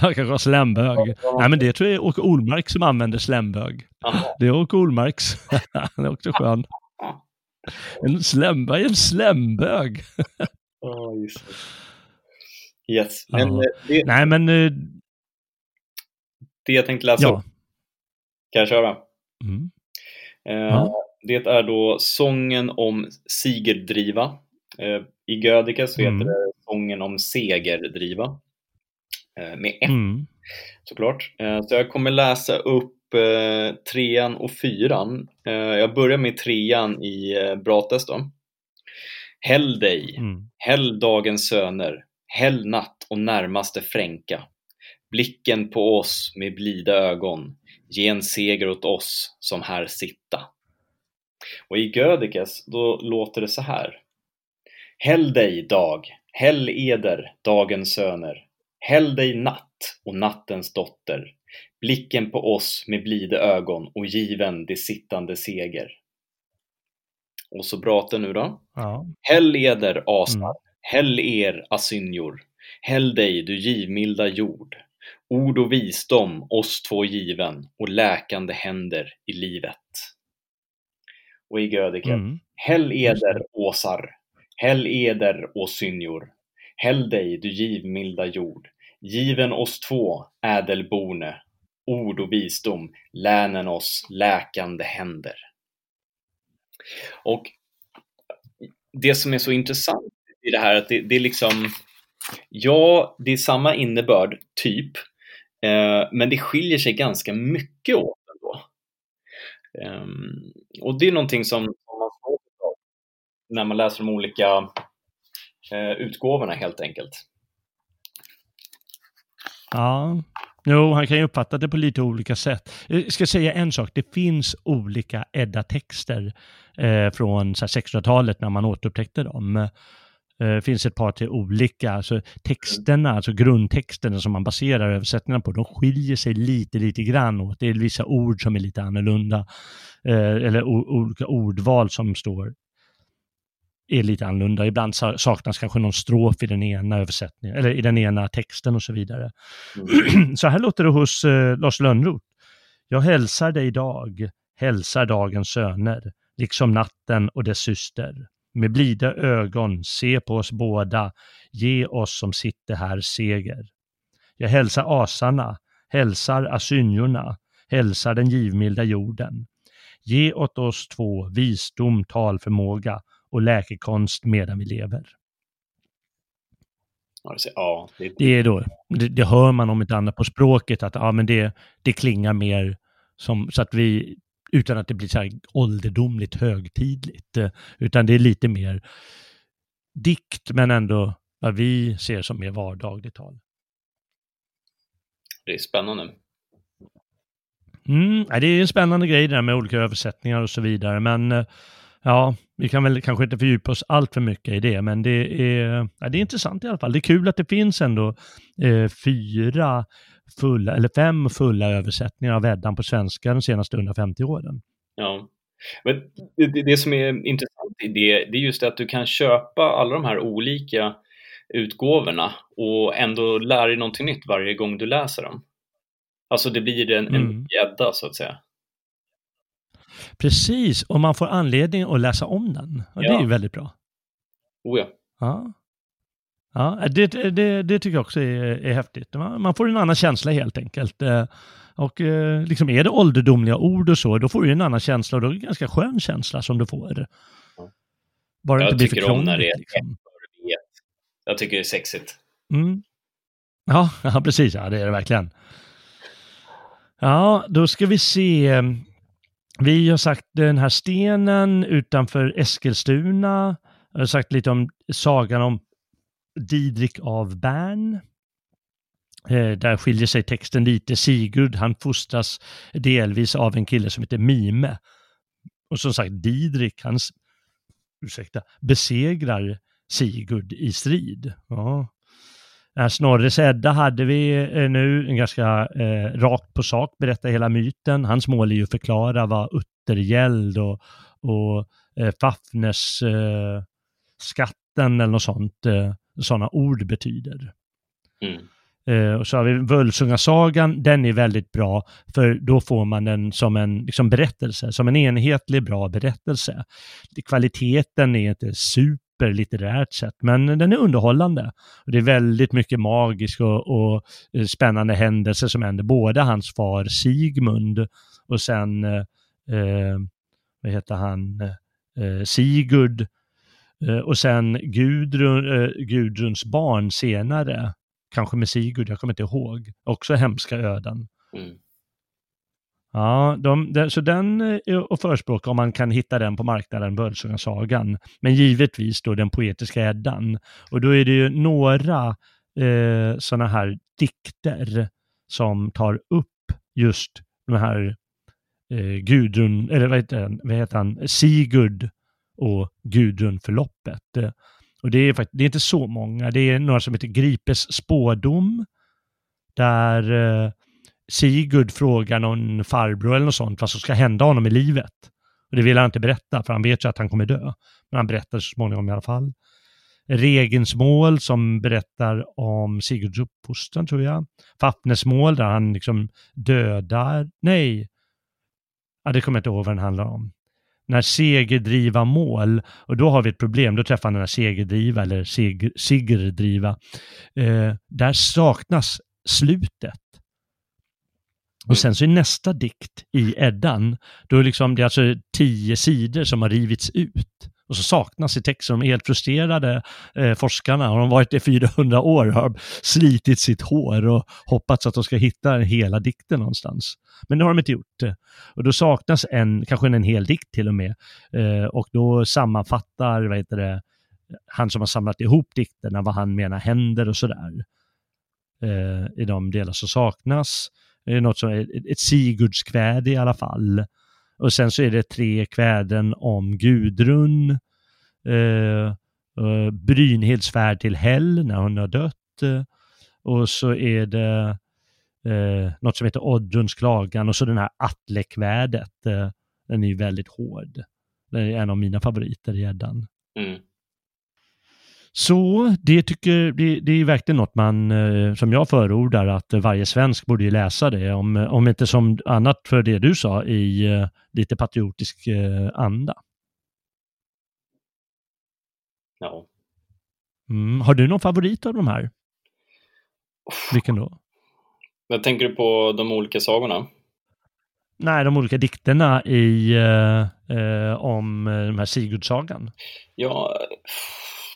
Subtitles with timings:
[0.00, 1.14] Kanske var slembög.
[1.22, 1.36] Ja.
[1.40, 3.86] Nej men det tror jag är Åke Olmark som använder slembög.
[4.04, 4.36] Aha.
[4.38, 5.24] Det är Åke Olmarks.
[5.72, 6.64] Han är också skön.
[8.02, 10.02] En slembög en slembög.
[10.80, 12.92] oh, just det.
[12.94, 13.26] Yes.
[13.28, 13.62] Men, ja.
[13.62, 14.48] Eh, det, Nej men...
[14.48, 14.72] Eh,
[16.66, 17.28] det jag tänkte läsa ja.
[17.28, 17.44] upp.
[18.50, 18.96] Kan jag köra?
[19.44, 19.70] Mm.
[20.48, 21.02] Eh, ja.
[21.22, 24.38] Det är då sången om Sigerdriva.
[24.78, 26.26] Eh, I Gödika så heter mm.
[26.26, 28.40] det sången om Segerdriva.
[29.40, 30.26] Eh, med F mm.
[30.84, 31.34] såklart.
[31.38, 35.28] Eh, så jag kommer läsa upp eh, trean och fyran.
[35.78, 37.34] Jag börjar med trean i
[37.64, 38.30] Brates då.
[39.40, 40.50] Häll dig, mm.
[40.58, 44.42] häll dagens söner, häll natt och närmaste fränka.
[45.10, 47.56] Blicken på oss med blida ögon,
[47.88, 50.40] ge en seger åt oss som här sitta.
[51.68, 54.00] Och i Gödikes då låter det så här.
[54.98, 58.45] Häll dig dag, häll eder, dagens söner,
[58.88, 61.34] Häll dig natt och nattens dotter,
[61.80, 65.88] blicken på oss med blide ögon och given det sittande seger.
[67.50, 68.62] Och så Brate nu då.
[68.74, 69.06] Ja.
[69.22, 70.54] Häll eder asar, mm.
[70.80, 72.42] häll er asynjor,
[72.80, 74.76] häll dig du givmilda jord,
[75.28, 79.76] ord och visdom oss två given och läkande händer i livet.
[81.50, 82.38] Och i Gödike, mm.
[82.54, 84.10] häll eder åsar,
[84.56, 86.32] häll eder åsynjor,
[86.76, 88.68] häll dig du givmilda jord,
[89.12, 91.42] Given oss två, ädelborne,
[91.86, 95.34] ord och visdom, länen oss läkande händer.
[97.24, 97.42] Och
[98.92, 101.68] det som är så intressant i det här, att det, det är liksom,
[102.48, 104.96] ja, det är samma innebörd, typ,
[105.62, 108.62] eh, men det skiljer sig ganska mycket åt ändå.
[109.82, 110.06] Eh,
[110.80, 112.38] och det är någonting som, som man får
[113.48, 114.68] när man läser de olika
[115.72, 117.26] eh, utgåvorna helt enkelt.
[119.76, 120.22] Ja,
[120.64, 122.70] jo, han kan ju uppfatta det på lite olika sätt.
[122.88, 126.32] Eh, jag ska säga en sak, det finns olika Edda-texter
[126.76, 129.68] eh, från 1600-talet när man återupptäckte dem.
[130.38, 135.40] Det eh, finns ett par till olika, alltså texterna, alltså grundtexterna som man baserar översättningarna
[135.40, 137.60] på, de skiljer sig lite, lite grann åt.
[137.60, 139.46] Det är vissa ord som är lite annorlunda,
[140.04, 142.54] eh, eller olika ordval som står
[143.88, 144.66] är lite annorlunda.
[144.66, 148.82] Ibland saknas kanske någon strof i den ena översättningen, eller i den ena texten och
[148.82, 149.30] så vidare.
[150.14, 150.36] Mm.
[150.36, 152.24] så här låter det hos eh, Lars Lönnroth.
[152.88, 158.14] Jag hälsar dig idag, hälsar dagens söner, liksom natten och dess syster.
[158.54, 161.12] Med blida ögon, se på oss båda,
[161.52, 163.66] ge oss som sitter här seger.
[164.36, 165.56] Jag hälsar asarna,
[165.88, 167.36] hälsar asynjorna,
[167.68, 169.46] hälsar den givmilda jorden.
[170.04, 173.00] Ge åt oss två visdom, talförmåga
[173.36, 175.08] och läkekonst medan vi lever.
[177.54, 180.94] Ja, det, det är då, det, det, hör man om inte annat på språket, att
[180.94, 182.76] ja, men det, det klingar mer
[183.16, 184.16] som, så att vi,
[184.52, 188.82] utan att det blir så här ålderdomligt högtidligt, eh, utan det är lite mer
[189.94, 193.38] dikt, men ändå vad vi ser som mer vardagligt tal.
[195.44, 196.12] Det är spännande.
[197.88, 201.32] Mm, det är en spännande grej det där med olika översättningar och så vidare, men
[201.32, 201.44] eh,
[202.06, 205.42] ja, vi kan väl kanske inte fördjupa oss allt för mycket i det, men det
[205.42, 206.92] är, ja, det är intressant i alla fall.
[206.92, 208.14] Det är kul att det finns ändå
[208.62, 209.84] eh, fyra
[210.40, 214.60] fulla, eller fem fulla översättningar av Eddan på svenska de senaste 150 åren.
[214.94, 215.28] Ja,
[215.84, 216.02] men
[216.36, 219.62] det, det som är intressant i det, det är just det att du kan köpa
[219.62, 220.94] alla de här olika
[221.54, 225.44] utgåvorna och ändå lära dig någonting nytt varje gång du läser dem.
[226.30, 227.46] Alltså det blir en, en mm.
[227.56, 228.38] gädda så att säga.
[230.18, 232.82] Precis, och man får anledning att läsa om den.
[232.94, 233.12] Och ja.
[233.12, 233.74] Det är ju väldigt bra.
[234.64, 234.88] Oh ja.
[235.20, 235.52] Ja,
[236.54, 239.14] ja det, det, det tycker jag också är, är häftigt.
[239.14, 241.02] Man får en annan känsla helt enkelt.
[241.02, 241.24] Eh,
[241.74, 245.16] och eh, liksom är det ålderdomliga ord och så, då får du en annan känsla
[245.16, 247.06] och då är det en ganska skön känsla som du får.
[248.42, 249.26] Bara jag inte blir för krångligt.
[249.26, 249.96] När det är liksom.
[251.24, 252.14] Jag tycker det är sexigt.
[252.52, 252.82] Mm.
[253.64, 254.54] Ja, ja, precis.
[254.54, 255.30] Ja, det är det verkligen.
[257.00, 258.62] Ja, då ska vi se.
[259.58, 263.56] Vi har sagt den här stenen utanför Eskilstuna.
[263.92, 265.60] Jag har sagt lite om sagan om
[266.40, 267.94] Didrik av Bern.
[269.28, 270.96] Eh, där skiljer sig texten lite.
[270.96, 272.40] Sigurd, han fostras
[272.72, 274.78] delvis av en kille som heter Mime.
[275.70, 276.98] Och som sagt, Didrik, han
[278.06, 279.58] ursäkta, besegrar
[279.92, 281.32] Sigurd i strid.
[281.48, 281.88] Ja.
[282.90, 288.04] Snorres Edda hade vi eh, nu, en ganska eh, rakt på sak, berätta hela myten.
[288.04, 290.80] Hans mål är ju att förklara vad uttergäld och,
[291.20, 293.62] och eh, Fafnes eh,
[294.22, 297.52] skatten eller något sånt, eh, sådana ord betyder.
[298.24, 298.42] Mm.
[298.90, 301.82] Eh, och så har vi Völsungasagan, den är väldigt bra,
[302.14, 306.64] för då får man den som en liksom, berättelse, som en enhetlig bra berättelse.
[307.26, 311.52] Kvaliteten är inte super litterärt sett, men den är underhållande.
[311.86, 314.02] Och det är väldigt mycket magiska och, och,
[314.32, 315.84] eh, spännande händelser som händer.
[315.84, 317.86] Både hans far Sigmund
[318.28, 319.04] och sen, eh,
[319.50, 319.98] eh
[320.62, 321.40] vad heter han,
[321.96, 323.06] eh, Sigurd
[323.86, 327.74] eh, och sen Gudrun, eh, Gudruns barn senare,
[328.14, 331.08] kanske med Sigurd, jag kommer inte ihåg, också hemska öden.
[331.36, 331.56] Mm.
[332.96, 336.44] Ja, de, de, så den eh, är att förespråka om man kan hitta den på
[336.44, 337.98] marknaden, Bölsungasagan.
[338.20, 340.38] Men givetvis då den poetiska Eddan.
[340.70, 342.08] Och då är det ju några
[342.60, 344.88] eh, sådana här dikter
[345.28, 346.26] som tar upp
[346.74, 347.10] just
[347.46, 347.96] de här
[348.74, 351.90] eh, Gudrun, eller vad heter, vad heter han, Sigurd
[352.36, 354.16] och Gudrun-förloppet.
[354.16, 354.30] Eh,
[354.82, 357.72] och det är, faktiskt, det är inte så många, det är några som heter Gripes
[357.72, 358.64] spådom,
[359.56, 360.50] där eh,
[361.12, 364.92] Sigurd frågar någon farbror eller något sånt vad som ska hända honom i livet.
[365.50, 367.40] Och det vill han inte berätta, för han vet ju att han kommer dö.
[367.90, 369.32] Men han berättar så småningom i alla fall.
[370.08, 374.26] Regensmål som berättar om Sigurds uppfostran, tror jag.
[374.60, 377.88] Fafnesmål där han liksom dödar, nej,
[379.04, 380.32] ja, det kommer jag inte ihåg vad den handlar om.
[380.88, 385.02] När segerdriva mål, och då har vi ett problem, då träffar han den här segerdriva
[385.02, 386.68] eller seger, sigerdriva.
[387.34, 390.00] Eh, där saknas slutet.
[391.68, 393.96] Och sen så är nästa dikt i Eddan,
[394.28, 397.48] då är liksom, det är alltså tio sidor som har rivits ut.
[397.68, 399.82] Och så saknas i texten, de är helt frustrerade
[400.14, 404.94] eh, forskarna, har de varit i 400 år, har slitit sitt hår och hoppats att
[404.94, 406.94] de ska hitta hela dikten någonstans.
[407.28, 408.02] Men det har de inte gjort.
[408.54, 410.94] Och då saknas en, kanske en hel dikt till och med.
[411.32, 413.82] Eh, och då sammanfattar, vad heter det,
[414.46, 417.64] han som har samlat ihop dikterna, vad han menar händer och sådär.
[418.62, 420.68] Eh, I de delar som saknas.
[421.06, 423.84] Det är något som är ett Sigurdskväde i alla fall.
[424.38, 427.50] Och sen så är det tre kväden om Gudrun,
[428.26, 428.86] eh,
[429.40, 432.42] eh, Brynhilds färd till Hell när hon har dött.
[432.42, 432.62] Eh,
[433.22, 434.58] och så är det
[435.32, 439.06] eh, något som heter Oddruns klagan och så den här Atlekvädet.
[439.06, 439.30] Eh,
[439.68, 440.78] den är ju väldigt hård.
[441.30, 443.06] Den är en av mina favoriter i gäddan.
[443.38, 443.60] Mm.
[445.18, 449.86] Så det tycker, det, det är verkligen något man, eh, som jag förordar, att varje
[449.86, 454.08] svensk borde läsa det, om, om inte som annat för det du sa, i eh,
[454.32, 456.14] lite patriotisk eh, anda.
[459.18, 459.46] Ja.
[460.50, 462.10] Mm, har du någon favorit av de här?
[463.72, 464.18] Vilken då?
[465.06, 466.86] Vad tänker du på de olika sagorna?
[467.98, 472.70] Nej, de olika dikterna i, eh, om den här Sigurdssagan.
[473.14, 473.58] Ja,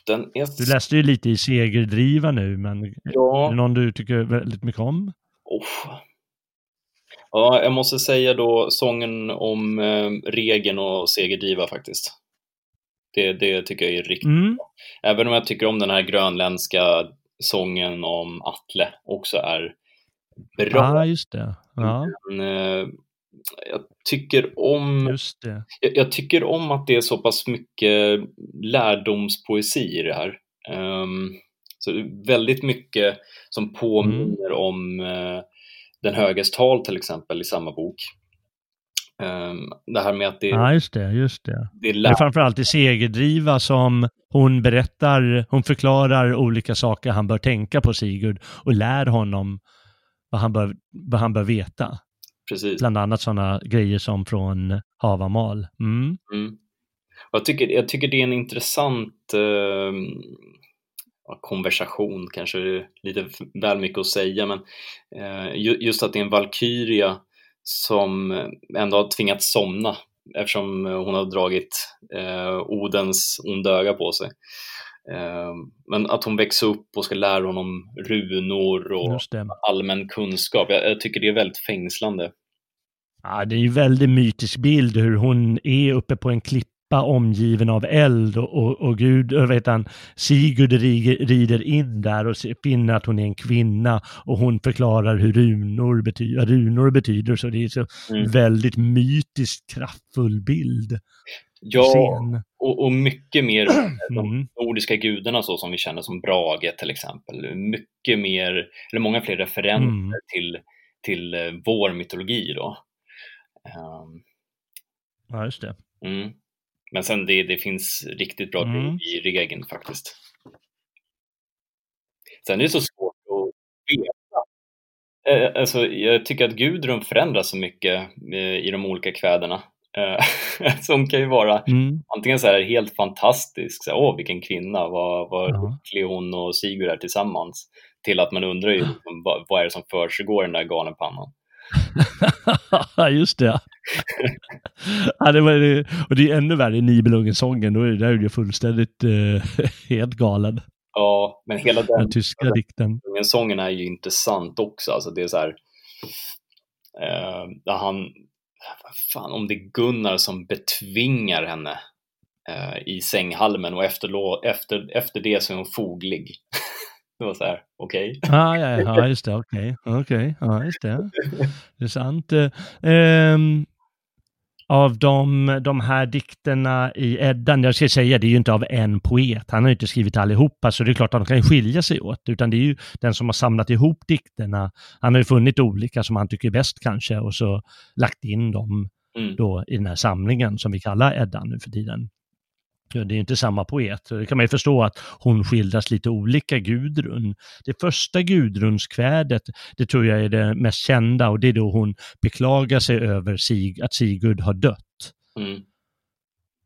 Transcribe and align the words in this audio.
den 0.05 0.31
är... 0.33 0.57
Du 0.65 0.73
läste 0.73 0.95
ju 0.95 1.03
lite 1.03 1.29
i 1.29 1.37
Segerdriva 1.37 2.31
nu, 2.31 2.57
men 2.57 2.93
ja. 3.03 3.45
är 3.45 3.49
det 3.49 3.55
någon 3.55 3.73
du 3.73 3.91
tycker 3.91 4.23
väldigt 4.23 4.63
mycket 4.63 4.81
om? 4.81 5.13
Oh. 5.43 5.99
Ja, 7.31 7.63
jag 7.63 7.71
måste 7.71 7.99
säga 7.99 8.33
då 8.33 8.67
sången 8.69 9.29
om 9.29 9.79
eh, 9.79 10.09
Regen 10.31 10.79
och 10.79 11.09
Segerdriva 11.09 11.67
faktiskt. 11.67 12.11
Det, 13.13 13.33
det 13.33 13.61
tycker 13.61 13.85
jag 13.85 13.93
är 13.93 14.03
riktigt 14.03 14.25
mm. 14.25 14.55
bra. 14.55 14.71
Även 15.03 15.27
om 15.27 15.33
jag 15.33 15.45
tycker 15.45 15.65
om 15.65 15.79
den 15.79 15.89
här 15.89 16.01
grönländska 16.01 17.07
sången 17.39 18.03
om 18.03 18.41
Atle 18.41 18.87
också 19.05 19.37
är 19.37 19.75
bra. 20.57 20.95
Ja, 20.95 21.05
just 21.05 21.31
det. 21.31 21.55
Ja. 21.75 22.07
Men, 22.29 22.39
eh, 22.39 22.87
jag 23.71 23.81
tycker 24.09 24.59
om. 24.59 25.17
Jag, 25.81 25.97
jag, 25.97 26.11
tycker 26.11 26.43
om 26.43 26.71
att 26.71 26.87
det 26.87 26.95
är 26.95 27.01
så 27.01 27.17
pass 27.17 27.47
mycket 27.47 28.19
lärdomspoesi 28.63 29.99
i 29.99 30.03
det 30.03 30.13
här. 30.13 30.37
Um, 30.77 31.29
så 31.79 31.91
väldigt 32.27 32.63
mycket 32.63 33.17
som 33.49 33.73
påminner 33.73 34.45
mm. 34.45 34.57
om 34.57 34.99
uh, 34.99 35.41
Den 36.01 36.15
höges 36.15 36.51
tal 36.51 36.85
till 36.85 36.97
exempel 36.97 37.41
i 37.41 37.43
samma 37.43 37.71
bok. 37.71 37.95
Um, 39.21 39.69
det 39.93 40.01
här 40.01 40.13
med 40.13 40.27
att 40.27 40.41
det, 40.41 40.47
ja, 40.47 40.73
just 40.73 40.93
det, 40.93 41.11
just 41.11 41.45
det. 41.45 41.69
det 41.81 41.89
är, 41.89 41.93
det 41.93 42.09
är 42.09 42.15
framförallt 42.15 42.59
i 42.59 42.65
Segerdriva 42.65 43.59
som 43.59 44.07
hon 44.29 44.61
berättar, 44.61 45.45
hon 45.49 45.63
förklarar 45.63 46.35
olika 46.35 46.75
saker 46.75 47.09
han 47.11 47.27
bör 47.27 47.37
tänka 47.37 47.81
på 47.81 47.93
Sigurd 47.93 48.39
och 48.65 48.73
lär 48.73 49.05
honom 49.05 49.59
vad 50.29 50.41
han 50.41 50.53
bör, 50.53 50.75
vad 51.11 51.19
han 51.19 51.33
bör 51.33 51.43
veta. 51.43 51.97
Precis. 52.49 52.79
Bland 52.79 52.97
annat 52.97 53.21
sådana 53.21 53.61
grejer 53.65 53.97
som 53.97 54.25
från 54.25 54.81
Havamal. 54.97 55.67
Mm. 55.79 56.17
Mm. 56.33 56.57
Jag, 57.31 57.45
tycker, 57.45 57.67
jag 57.67 57.87
tycker 57.87 58.07
det 58.07 58.19
är 58.19 58.23
en 58.23 58.33
intressant 58.33 59.33
eh, 59.33 59.93
konversation, 61.41 62.27
kanske 62.33 62.85
lite 63.03 63.25
väl 63.61 63.79
mycket 63.79 63.97
att 63.97 64.07
säga, 64.07 64.45
men 64.45 64.59
eh, 65.15 65.55
just 65.55 66.03
att 66.03 66.13
det 66.13 66.19
är 66.19 66.23
en 66.23 66.29
valkyria 66.29 67.17
som 67.63 68.31
ändå 68.77 68.97
har 68.97 69.07
tvingats 69.17 69.51
somna 69.51 69.95
eftersom 70.35 70.85
hon 70.85 71.13
har 71.13 71.25
dragit 71.25 71.95
eh, 72.15 72.57
Odens 72.57 73.41
onda 73.43 73.71
öga 73.71 73.93
på 73.93 74.11
sig. 74.11 74.29
Eh, 75.09 75.53
men 75.91 76.05
att 76.09 76.23
hon 76.23 76.35
växer 76.35 76.67
upp 76.67 76.87
och 76.97 77.05
ska 77.05 77.15
lära 77.15 77.45
honom 77.45 77.93
runor 78.07 78.91
och 78.91 79.19
allmän 79.69 80.07
kunskap, 80.07 80.67
jag, 80.69 80.99
tycker 80.99 81.19
det 81.19 81.27
är 81.27 81.33
väldigt 81.33 81.57
fängslande. 81.57 82.31
Ja, 83.23 83.45
det 83.45 83.55
är 83.55 83.59
ju 83.59 83.67
en 83.67 83.73
väldigt 83.73 84.09
mytisk 84.09 84.57
bild 84.57 84.97
hur 84.97 85.15
hon 85.15 85.59
är 85.63 85.93
uppe 85.93 86.15
på 86.15 86.29
en 86.29 86.41
klippa 86.41 87.01
omgiven 87.01 87.69
av 87.69 87.85
eld 87.85 88.37
och, 88.37 88.53
och, 88.53 88.81
och 88.81 88.97
Gud, 88.97 89.33
vet 89.33 89.67
han, 89.67 89.85
Sigurd 90.15 90.73
rider 90.73 91.63
in 91.63 92.01
där 92.01 92.27
och 92.27 92.35
finner 92.63 92.93
att 92.93 93.05
hon 93.05 93.19
är 93.19 93.23
en 93.23 93.35
kvinna 93.35 94.01
och 94.25 94.37
hon 94.37 94.59
förklarar 94.59 95.17
hur 95.17 95.33
runor 95.33 96.01
betyder, 96.01 96.45
runor 96.45 96.91
betyder 96.91 97.35
så 97.35 97.49
det 97.49 97.63
är 97.63 97.67
så 97.67 97.85
mm. 98.09 98.31
väldigt 98.31 98.77
mytiskt 98.77 99.73
kraftfull 99.73 100.41
bild. 100.41 100.99
Ja, 101.63 102.21
och, 102.57 102.83
och, 102.83 102.91
mycket 102.91 103.45
mer 103.45 103.65
de 104.09 104.25
mm. 104.25 104.47
nordiska 104.61 104.95
gudarna 104.95 105.41
så 105.41 105.57
som 105.57 105.71
vi 105.71 105.77
känner 105.77 106.01
som 106.01 106.21
Brage 106.21 106.77
till 106.77 106.89
exempel. 106.89 107.55
Mycket 107.55 108.19
mer, 108.19 108.69
eller 108.91 108.99
många 108.99 109.21
fler 109.21 109.37
referenser 109.37 109.87
mm. 109.87 110.19
till, 110.33 110.59
till 111.01 111.33
eh, 111.33 111.51
vår 111.65 111.93
mytologi 111.93 112.53
då. 112.53 112.77
Um, 113.77 114.23
ja, 115.27 115.45
just 115.45 115.61
det. 115.61 115.75
Mm. 116.05 116.31
Men 116.91 117.03
sen 117.03 117.25
det, 117.25 117.43
det 117.43 117.57
finns 117.57 118.07
riktigt 118.07 118.51
bra 118.51 118.63
mm. 118.63 118.95
i 118.95 119.19
regeln 119.23 119.65
faktiskt. 119.65 120.15
Sen 122.47 122.59
är 122.59 122.63
det 122.63 122.69
så 122.69 122.81
svårt 122.81 123.15
att 123.15 123.53
veta. 123.97 124.43
Eh, 125.29 125.61
alltså, 125.61 125.85
jag 125.85 126.25
tycker 126.25 126.45
att 126.45 126.55
Gudrun 126.55 127.01
förändras 127.01 127.49
så 127.49 127.57
mycket 127.57 128.09
eh, 128.33 128.55
i 128.55 128.71
de 128.71 128.85
olika 128.85 129.11
kväderna. 129.11 129.63
Eh, 129.97 130.75
som 130.81 131.07
kan 131.07 131.19
ju 131.19 131.25
vara 131.25 131.59
mm. 131.59 132.03
antingen 132.17 132.39
så 132.39 132.47
här 132.47 132.61
helt 132.61 132.95
fantastisk, 132.95 133.83
så 133.83 133.91
här, 133.91 133.97
åh 133.97 134.17
vilken 134.17 134.41
kvinna, 134.41 134.87
vad, 134.87 135.29
vad 135.29 135.71
lycklig 135.71 136.03
hon 136.03 136.33
och 136.33 136.55
Sigurd 136.55 136.89
är 136.89 136.97
tillsammans. 136.97 137.67
Till 138.03 138.19
att 138.19 138.31
man 138.31 138.43
undrar 138.43 138.71
ju 138.71 138.77
liksom, 138.77 139.23
vad, 139.23 139.45
vad 139.49 139.59
är 139.59 139.63
det 139.63 139.71
som 139.71 139.83
försiggår 139.91 140.43
i 140.43 140.47
den 140.47 140.53
där 140.53 140.63
galenpannan. 140.63 141.31
Just 143.11 143.39
det. 143.39 143.59
ja, 145.19 145.31
det 145.31 145.41
var, 145.41 145.85
och 146.09 146.15
det 146.15 146.31
är 146.31 146.37
ännu 146.37 146.55
värre 146.55 146.77
i 146.77 146.81
Nibelungensången, 146.81 147.73
då 147.73 147.81
är 147.81 147.91
det, 147.91 148.23
ju 148.23 148.29
fullständigt 148.29 149.03
eh, 149.03 149.65
helt 149.89 150.13
galen. 150.13 150.61
Ja, 150.93 151.43
men 151.45 151.57
hela 151.57 151.81
den, 151.81 151.99
den 151.99 152.11
tyska 152.11 152.45
den, 152.45 152.53
dikten. 152.53 153.01
Sången 153.23 153.59
är 153.59 153.69
ju 153.69 153.85
intressant 153.85 154.59
också. 154.59 154.91
Alltså 154.91 155.11
det 155.11 155.21
är 155.21 155.27
så 155.27 155.37
här, 155.37 155.55
eh, 157.01 157.45
där 157.65 157.77
han, 157.77 158.05
fan 159.13 159.31
om 159.31 159.47
det 159.47 159.53
är 159.53 159.71
Gunnar 159.73 160.17
som 160.17 160.45
betvingar 160.45 161.43
henne 161.43 161.79
eh, 162.49 162.77
i 162.85 163.01
sänghalmen 163.01 163.73
och 163.73 163.85
efter, 163.85 164.45
efter, 164.45 164.97
efter 164.97 165.19
det 165.19 165.43
så 165.43 165.53
är 165.53 165.57
hon 165.57 165.65
foglig. 165.75 166.35
Det 167.19 167.25
var 167.25 167.33
så 167.33 167.43
här, 167.43 167.63
okej. 167.77 168.19
Okay. 168.23 168.39
Ah, 168.39 168.57
ja, 168.57 168.81
ja, 168.81 169.07
just 169.07 169.25
det, 169.25 169.35
okej, 169.35 169.75
okay. 169.85 170.01
okej, 170.01 170.17
okay. 170.17 170.33
ja, 170.39 170.63
just 170.63 170.81
det. 170.81 171.09
Det 171.77 171.83
är 171.83 171.87
sant. 171.87 172.31
Um, 172.81 173.65
av 174.71 174.97
de, 174.97 175.59
de 175.63 175.79
här 175.79 176.05
dikterna 176.05 176.91
i 176.95 177.17
Eddan, 177.19 177.63
jag 177.63 177.75
ska 177.75 177.89
säga, 177.89 178.17
det 178.17 178.27
är 178.27 178.29
ju 178.29 178.37
inte 178.37 178.53
av 178.53 178.65
en 178.69 178.99
poet, 178.99 179.51
han 179.51 179.63
har 179.63 179.69
ju 179.69 179.73
inte 179.73 179.87
skrivit 179.87 180.17
allihopa, 180.17 180.71
så 180.71 180.83
det 180.83 180.91
är 180.91 180.93
klart 180.93 181.13
att 181.13 181.25
de 181.25 181.33
kan 181.33 181.43
skilja 181.43 181.81
sig 181.81 182.01
åt, 182.01 182.29
utan 182.29 182.49
det 182.49 182.57
är 182.57 182.61
ju 182.61 182.75
den 183.01 183.13
som 183.13 183.27
har 183.27 183.33
samlat 183.33 183.69
ihop 183.69 183.97
dikterna, 184.07 184.71
han 184.99 185.13
har 185.13 185.19
ju 185.19 185.25
funnit 185.25 185.59
olika 185.59 186.03
som 186.03 186.15
han 186.15 186.27
tycker 186.27 186.47
är 186.47 186.51
bäst 186.51 186.79
kanske, 186.79 187.19
och 187.19 187.35
så 187.35 187.61
lagt 187.95 188.23
in 188.23 188.51
dem 188.51 188.89
mm. 189.17 189.35
då 189.35 189.63
i 189.67 189.77
den 189.77 189.85
här 189.85 189.95
samlingen 189.95 190.57
som 190.57 190.71
vi 190.71 190.79
kallar 190.79 191.21
Eddan 191.21 191.49
nu 191.49 191.59
för 191.59 191.69
tiden. 191.69 192.09
Det 192.93 192.99
är 192.99 193.19
inte 193.19 193.35
samma 193.35 193.65
poet. 193.65 194.01
Det 194.09 194.25
kan 194.25 194.37
man 194.37 194.43
ju 194.43 194.47
förstå 194.47 194.83
att 194.83 194.99
hon 195.19 195.43
skildras 195.43 195.91
lite 195.91 196.09
olika, 196.09 196.59
Gudrun. 196.59 197.35
Det 197.65 197.81
första 197.81 198.21
Gudrunskvädet, 198.21 199.41
det 199.77 199.85
tror 199.85 200.05
jag 200.05 200.25
är 200.25 200.29
det 200.29 200.55
mest 200.55 200.85
kända 200.85 201.29
och 201.29 201.39
det 201.39 201.47
är 201.47 201.53
då 201.53 201.71
hon 201.71 201.95
beklagar 202.21 202.79
sig 202.79 202.97
över 202.97 203.37
Sig, 203.37 203.75
att 203.83 203.93
Sigurd 203.93 204.41
har 204.41 204.53
dött. 204.53 204.77
Mm. 205.39 205.61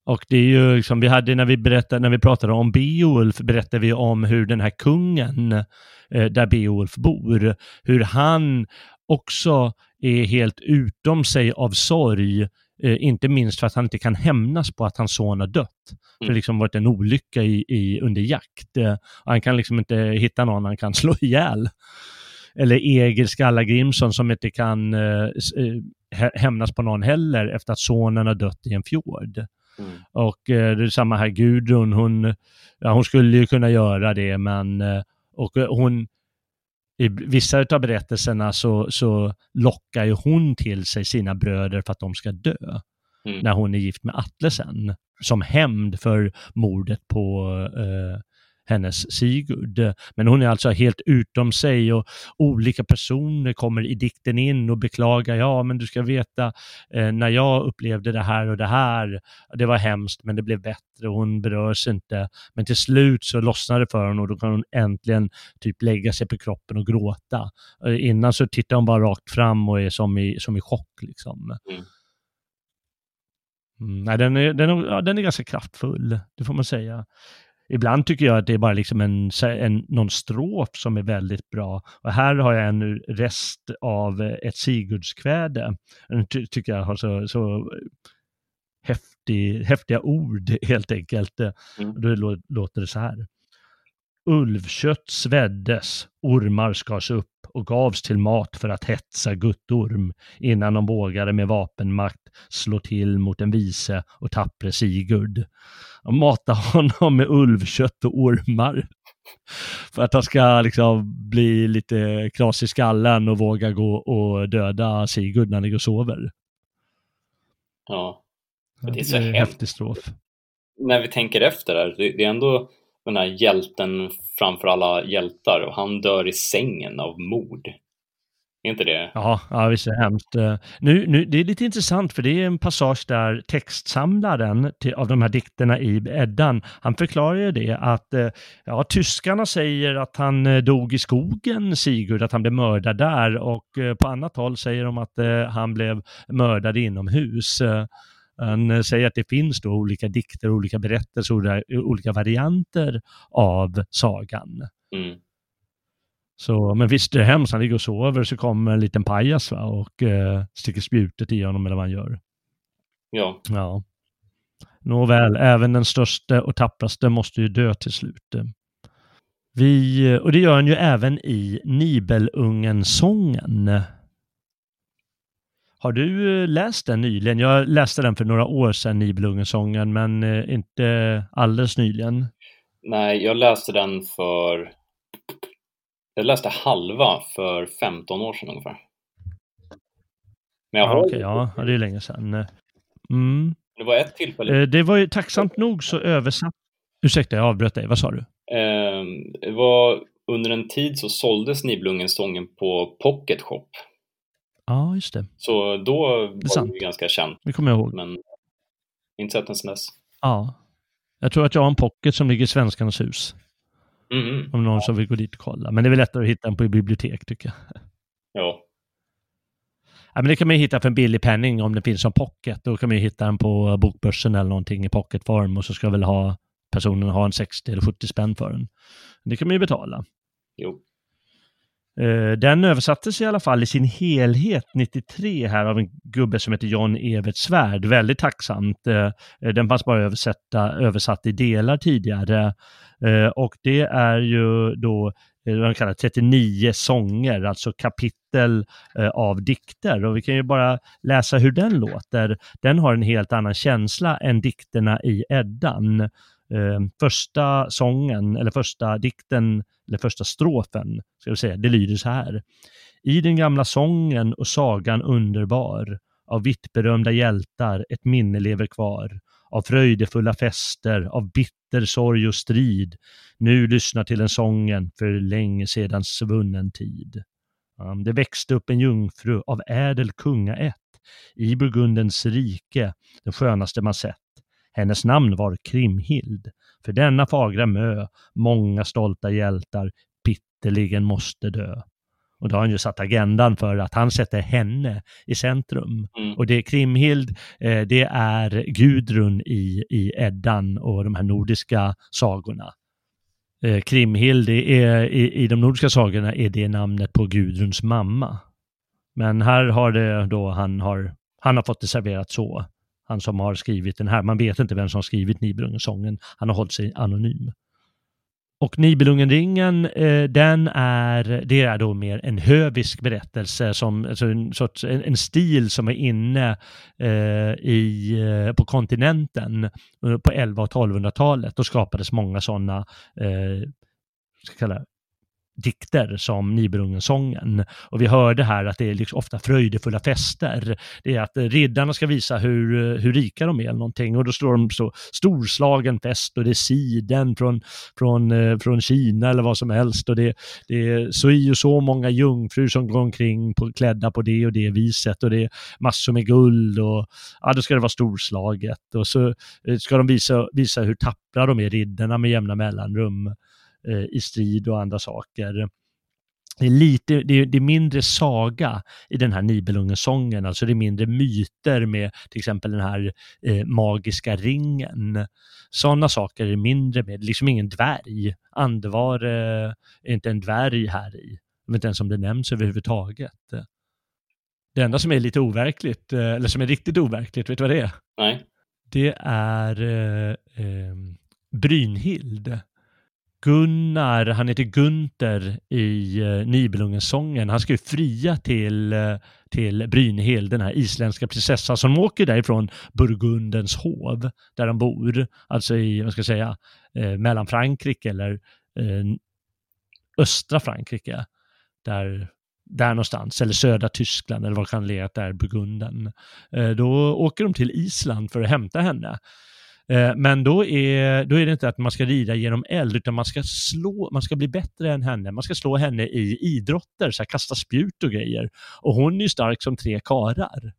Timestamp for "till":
40.55-40.85, 62.65-62.75, 98.01-98.17, 102.79-103.19, 134.79-134.93, 167.73-167.91, 274.03-274.19, 372.29-372.39, 398.37-398.93, 399.51-399.87, 417.53-417.71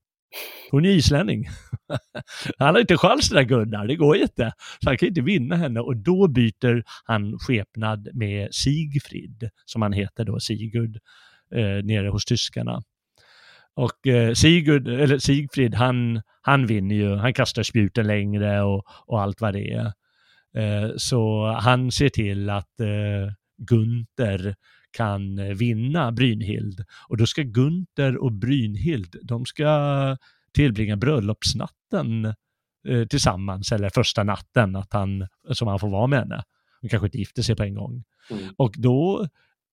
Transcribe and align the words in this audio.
Hon 0.71 0.85
är 0.85 0.91
islänning. 0.91 1.47
Han 2.59 2.75
har 2.75 2.81
inte 2.81 2.97
chans 2.97 3.29
den 3.29 3.37
där 3.37 3.45
Gunnar, 3.45 3.87
det 3.87 3.97
går 3.97 4.17
inte. 4.17 4.53
Så 4.83 4.89
han 4.89 4.99
kan 4.99 5.09
inte 5.09 5.21
vinna 5.21 5.57
henne 5.57 5.81
och 5.81 5.97
då 5.97 6.29
byter 6.29 6.83
han 7.05 7.39
skepnad 7.39 8.09
med 8.15 8.55
Sigfrid, 8.55 9.51
som 9.65 9.83
han 9.83 9.93
heter 9.93 10.25
då, 10.25 10.41
Sigurd, 10.41 10.99
eh, 11.55 11.85
nere 11.85 12.09
hos 12.09 12.25
tyskarna. 12.25 12.83
Och 13.77 14.07
eh, 14.07 14.33
Sigurd, 14.33 14.89
eller 14.89 15.18
Sigfrid, 15.18 15.74
han, 15.74 16.22
han 16.43 16.66
vinner 16.66 16.95
ju. 16.95 17.16
Han 17.16 17.35
kastar 17.35 17.62
spjuten 17.62 18.07
längre 18.07 18.62
och, 18.62 18.85
och 19.07 19.22
allt 19.22 19.41
vad 19.41 19.55
det 19.55 19.72
är. 19.72 19.93
Eh, 20.57 20.91
så 20.97 21.47
han 21.61 21.93
ser 21.93 22.09
till 22.09 22.51
att 22.51 22.81
eh, 22.81 23.33
Gunther 23.59 24.55
kan 24.97 25.55
vinna 25.55 26.12
Brynhild. 26.12 26.85
Och 27.09 27.16
då 27.16 27.27
ska 27.27 27.43
Gunther 27.43 28.16
och 28.16 28.33
Brynhild, 28.33 29.16
de 29.22 29.47
ska 29.47 30.16
tillbringa 30.55 30.97
bröllopsnatten 30.97 32.24
eh, 32.89 33.07
tillsammans, 33.11 33.72
eller 33.72 33.91
första 33.91 34.22
natten 34.22 34.77
att 34.77 34.93
han, 34.93 35.27
som 35.53 35.68
han 35.68 35.79
får 35.79 35.89
vara 35.89 36.07
med 36.07 36.18
henne. 36.18 36.43
De 36.83 36.89
kanske 36.89 37.07
inte 37.07 37.18
gifter 37.18 37.43
sig 37.43 37.57
på 37.57 37.62
en 37.62 37.74
gång. 37.74 38.05
Mm. 38.31 38.45
Och 38.57 38.74
då, 38.77 39.29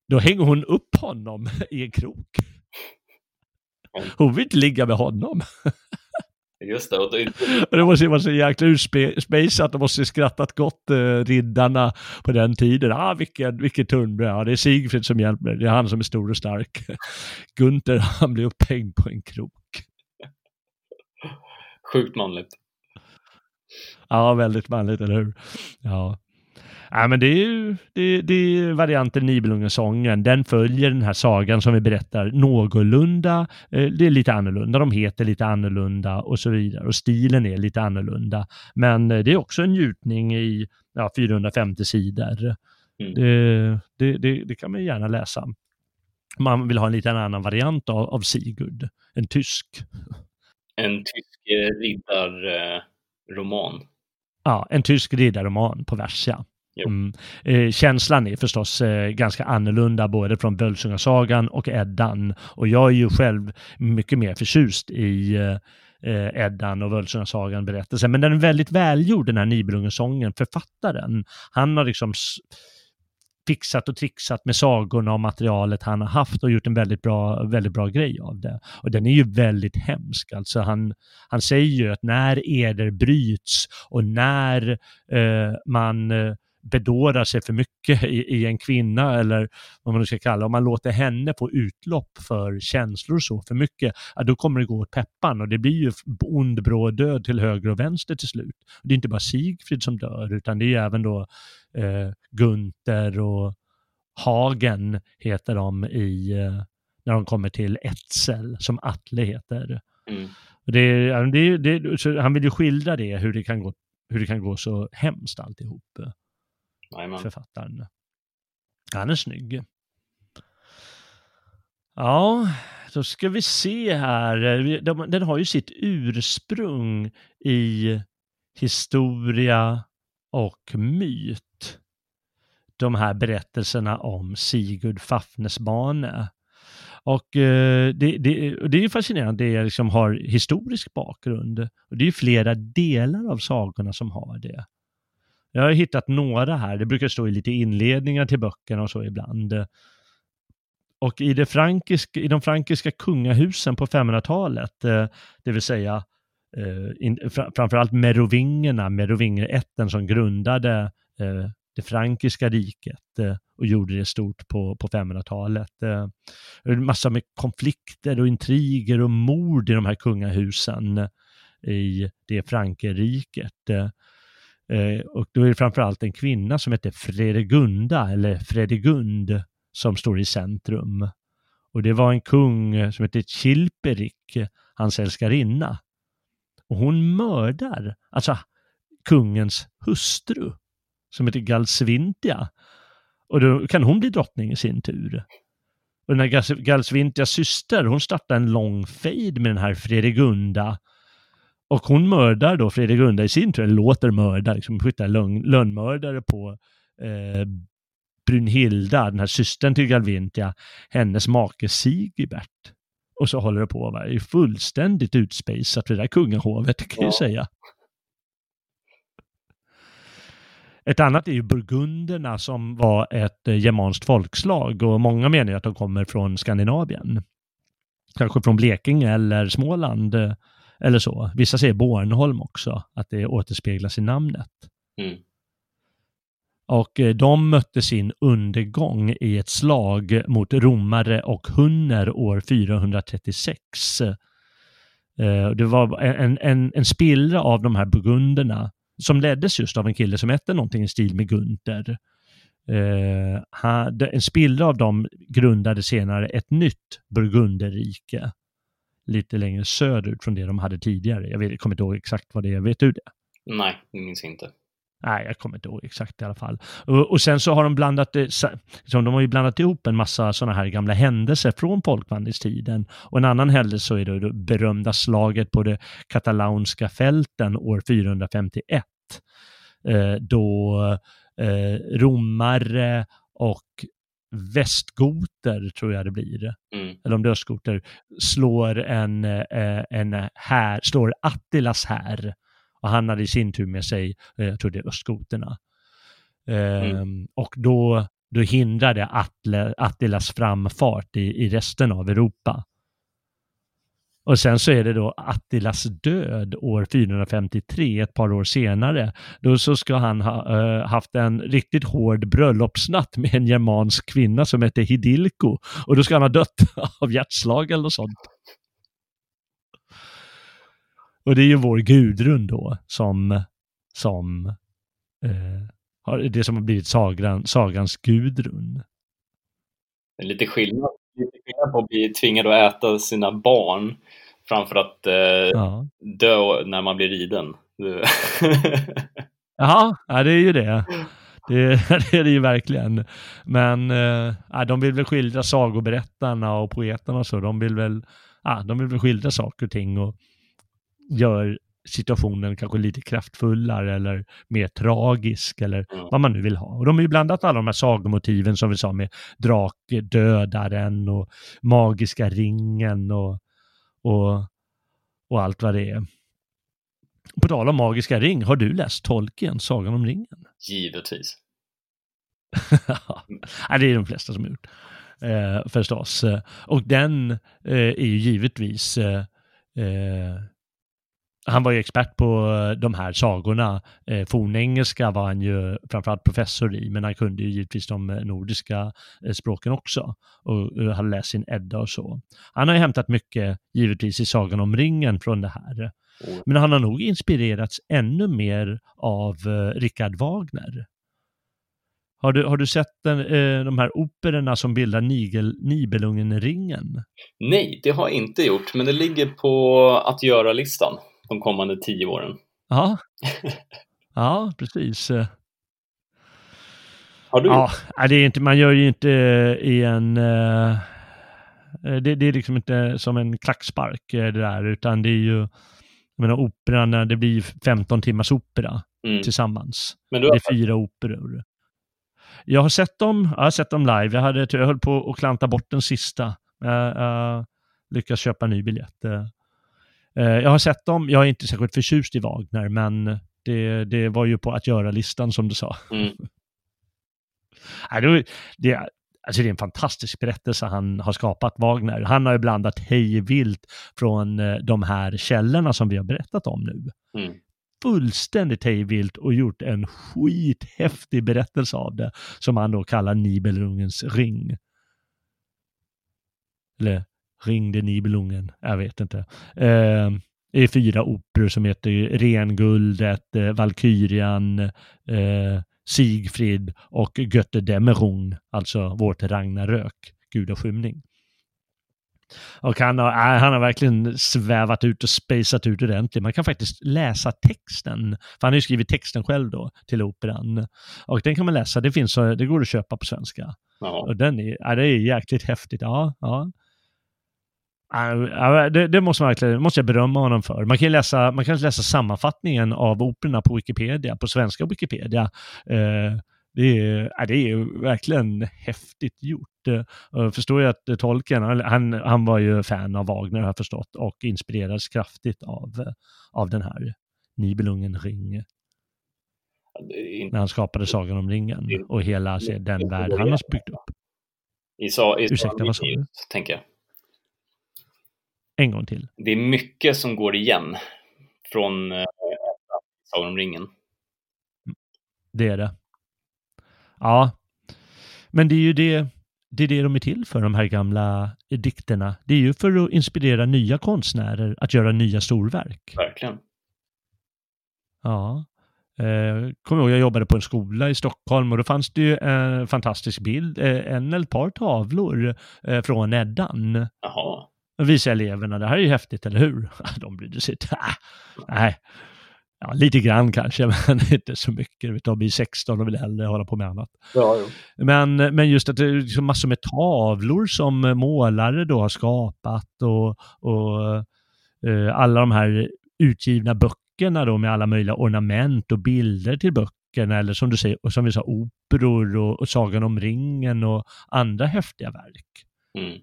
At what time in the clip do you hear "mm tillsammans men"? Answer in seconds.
429.07-430.21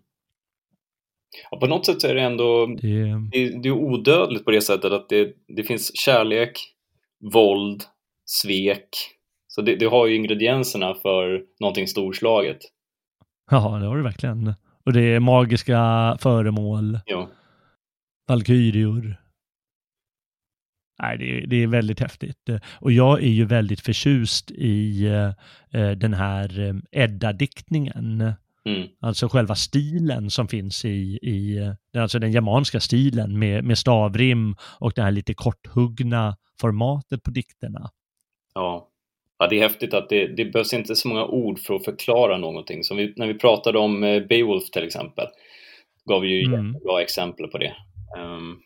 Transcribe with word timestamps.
Ja, 1.51 1.59
på 1.59 1.67
något 1.67 1.87
sätt 1.87 2.05
är 2.05 2.15
det 2.15 2.23
ändå 2.23 2.67
Det, 2.67 3.05
det, 3.33 3.63
det 3.63 3.69
är 3.69 3.73
odödligt 3.73 4.45
på 4.45 4.51
det 4.51 4.61
sättet 4.61 4.93
att 4.93 5.09
det, 5.09 5.33
det 5.57 5.63
finns 5.65 5.97
kärlek, 5.97 6.53
våld, 7.33 7.83
svek. 8.25 8.89
Så 9.49 9.63
det, 9.63 9.77
det 9.77 9.87
har 9.87 10.07
ju 10.07 10.17
ingredienserna 10.17 10.95
för 10.95 11.43
någonting 11.61 11.87
storslaget. 11.89 12.59
ja, 13.51 13.79
det 13.81 13.87
har 13.87 13.97
du 13.97 14.03
verkligen. 14.03 14.55
Och 14.87 14.93
det 14.93 15.03
är 15.03 15.21
magiska 15.21 15.79
föremål, 16.21 16.99
Ja, 17.07 17.31
valkyrior. 18.29 19.17
Nej, 21.03 21.19
det, 21.19 21.25
är- 21.43 21.47
det 21.47 21.57
är 21.63 21.67
väldigt 21.67 22.01
häftigt. 22.01 22.49
Och 22.81 22.93
jag 22.93 23.23
är 23.23 23.29
ju 23.29 23.45
väldigt 23.45 23.81
förtjust 23.81 24.51
i 24.51 25.07
eh, 25.73 25.91
den 25.91 26.15
här 26.15 26.61
eh, 26.61 26.75
Edda-diktningen. 27.05 28.33
Mm. 28.69 28.89
Alltså 29.01 29.29
själva 29.29 29.55
stilen 29.55 30.31
som 30.31 30.49
finns 30.49 30.85
i, 30.85 31.19
i 31.23 31.59
eh, 31.95 32.03
alltså 32.03 32.19
den 32.19 32.33
germanska 32.33 32.81
stilen 32.81 33.39
med, 33.39 33.65
med 33.65 33.79
stavrim 33.79 34.57
och 34.79 34.93
det 34.95 35.03
här 35.03 35.11
lite 35.11 35.35
korthuggna 35.35 36.37
formatet 36.61 37.23
på 37.23 37.31
dikterna. 37.31 37.91
ja. 38.55 38.89
ja 39.39 39.47
det 39.47 39.59
är 39.59 39.63
häftigt 39.63 39.95
att 39.95 40.09
det, 40.09 40.37
det 40.37 40.45
behövs 40.45 40.73
inte 40.73 40.97
så 40.97 41.09
många 41.09 41.25
ord 41.25 41.59
för 41.59 41.75
att 41.75 41.85
förklara 41.85 42.39
någonting. 42.39 42.85
Som 42.85 42.97
vi, 42.97 43.13
när 43.17 43.27
vi 43.27 43.35
pratade 43.35 43.79
om 43.79 44.05
eh, 44.05 44.23
Beowulf 44.23 44.71
till 44.71 44.85
exempel, 44.85 45.27
gav 46.05 46.21
vi 46.23 46.29
ju 46.29 46.45
Mm. 46.55 46.67
jättebra 46.67 47.03
exempel 47.03 47.47
på 47.47 47.59
det. 47.59 47.75
Ehm, 48.19 48.57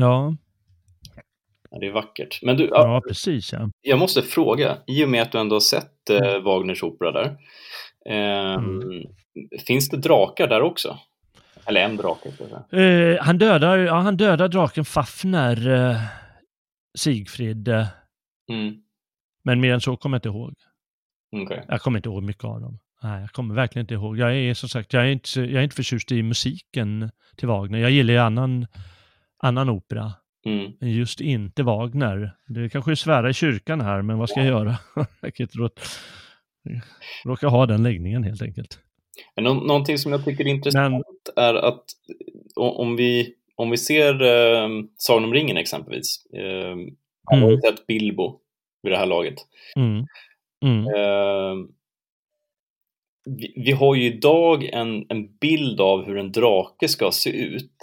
Ja, 0.00 0.36
ja, 1.70 1.78
det 1.78 1.86
är 1.86 1.92
vackert. 1.92 2.38
Men 2.42 2.56
du, 2.56 2.68
ja, 2.72 3.02
precis. 3.08 3.52
Ja. 3.52 3.70
jag 3.80 3.98
måste 3.98 4.22
fråga, 4.22 4.78
i 4.86 5.04
och 5.04 5.08
med 5.08 5.22
att 5.22 5.32
du 5.32 5.38
ändå 5.38 5.54
har 5.54 5.60
sett 5.60 6.10
eh, 6.10 6.38
Wagners 6.42 6.82
opera 6.82 7.12
där, 7.12 7.36
Mm. 8.14 9.02
finns 9.66 9.88
det 9.88 9.96
drakar 9.96 10.46
där 10.48 10.60
också? 10.62 10.98
Eller 11.66 11.80
en 11.80 11.96
drake. 11.96 12.28
Eh, 12.76 13.22
han, 13.24 13.38
dödar, 13.38 13.78
ja, 13.78 13.94
han 14.00 14.16
dödar 14.16 14.48
draken 14.48 14.84
Fafner, 14.84 15.68
eh, 15.90 15.96
Sigfrid, 16.98 17.68
eh, 17.68 17.86
Mm. 18.50 18.74
men 19.44 19.60
mer 19.60 19.74
än 19.74 19.80
så 19.80 19.96
kommer 19.96 20.14
jag 20.14 20.18
inte 20.18 20.28
ihåg. 20.28 20.54
okej. 21.44 21.64
Jag 21.68 21.80
kommer 21.80 21.98
inte 21.98 22.08
ihåg 22.08 22.22
mycket 22.22 22.44
av 22.44 22.60
dem. 22.60 22.78
Nej, 23.02 23.20
jag 23.20 23.30
kommer 23.30 23.54
verkligen 23.54 23.84
inte 23.84 23.94
ihåg. 23.94 24.18
Jag 24.18 24.36
är 24.36 24.54
som 24.54 24.68
sagt, 24.68 24.92
jag 24.92 25.02
är 25.02 25.08
inte, 25.08 25.40
jag 25.40 25.52
är 25.52 25.62
inte 25.62 25.76
förtjust 25.76 26.12
i 26.12 26.22
musiken 26.22 27.10
till 27.36 27.48
Wagner. 27.48 27.78
Jag 27.78 27.90
gillar 27.90 28.14
ju 28.14 28.20
annan, 28.20 28.66
annan 29.42 29.68
opera, 29.68 30.12
Mm. 30.46 30.72
men 30.80 30.90
just 30.90 31.20
inte 31.20 31.62
Wagner. 31.62 32.32
Det 32.46 32.68
kanske 32.68 32.90
är 32.90 32.94
svära 32.94 33.30
i 33.30 33.34
kyrkan 33.34 33.80
här, 33.80 34.02
men 34.02 34.18
vad 34.18 34.28
ska 34.30 34.40
jag 34.40 34.48
göra? 34.48 34.76
jag 35.20 35.34
kan 35.34 35.44
inte 35.44 35.58
råkar 37.24 37.48
ha 37.48 37.66
den 37.66 37.82
läggningen 37.82 38.22
helt 38.24 38.42
enkelt. 38.42 38.78
Nå- 39.40 39.54
någonting 39.54 39.98
som 39.98 40.12
jag 40.12 40.24
tycker 40.24 40.44
är 40.44 40.48
intressant 40.48 41.04
Men, 41.36 41.44
är 41.44 41.54
att 41.54 41.84
om 42.56 42.96
vi, 42.96 43.34
om 43.56 43.70
vi 43.70 43.76
ser 43.76 44.22
eh, 44.22 44.68
Sagan 44.96 45.24
om 45.24 45.32
ringen 45.34 45.56
exempelvis, 45.56 46.26
eh, 46.34 46.76
alla 47.24 47.42
har 47.42 47.50
ju 47.50 47.54
mm, 47.54 47.60
sett 47.60 47.86
Bilbo 47.86 48.40
vid 48.82 48.92
det 48.92 48.96
här 48.98 49.06
laget. 49.06 49.34
mm, 49.76 50.06
mm, 50.64 50.86
Eh, 50.86 51.54
vi, 53.24 53.52
vi 53.56 53.72
har 53.72 53.94
ju 53.94 54.04
idag 54.04 54.64
en, 54.64 55.06
en 55.08 55.36
bild 55.36 55.80
av 55.80 56.04
hur 56.04 56.18
en 56.18 56.32
drake 56.32 56.88
ska 56.88 57.10
se 57.10 57.30
ut. 57.30 57.76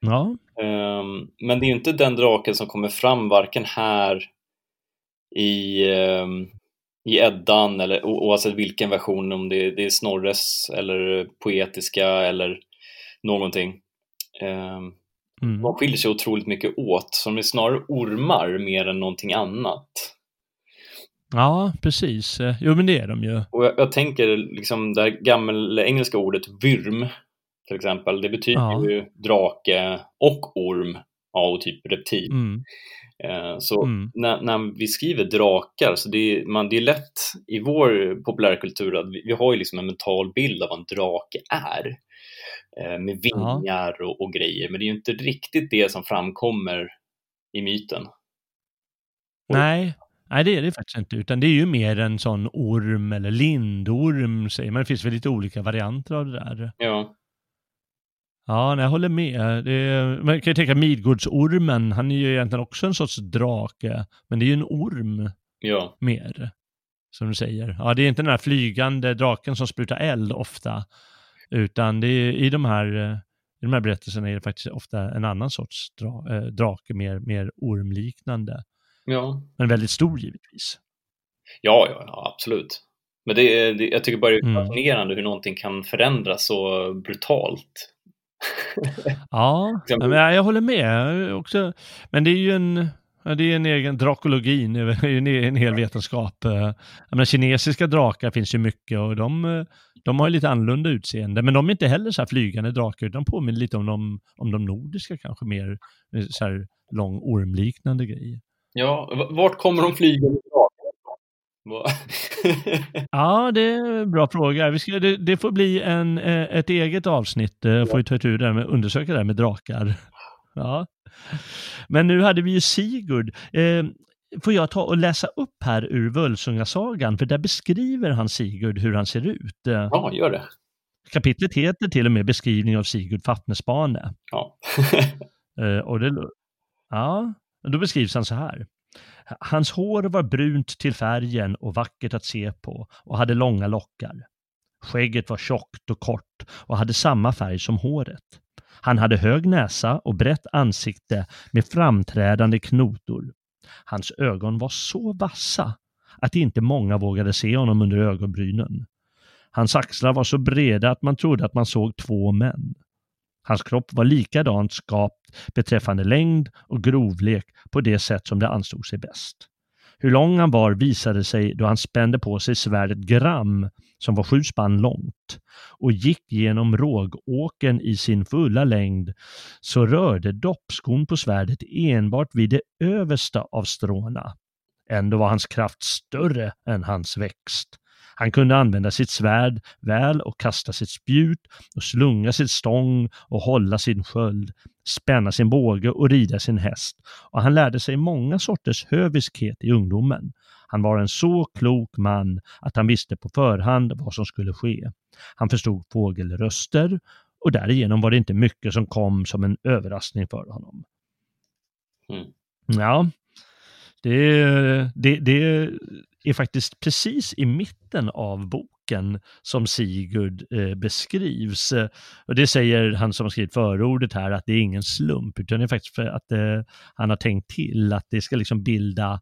ja, 0.00 0.36
Ehm, 0.62 1.30
men 1.40 1.60
det 1.60 1.66
är 1.66 1.68
ju 1.68 1.74
inte 1.74 1.92
den 1.92 2.16
draken 2.16 2.54
som 2.54 2.66
kommer 2.66 2.88
fram 2.88 3.28
varken 3.28 3.64
här 3.64 4.24
i, 5.36 5.84
ehm, 5.92 6.48
i 7.08 7.18
Eddan 7.18 7.80
eller 7.80 8.04
oavsett 8.06 8.54
vilken 8.54 8.90
version, 8.90 9.32
om 9.32 9.48
det, 9.48 9.56
är- 9.66 9.72
det 9.76 9.84
är 9.84 9.90
Snorres 9.90 10.70
eller 10.74 11.26
poetiska 11.44 12.06
eller 12.08 12.58
någonting. 13.22 13.80
Ehm, 14.40 14.92
mm, 15.42 15.62
de 15.62 15.74
skiljer 15.74 15.96
sig 15.96 16.10
otroligt 16.10 16.46
mycket 16.46 16.78
åt, 16.78 17.14
så 17.14 17.30
de 17.30 17.38
är 17.38 17.42
snarare 17.42 17.80
ormar 17.88 18.58
mer 18.58 18.86
än 18.88 19.00
någonting 19.00 19.32
annat. 19.32 19.88
ja, 21.34 21.72
precis. 21.82 22.38
Jo, 22.60 22.74
men 22.74 22.86
det 22.86 22.98
är 22.98 23.08
de 23.08 23.24
ju. 23.24 23.40
Och 23.50 23.64
jag, 23.64 23.74
jag 23.76 23.92
tänker 23.92 24.36
liksom 24.36 24.92
det 24.94 25.02
här 25.02 25.10
gamla 25.10 25.84
engelska 25.84 26.18
ordet 26.18 26.42
vyrm 26.62 27.06
till 27.66 27.76
exempel, 27.76 28.20
det 28.22 28.28
betyder 28.28 28.60
Ja. 28.60 28.84
ju 28.90 29.04
drake 29.14 30.00
och 30.20 30.56
orm, 30.56 30.98
ja, 31.32 31.48
och 31.48 31.60
typ 31.60 31.86
reptil. 31.86 32.30
Mm, 32.30 32.64
Så 33.58 33.84
mm, 33.84 34.10
när, 34.14 34.40
när 34.40 34.78
vi 34.78 34.86
skriver 34.86 35.24
drakar, 35.24 35.94
så 35.96 36.08
det 36.08 36.18
är, 36.18 36.44
man, 36.46 36.68
det 36.68 36.76
är 36.76 36.80
lätt 36.80 37.18
i 37.46 37.60
vår 37.60 38.22
populärkultur 38.24 38.96
att 38.96 39.10
vi, 39.12 39.22
vi 39.26 39.32
har 39.32 39.52
ju 39.52 39.58
liksom 39.58 39.78
en 39.78 39.86
mental 39.86 40.32
bild 40.32 40.62
av 40.62 40.68
vad 40.68 40.78
en 40.78 40.96
drake 40.96 41.38
är. 41.50 41.86
Eh, 42.80 42.98
med 42.98 43.20
vingar 43.22 44.02
och, 44.02 44.20
och 44.20 44.32
grejer, 44.32 44.70
men 44.70 44.80
det 44.80 44.84
är 44.84 44.86
ju 44.86 44.96
inte 44.96 45.12
riktigt 45.12 45.70
det 45.70 45.90
som 45.90 46.02
framkommer 46.04 46.88
i 47.52 47.62
myten. 47.62 48.06
Nej, 49.48 49.94
nej, 50.30 50.44
det 50.44 50.56
är 50.56 50.62
det 50.62 50.72
faktiskt 50.72 50.98
inte, 50.98 51.16
utan 51.16 51.40
det 51.40 51.46
är 51.46 51.54
ju 51.54 51.66
mer 51.66 51.98
en 51.98 52.18
sån 52.18 52.48
orm 52.52 53.12
eller 53.12 53.30
lindorm 53.30 54.50
säger 54.50 54.70
man. 54.70 54.80
Det 54.82 54.86
finns 54.86 55.04
väl 55.04 55.12
lite 55.12 55.28
olika 55.28 55.62
varianter 55.62 56.14
av 56.14 56.26
det 56.26 56.32
där. 56.32 56.72
Ja, 56.76 57.14
Ja, 58.46 58.80
jag 58.80 58.88
håller 58.88 59.08
med. 59.08 59.68
Är, 59.68 60.22
man 60.22 60.40
kan 60.40 60.50
ju 60.50 60.54
tänka 60.54 60.74
Midgårdsormen, 60.74 61.92
han 61.92 62.10
är 62.10 62.16
ju 62.16 62.32
egentligen 62.32 62.62
också 62.62 62.86
en 62.86 62.94
sorts 62.94 63.16
drake, 63.16 64.06
men 64.28 64.38
det 64.38 64.44
är 64.44 64.46
ju 64.46 64.52
en 64.52 64.64
orm 64.64 65.30
ja, 65.58 65.96
mer, 66.00 66.50
som 67.10 67.28
du 67.28 67.34
säger. 67.34 67.76
Ja, 67.78 67.94
det 67.94 68.02
är 68.02 68.08
inte 68.08 68.22
den 68.22 68.30
här 68.30 68.38
flygande 68.38 69.14
draken 69.14 69.56
som 69.56 69.66
sprutar 69.66 69.96
eld 69.96 70.32
ofta, 70.32 70.84
utan 71.50 72.00
det 72.00 72.06
är 72.08 72.32
i 72.32 72.50
de 72.50 72.64
här, 72.64 72.96
eh, 72.96 73.16
i 73.60 73.66
de 73.66 73.72
här 73.72 73.80
berättelserna 73.80 74.28
är 74.30 74.34
det 74.34 74.40
faktiskt 74.40 74.66
ofta 74.66 75.00
en 75.00 75.24
annan 75.24 75.50
sorts 75.50 75.94
dra, 75.94 76.24
eh, 76.30 76.42
drake, 76.42 76.94
mer, 76.94 77.18
mer 77.18 77.50
ormliknande, 77.56 78.62
ja. 79.04 79.42
men 79.58 79.68
väldigt 79.68 79.90
stor 79.90 80.18
givetvis. 80.20 80.78
Ja, 81.60 81.86
ja, 81.90 82.04
ja, 82.06 82.32
absolut. 82.34 82.82
Men 83.26 83.36
det 83.36 83.72
det, 83.72 83.88
jag 83.88 84.04
tycker 84.04 84.18
bara 84.18 84.30
det 84.30 84.36
är 84.36 84.42
Mm. 84.42 84.66
fascinerande 84.66 85.14
hur 85.14 85.22
någonting 85.22 85.54
kan 85.56 85.84
förändras 85.84 86.46
så 86.46 86.92
brutalt. 86.94 87.91
Ja, 89.30 89.80
men 89.98 90.10
jag 90.10 90.42
håller 90.42 90.60
med 90.60 91.34
också. 91.34 91.72
Men 92.10 92.24
det 92.24 92.30
är 92.30 92.36
ju 92.36 92.52
en, 92.52 92.74
det 93.36 93.52
är 93.52 93.56
en 93.56 93.66
egen 93.66 93.98
drakologin, 93.98 94.76
en, 95.02 95.26
en 95.26 95.56
hel 95.56 95.74
vetenskap. 95.74 96.44
Eh, 96.44 96.52
Jag 96.52 96.74
menar, 97.10 97.24
kinesiska 97.24 97.86
drakar 97.86 98.30
finns 98.30 98.54
ju 98.54 98.58
mycket 98.58 98.98
och 98.98 99.16
de, 99.16 99.64
de 100.04 100.20
har 100.20 100.28
ju 100.28 100.32
lite 100.32 100.48
annorlunda 100.48 100.90
utseende. 100.90 101.42
Men 101.42 101.54
de 101.54 101.66
är 101.68 101.70
inte 101.72 101.88
heller 101.88 102.10
så 102.10 102.22
här 102.22 102.26
flygande 102.26 102.70
drakar, 102.70 103.06
utan 103.06 103.24
påminner 103.24 103.58
lite 103.58 103.76
om 103.76 103.86
de, 103.86 104.20
om 104.36 104.50
de 104.50 104.64
nordiska 104.64 105.16
kanske 105.16 105.44
mer, 105.44 105.78
eh, 106.16 106.24
så 106.30 106.44
här 106.44 106.66
lång 106.92 107.18
ormliknande 107.22 108.06
grejer. 108.06 108.40
Ja, 108.74 109.12
vart 109.30 109.58
kommer 109.58 109.82
de 109.82 109.94
flygande 109.94 110.38
drakarna 110.52 110.61
Ja, 113.10 113.50
det 113.54 113.60
är 113.60 113.90
en 114.00 114.10
bra 114.10 114.28
fråga. 114.28 114.70
Vi 114.70 114.78
ska, 114.78 114.98
det, 114.98 115.16
det 115.16 115.36
får 115.36 115.50
bli 115.50 115.80
en, 115.82 116.18
eh, 116.18 116.42
ett 116.56 116.70
eget 116.70 117.06
avsnitt. 117.06 117.64
eh, 117.64 117.84
Får 117.84 117.96
vi 117.98 118.04
ta 118.04 118.14
itu 118.14 118.36
där 118.36 118.52
med, 118.52 118.66
undersöka 118.66 119.12
det 119.12 119.18
här 119.18 119.24
med 119.24 119.36
drakar. 119.36 119.94
Ja. 120.54 120.86
Men 121.88 122.06
nu 122.06 122.22
hade 122.22 122.42
vi 122.42 122.50
ju 122.50 122.60
Sigurd. 122.60 123.34
Eh, 123.52 123.84
får 124.44 124.52
jag 124.52 124.70
ta 124.70 124.82
och 124.82 124.96
läsa 124.96 125.26
upp 125.26 125.54
här 125.64 125.84
ur 125.84 126.10
Völsungasagan? 126.10 127.18
För 127.18 127.26
där 127.26 127.38
beskriver 127.38 128.10
han 128.10 128.28
Sigurd 128.28 128.78
hur 128.78 128.94
han 128.94 129.06
ser 129.06 129.26
ut. 129.26 129.66
Eh, 129.66 129.72
ja, 129.72 130.10
gör 130.12 130.30
det. 130.30 130.42
Kapitlet 131.12 131.54
heter 131.54 131.88
till 131.88 132.06
och 132.06 132.12
med 132.12 132.24
Beskrivning 132.26 132.78
av 132.78 132.82
Sigurd 132.82 133.24
Fafnesbane. 133.24 134.14
Ja. 134.32 134.56
Eh, 135.60 135.78
och 135.78 136.00
det, 136.00 136.12
ja, 136.90 137.34
då 137.68 137.78
beskrivs 137.78 138.14
han 138.14 138.24
så 138.24 138.34
här. 138.34 138.66
Hans 139.40 139.70
hår 139.70 140.02
var 140.02 140.22
brunt 140.22 140.78
till 140.78 140.94
färgen 140.94 141.54
och 141.54 141.74
vackert 141.74 142.14
att 142.14 142.24
se 142.24 142.52
på 142.52 142.86
och 143.04 143.18
hade 143.18 143.34
långa 143.34 143.66
lockar. 143.66 144.26
Skägget 144.84 145.30
var 145.30 145.36
tjockt 145.36 145.90
och 145.90 146.00
kort 146.00 146.46
och 146.50 146.78
hade 146.78 146.94
samma 146.94 147.32
färg 147.32 147.58
som 147.58 147.78
håret. 147.78 148.40
Han 148.80 148.98
hade 148.98 149.16
hög 149.16 149.46
näsa 149.46 149.98
och 149.98 150.14
brett 150.14 150.46
ansikte 150.52 151.26
med 151.52 151.64
framträdande 151.64 152.58
knotor. 152.58 153.32
Hans 153.84 154.12
ögon 154.18 154.58
var 154.58 154.68
så 154.68 155.12
vassa 155.12 155.74
att 156.18 156.34
inte 156.34 156.60
många 156.60 156.98
vågade 156.98 157.32
se 157.32 157.56
honom 157.56 157.82
under 157.82 157.96
ögonbrynen. 157.98 158.86
Hans 159.50 159.76
axlar 159.76 160.12
var 160.12 160.24
så 160.24 160.38
breda 160.38 160.90
att 160.90 161.02
man 161.02 161.16
trodde 161.16 161.44
att 161.44 161.54
man 161.54 161.66
såg 161.66 161.96
två 161.96 162.32
män. 162.32 162.74
Hans 163.42 163.62
kropp 163.62 163.92
var 163.92 164.04
likadant 164.04 164.72
skapt 164.72 165.54
beträffande 165.54 166.04
längd 166.04 166.48
och 166.68 166.84
grovlek 166.84 167.44
på 167.70 167.80
det 167.80 167.98
sätt 167.98 168.26
som 168.26 168.38
det 168.38 168.48
ansåg 168.48 168.86
sig 168.86 168.98
bäst. 168.98 169.36
Hur 169.98 170.10
lång 170.10 170.38
han 170.38 170.50
var 170.50 170.74
visade 170.74 171.24
sig 171.24 171.54
då 171.54 171.66
han 171.66 171.76
spände 171.76 172.18
på 172.18 172.38
sig 172.38 172.54
svärdet 172.54 172.98
Gram, 172.98 173.68
som 173.98 174.14
var 174.14 174.24
sju 174.24 174.42
spann 174.42 174.78
långt, 174.78 175.38
och 175.78 175.92
gick 175.92 176.32
genom 176.32 176.76
rågåken 176.76 177.80
i 177.80 177.96
sin 177.96 178.24
fulla 178.24 178.64
längd, 178.64 179.12
så 179.60 179.86
rörde 179.86 180.32
doppskon 180.32 181.06
på 181.06 181.16
svärdet 181.16 181.58
enbart 181.70 182.28
vid 182.34 182.50
det 182.50 182.60
översta 182.84 183.46
av 183.52 183.64
stråna. 183.64 184.32
Ändå 184.90 185.16
var 185.16 185.28
hans 185.28 185.46
kraft 185.46 185.82
större 185.82 186.52
än 186.68 186.84
hans 186.84 187.16
växt. 187.16 187.78
Han 188.14 188.32
kunde 188.32 188.56
använda 188.56 188.90
sitt 188.90 189.10
svärd 189.10 189.60
väl 189.80 190.20
och 190.20 190.40
kasta 190.40 190.72
sitt 190.72 190.88
spjut 190.88 191.40
och 191.76 191.82
slunga 191.82 192.32
sitt 192.32 192.50
stång 192.50 193.08
och 193.28 193.40
hålla 193.40 193.78
sin 193.78 194.04
sköld, 194.04 194.52
spänna 194.88 195.32
sin 195.32 195.50
båge 195.50 195.90
och 195.90 196.10
rida 196.10 196.38
sin 196.38 196.58
häst. 196.58 196.96
Och 197.30 197.42
han 197.42 197.54
lärde 197.54 197.80
sig 197.80 197.96
många 197.96 198.38
sorters 198.38 198.86
höviskhet 198.90 199.56
i 199.60 199.70
ungdomen. 199.70 200.32
Han 200.66 200.82
var 200.82 200.98
en 200.98 201.08
så 201.08 201.44
klok 201.44 201.96
man 201.96 202.40
att 202.60 202.76
han 202.76 202.86
visste 202.86 203.16
på 203.16 203.28
förhand 203.28 203.92
vad 203.96 204.14
som 204.14 204.24
skulle 204.24 204.52
ske. 204.52 204.90
Han 205.36 205.48
förstod 205.48 205.84
fågelröster 205.92 207.00
och 207.44 207.52
därigenom 207.52 208.00
var 208.00 208.10
det 208.10 208.16
inte 208.16 208.34
mycket 208.34 208.72
som 208.72 208.86
kom 208.86 209.26
som 209.26 209.44
en 209.44 209.56
överraskning 209.64 210.26
för 210.28 210.52
honom. 210.52 210.84
Mm. 212.08 212.32
Ja, 212.66 213.10
det, 214.02 214.44
det, 214.94 215.16
det 215.16 215.70
är 216.24 216.32
faktiskt 216.32 216.80
precis 216.80 217.34
i 217.36 217.46
mitten 217.46 218.10
av 218.10 218.48
boken 218.48 219.20
som 219.42 219.66
Sigurd 219.66 220.44
eh, 220.50 220.74
beskrivs. 220.74 221.72
Och 222.26 222.34
det 222.34 222.46
säger 222.46 222.92
han 222.92 223.12
som 223.12 223.30
skrivit 223.30 223.54
förordet 223.54 224.12
här, 224.12 224.30
att 224.30 224.42
det 224.46 224.52
är 224.52 224.60
ingen 224.60 224.82
slump, 224.82 225.38
utan 225.38 225.58
det 225.58 225.64
är 225.64 225.68
faktiskt 225.68 225.94
för 225.94 226.06
att 226.06 226.32
eh, 226.32 226.62
han 226.94 227.10
har 227.10 227.16
tänkt 227.16 227.50
till 227.50 227.92
att 227.92 228.06
det 228.10 228.20
ska 228.20 228.36
liksom 228.36 228.62
bilda 228.62 229.20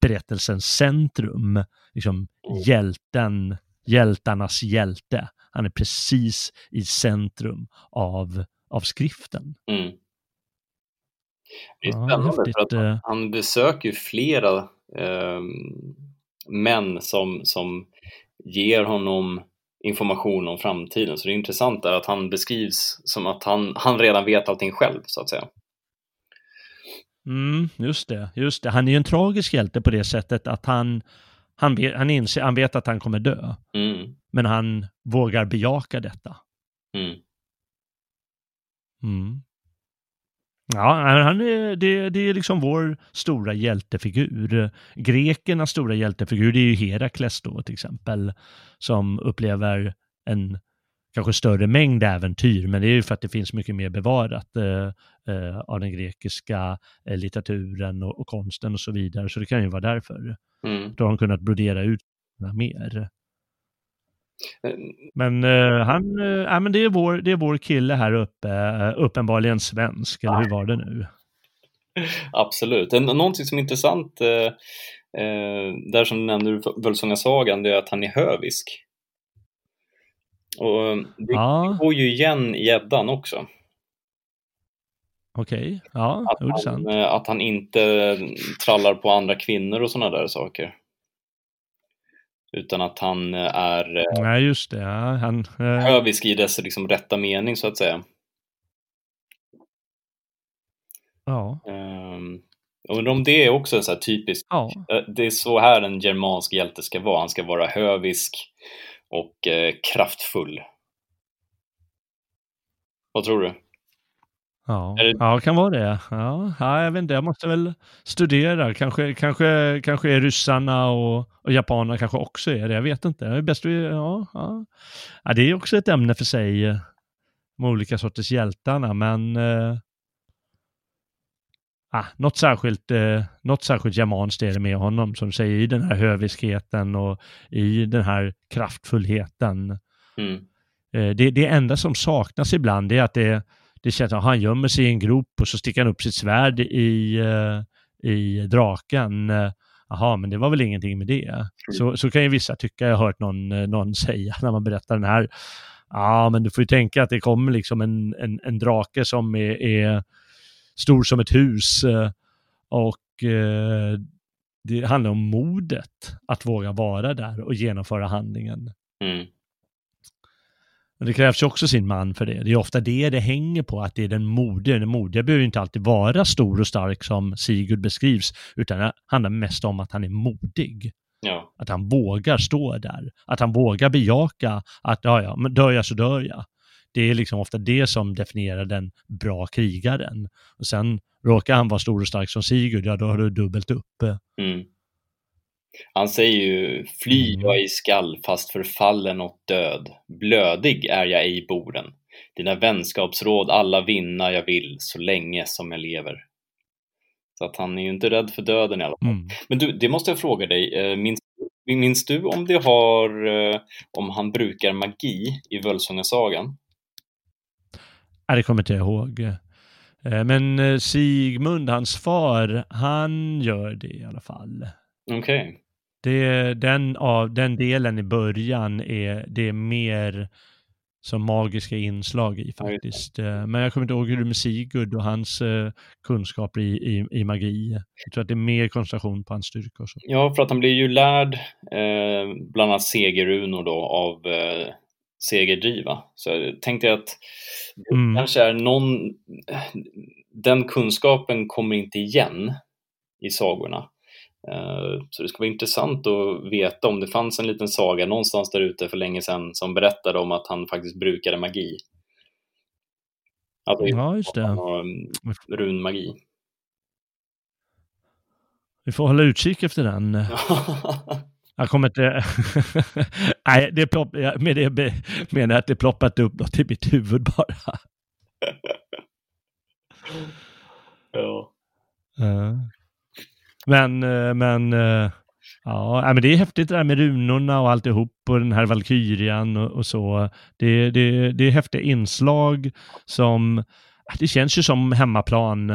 berättelsens 0.00 0.66
centrum, 0.66 1.64
liksom 1.94 2.28
hjälten, 2.66 3.56
hjältarnas 3.86 4.62
hjälte. 4.62 5.28
Han 5.50 5.66
är 5.66 5.70
precis 5.70 6.52
i 6.70 6.82
centrum 6.82 7.66
av, 7.90 8.44
av 8.70 8.80
skriften. 8.80 9.54
Mm. 9.70 9.92
Det 11.80 11.88
är 11.88 11.92
Ja, 11.92 12.08
spännande 12.08 12.26
häftigt, 12.26 12.54
för 12.56 12.62
att 12.62 12.72
eh. 12.72 12.98
han, 13.02 13.30
besöker 13.30 13.92
flera 13.92 14.68
ehm, 14.96 15.50
män 16.50 17.00
som, 17.00 17.40
som 17.44 17.86
ger 18.44 18.84
honom 18.84 19.42
information 19.84 20.48
om 20.48 20.58
framtiden. 20.58 21.18
Så 21.18 21.28
det 21.28 21.32
är 21.32 21.36
intressant 21.36 21.82
där 21.82 21.92
att 21.92 22.06
han 22.06 22.30
beskrivs 22.30 23.00
som 23.04 23.26
att 23.26 23.44
han, 23.44 23.72
han 23.76 23.98
redan 23.98 24.24
vet 24.24 24.48
allting 24.48 24.72
själv, 24.72 25.00
så 25.06 25.20
att 25.20 25.28
säga. 25.30 25.48
Mm, 27.26 27.68
just 27.76 28.08
det, 28.08 28.30
just 28.36 28.62
det. 28.62 28.70
Han 28.70 28.88
är 28.88 28.92
ju 28.92 28.96
en 28.96 29.04
tragisk 29.04 29.54
hjälte 29.54 29.80
på 29.80 29.90
det 29.90 30.04
sättet 30.04 30.46
att 30.46 30.66
han, 30.66 31.02
han, 31.56 31.74
vet, 31.74 31.96
han, 31.96 32.10
inser, 32.10 32.40
han 32.42 32.54
vet 32.54 32.76
att 32.76 32.86
han 32.86 33.00
kommer 33.00 33.18
dö, 33.18 33.54
Mm, 33.74 34.14
men 34.32 34.46
han 34.46 34.86
vågar 35.04 35.44
bejaka 35.44 36.00
detta. 36.00 36.36
mm, 36.94 37.16
Mm. 39.02 39.42
Ja, 40.74 41.22
han 41.22 41.40
är, 41.40 41.76
det, 41.76 42.10
det 42.10 42.20
är 42.20 42.34
liksom 42.34 42.60
vår 42.60 42.96
stora 43.12 43.54
hjältefigur. 43.54 44.70
Grekernas 44.94 45.70
stora 45.70 45.94
hjältefigur, 45.94 46.52
det 46.52 46.58
är 46.58 46.64
ju 46.64 46.74
Herakles 46.74 47.42
då 47.42 47.62
till 47.62 47.72
exempel, 47.72 48.32
som 48.78 49.20
upplever 49.20 49.94
en 50.30 50.58
kanske 51.14 51.32
större 51.32 51.66
mängd 51.66 52.02
äventyr, 52.02 52.66
men 52.66 52.82
det 52.82 52.88
är 52.88 52.92
ju 52.92 53.02
för 53.02 53.14
att 53.14 53.20
det 53.20 53.28
finns 53.28 53.52
mycket 53.52 53.74
mer 53.74 53.88
bevarat 53.88 54.56
eh, 54.56 54.92
eh, 55.34 55.58
av 55.58 55.80
den 55.80 55.92
grekiska 55.92 56.78
eh, 57.04 57.16
litteraturen 57.16 58.02
och, 58.02 58.20
och 58.20 58.26
konsten 58.26 58.72
och 58.72 58.80
så 58.80 58.92
vidare, 58.92 59.28
så 59.28 59.40
det 59.40 59.46
kan 59.46 59.62
ju 59.62 59.68
vara 59.68 59.80
därför. 59.80 60.36
mm. 60.66 60.94
Då 60.96 61.04
har 61.04 61.08
de 61.08 61.18
kunnat 61.18 61.40
brodera 61.40 61.82
ut 61.82 62.00
mer. 62.54 63.08
Men 65.14 65.44
eh, 65.44 65.86
han, 65.86 66.20
eh, 66.20 66.26
ja, 66.26 66.60
men 66.60 66.72
det, 66.72 66.84
är 66.84 66.88
vår, 66.88 67.16
det 67.16 67.30
är 67.30 67.36
vår 67.36 67.56
kille 67.58 67.94
här 67.94 68.12
uppe, 68.12 68.48
eh, 68.48 68.92
uppenbarligen 68.96 69.60
svensk, 69.60 70.24
eller 70.24 70.36
hur 70.36 70.50
var 70.50 70.64
det 70.64 70.76
nu? 70.76 71.06
Absolut. 72.32 72.92
Någonting 72.92 73.44
som 73.46 73.58
är 73.58 73.62
intressant 73.62 74.16
där 75.92 76.04
som 76.04 76.18
du 76.18 76.24
nämnde 76.24 76.50
ur 76.50 76.82
Völsungasagan, 76.82 77.62
det 77.62 77.70
är 77.70 77.76
att 77.76 77.88
han 77.88 78.02
är 78.04 78.08
hövisk. 78.08 78.66
Och 80.58 80.96
det 81.18 81.32
Ja, 81.32 81.76
går 81.80 81.94
ju 81.94 82.12
igen 82.12 82.54
i 82.54 82.64
gäddan 82.66 83.08
också. 83.08 83.46
okej. 85.38 85.80
Ja, 85.92 86.24
Att 86.30 86.64
han, 86.64 86.88
att 86.88 87.26
han 87.26 87.40
inte 87.40 88.16
trallar 88.64 88.94
på 88.94 89.10
andra 89.10 89.34
kvinnor 89.34 89.80
och 89.80 89.90
sådana 89.90 90.16
där 90.18 90.26
saker. 90.26 90.74
Utan 92.52 92.80
att 92.80 92.98
han 92.98 93.34
eh, 93.34 93.54
är 93.54 93.96
eh, 93.96 94.22
Nej, 94.22 94.42
just 94.42 94.70
det. 94.70 94.80
Ja, 94.80 95.16
han, 95.16 95.40
eh, 95.40 95.64
hövisk 95.64 96.24
i 96.24 96.34
dess 96.34 96.58
liksom 96.58 96.88
rätta 96.88 97.16
mening 97.16 97.56
så 97.56 97.68
att 97.68 97.78
säga. 97.78 98.02
ja, 101.24 101.60
Um, 101.64 102.42
jag 102.82 102.98
undrar 102.98 103.12
om 103.12 103.24
det 103.24 103.44
är 103.44 103.50
också 103.50 103.76
en 103.76 103.82
så 103.82 103.92
här 103.92 103.98
typisk, 103.98 104.46
ja. 104.50 104.70
det 105.16 105.26
är 105.26 105.30
så 105.30 105.58
här 105.58 105.82
en 105.82 106.00
germansk 106.00 106.52
hjälte 106.52 106.82
ska 106.82 107.00
vara. 107.00 107.18
Han 107.18 107.28
ska 107.28 107.42
vara 107.42 107.66
hövisk 107.66 108.36
och 109.08 109.46
eh, 109.46 109.74
kraftfull. 109.92 110.60
Vad 113.12 113.24
tror 113.24 113.42
du? 113.42 113.54
Ja, 114.70 114.94
det- 114.98 115.16
ja, 115.18 115.40
kan 115.40 115.56
vara 115.56 115.70
det. 115.70 115.98
Ja, 116.10 116.52
ja, 116.60 116.82
jag 116.84 116.90
vet 116.90 117.02
inte, 117.02 117.14
jag 117.14 117.24
måste 117.24 117.48
väl 117.48 117.74
studera. 118.04 118.74
Kanske, 118.74 119.14
kanske, 119.14 119.80
kanske 119.84 120.10
är 120.10 120.20
ryssarna 120.20 120.86
och, 120.90 121.28
och 121.42 121.52
japanerna 121.52 121.98
kanske 121.98 122.16
också 122.18 122.50
är 122.50 122.68
det. 122.68 122.74
Jag 122.74 122.82
vet 122.82 123.04
inte. 123.04 123.24
Det 123.28 123.36
är 123.36 123.42
bäst 123.42 123.64
vi, 123.64 123.84
ja, 123.84 124.26
ja. 124.34 124.64
ja, 125.24 125.32
det 125.32 125.42
är 125.50 125.54
också 125.54 125.76
ett 125.76 125.88
ämne 125.88 126.14
för 126.14 126.24
sig 126.24 126.64
eh, 126.66 126.76
med 127.58 127.70
olika 127.70 127.98
sorters 127.98 128.32
hjältarna, 128.32 128.94
men 128.94 129.36
eh, 129.36 129.76
ah, 131.92 132.04
något, 132.16 132.36
särskilt, 132.36 132.90
eh, 132.90 133.22
något 133.42 133.64
särskilt 133.64 133.96
germanskt 133.96 134.42
är 134.42 134.52
det 134.52 134.60
med 134.60 134.76
honom, 134.76 135.14
som 135.14 135.32
säger, 135.32 135.58
i 135.60 135.66
den 135.66 135.82
här 135.82 135.94
höviskheten 135.96 136.94
och 136.94 137.20
i 137.50 137.86
den 137.86 138.02
här 138.02 138.34
kraftfullheten. 138.54 139.78
Mm. 140.16 140.34
Eh, 140.92 141.14
Det, 141.16 141.30
det 141.30 141.46
enda 141.46 141.76
som 141.76 141.94
saknas 141.94 142.52
ibland 142.54 142.92
är 142.92 143.02
att 143.02 143.14
det, 143.14 143.42
det 143.82 143.90
känns 143.90 144.12
att 144.12 144.22
han 144.22 144.40
gömmer 144.40 144.68
sig 144.68 144.84
i 144.84 144.88
en 144.88 144.98
grop 144.98 145.28
och 145.40 145.48
så 145.48 145.58
sticker 145.58 145.80
han 145.80 145.90
upp 145.90 146.02
sitt 146.02 146.14
svärd 146.14 146.60
i, 146.60 147.18
eh, 147.18 148.10
i 148.10 148.46
draken. 148.46 149.30
Eh, 149.30 149.52
Jaha, 149.88 150.16
men 150.16 150.30
det 150.30 150.38
var 150.38 150.50
väl 150.50 150.60
ingenting 150.60 150.98
med 150.98 151.06
det. 151.06 151.28
Mm. 151.28 151.46
Så, 151.72 151.96
så 151.96 152.10
kan 152.10 152.22
ju 152.22 152.28
vissa 152.28 152.56
tycka, 152.56 152.86
jag 152.86 152.96
har 152.96 153.06
hört 153.06 153.20
någon, 153.20 153.48
någon 153.48 153.94
säga 154.06 154.34
när 154.42 154.50
man 154.50 154.64
berättar 154.64 154.94
den 154.94 155.04
här. 155.04 155.28
Ja, 155.90 156.30
men 156.30 156.42
du 156.42 156.50
får 156.50 156.62
ju 156.62 156.66
tänka 156.66 157.02
att 157.02 157.10
det 157.10 157.20
kommer 157.20 157.52
liksom 157.52 157.80
en, 157.80 158.14
en, 158.14 158.40
en 158.44 158.58
drake 158.58 159.04
som 159.04 159.34
är, 159.34 159.62
är 159.62 160.02
stor 160.76 161.02
som 161.02 161.20
ett 161.20 161.34
hus 161.34 161.84
eh, 161.84 162.10
och 162.68 163.24
eh, 163.24 163.98
det 164.64 164.84
handlar 164.86 165.10
om 165.10 165.18
modet 165.18 166.16
att 166.26 166.46
våga 166.46 166.72
vara 166.72 167.14
där 167.14 167.40
och 167.40 167.54
genomföra 167.54 168.06
handlingen. 168.06 168.72
Mm. 169.04 169.26
Men 171.00 171.06
det 171.06 171.12
krävs 171.12 171.42
ju 171.42 171.46
också 171.46 171.68
sin 171.68 171.86
man 171.86 172.14
för 172.14 172.26
det. 172.26 172.42
Det 172.42 172.50
är 172.50 172.56
ofta 172.56 172.80
det 172.80 173.10
det 173.10 173.20
hänger 173.20 173.62
på, 173.62 173.82
att 173.82 173.94
det 173.94 174.04
är 174.04 174.08
den 174.08 174.24
modiga. 174.24 174.78
Den 174.78 174.88
modiga 174.88 175.22
behöver 175.22 175.44
inte 175.44 175.60
alltid 175.60 175.84
vara 175.84 176.24
stor 176.24 176.60
och 176.60 176.66
stark 176.66 177.04
som 177.04 177.36
Sigurd 177.36 177.80
beskrivs, 177.80 178.32
utan 178.56 178.78
det 178.78 178.92
handlar 179.06 179.30
mest 179.30 179.64
om 179.64 179.80
att 179.80 179.92
han 179.92 180.04
är 180.04 180.08
modig. 180.08 180.92
Ja. 181.20 181.54
Att 181.58 181.68
han 181.68 181.88
vågar 181.88 182.38
stå 182.38 182.78
där. 182.78 183.10
Att 183.26 183.40
han 183.40 183.52
vågar 183.52 183.90
bejaka 183.90 184.62
att, 184.82 185.00
ja, 185.02 185.22
ja, 185.22 185.36
men 185.36 185.54
dör 185.54 185.70
jag 185.70 185.86
så 185.86 185.94
dör 185.94 186.20
jag. 186.20 186.44
Det 186.92 187.00
är 187.00 187.14
liksom 187.14 187.40
ofta 187.40 187.58
det 187.58 187.86
som 187.86 188.14
definierar 188.14 188.64
den 188.64 188.90
bra 189.08 189.46
krigaren. 189.46 190.28
Och 190.58 190.66
sen 190.66 191.00
råkar 191.24 191.54
han 191.54 191.68
vara 191.68 191.78
stor 191.78 192.00
och 192.00 192.08
stark 192.08 192.30
som 192.30 192.42
Sigurd, 192.42 192.86
ja 192.86 192.96
då 192.96 193.06
har 193.06 193.18
du 193.18 193.30
dubbelt 193.30 193.70
upp. 193.70 194.02
Mm. 194.40 194.64
Han 195.94 196.08
säger 196.08 196.40
ju, 196.40 196.86
fly 196.86 197.34
mm. 197.34 197.46
jag 197.46 197.62
i 197.62 197.68
skall 197.68 198.18
fast 198.26 198.52
förfallen 198.52 199.20
och 199.20 199.38
död, 199.44 199.88
blödig 200.20 200.84
är 200.84 201.06
jag 201.06 201.22
ej 201.22 201.46
boren. 201.48 201.86
Dina 202.36 202.54
vänskapsråd 202.54 203.50
alla 203.50 203.80
vinna 203.80 204.32
jag 204.32 204.46
vill 204.46 204.76
så 204.78 204.98
länge 204.98 205.42
som 205.46 205.72
jag 205.72 205.80
lever. 205.80 206.14
Så 207.34 207.44
att 207.44 207.56
han 207.56 207.78
är 207.78 207.82
ju 207.82 207.90
inte 207.90 208.10
rädd 208.10 208.30
för 208.30 208.42
döden 208.42 208.80
i 208.80 208.84
alla 208.84 208.96
fall. 209.02 209.08
Mm. 209.08 209.28
Men 209.48 209.58
du, 209.58 209.72
det 209.72 209.88
måste 209.88 210.10
jag 210.10 210.18
fråga 210.18 210.46
dig, 210.46 210.74
eh, 210.74 210.96
minns, 210.96 211.20
minns 211.66 212.04
du 212.04 212.24
om 212.24 212.46
det 212.46 212.64
har, 212.64 213.26
eh, 213.26 213.60
om 213.98 214.10
han 214.10 214.30
brukar 214.32 214.72
magi 214.72 215.40
i 215.50 215.58
Völsungasagan? 215.58 216.56
Nej, 218.28 218.36
det 218.36 218.42
kommer 218.42 218.62
inte 218.62 218.72
jag 218.72 218.80
ihåg. 218.80 219.20
Eh, 220.04 220.24
men 220.24 220.80
Sigmund, 220.80 221.70
hans 221.70 221.96
far, 221.96 222.64
han 222.68 223.40
gör 223.40 223.70
det 223.74 223.96
i 223.96 224.04
alla 224.04 224.20
fall. 224.20 224.66
Okej. 225.10 225.18
Okay. 225.18 225.56
Det, 226.02 226.54
den, 226.54 226.96
av, 226.96 227.34
den 227.34 227.56
delen 227.56 227.98
i 227.98 228.02
början 228.02 228.80
är, 228.80 229.24
det 229.28 229.48
är 229.48 229.52
mer 229.52 230.28
som 231.02 231.26
magiska 231.26 231.76
inslag 231.76 232.38
i 232.38 232.52
faktiskt. 232.58 233.18
Eh, 233.18 233.46
men 233.46 233.60
jag 233.60 233.72
kommer 233.72 233.84
inte 233.84 233.94
ihåg 233.94 234.08
hur 234.08 234.16
det 234.16 234.22
är 234.22 234.24
med 234.24 234.36
Sigurd 234.36 234.94
och 234.94 235.02
hans 235.02 235.42
uh, 235.42 235.70
kunskaper 236.06 236.60
i, 236.60 236.76
i, 236.76 237.06
i, 237.20 237.24
magi. 237.24 237.70
Jag 238.04 238.12
tror 238.12 238.22
att 238.22 238.28
det 238.28 238.34
är 238.34 238.36
mer 238.36 238.68
koncentration 238.68 239.24
på 239.24 239.34
hans 239.34 239.46
styrka. 239.46 239.82
Och 239.82 239.88
så. 239.88 239.98
Ja, 240.02 240.34
för 240.34 240.42
att 240.42 240.50
han 240.50 240.60
blir 240.60 240.72
ju 240.74 240.88
lärd 240.88 241.34
eh, 241.70 242.34
bland 242.52 242.70
annat 242.70 242.82
segerrunor 242.82 243.64
då 243.64 243.72
av 243.72 244.32
eh, 244.32 244.66
segerdriva. 245.18 246.04
Så 246.14 246.30
jag 246.30 246.62
tänkte 246.62 246.92
att 246.92 247.18
mm. 247.92 248.16
kanske 248.16 248.42
är 248.42 248.52
någon, 248.52 249.14
den 250.34 250.64
kunskapen 250.64 251.48
kommer 251.48 251.76
inte 251.76 251.98
igen 251.98 252.52
i 253.20 253.30
sagorna. 253.30 253.88
Eh, 254.48 255.02
så 255.10 255.22
det 255.22 255.28
skulle 255.28 255.46
vara 255.46 255.52
intressant 255.52 256.06
att 256.06 256.52
veta 256.52 256.88
om 256.88 257.00
det 257.00 257.06
fanns 257.06 257.38
en 257.38 257.46
liten 257.46 257.68
saga 257.68 258.06
någonstans 258.06 258.50
där 258.50 258.60
ute 258.60 258.88
för 258.88 258.96
länge 258.96 259.22
sedan 259.22 259.54
som 259.54 259.74
berättade 259.74 260.18
om 260.18 260.32
att 260.32 260.46
han 260.48 260.66
faktiskt 260.66 260.98
brukade 260.98 261.36
magi. 261.38 261.76
Alltså, 263.64 263.86
ja, 263.86 264.16
just 264.16 264.34
det. 264.34 264.44
Mm, 264.44 265.12
runmagi. 265.48 266.14
Vi 268.84 268.92
får 268.92 269.06
hålla 269.06 269.22
utkik 269.22 269.62
efter 269.62 269.84
den. 269.84 270.18
Jag 271.56 271.68
kommer 271.68 271.88
inte... 271.88 272.24
Nej, 273.46 273.70
det 273.72 273.86
plopp... 273.86 274.12
det 274.12 274.40
menar 275.30 275.54
jag 275.54 275.58
att 275.58 275.66
det 275.66 275.76
ploppat 275.76 276.18
upp 276.18 276.34
något 276.34 276.58
i 276.58 276.64
mitt 276.68 276.92
huvud 276.92 277.22
bara. 277.22 277.46
ja. 281.12 281.52
Uh. 282.20 282.58
Men, 283.70 284.02
eh, 284.02 284.34
men 284.34 284.72
eh, 284.72 285.10
ja, 285.64 286.12
men 286.14 286.22
det 286.22 286.32
är 286.32 286.36
häftigt 286.36 286.68
det 286.68 286.76
där 286.76 286.84
med 286.84 286.98
runorna 286.98 287.60
och 287.60 287.70
alltihop 287.70 288.12
och 288.30 288.38
den 288.38 288.52
här 288.52 288.66
Valkyrian 288.66 289.56
och, 289.56 289.70
och 289.70 289.86
så. 289.86 290.28
Det, 290.56 290.90
det, 290.90 291.32
det 291.32 291.44
är 291.44 291.50
häftiga 291.50 291.82
inslag 291.82 292.70
som, 293.04 293.64
det 294.18 294.26
känns 294.26 294.58
ju 294.58 294.62
som 294.62 294.92
hemmaplan. 294.92 295.66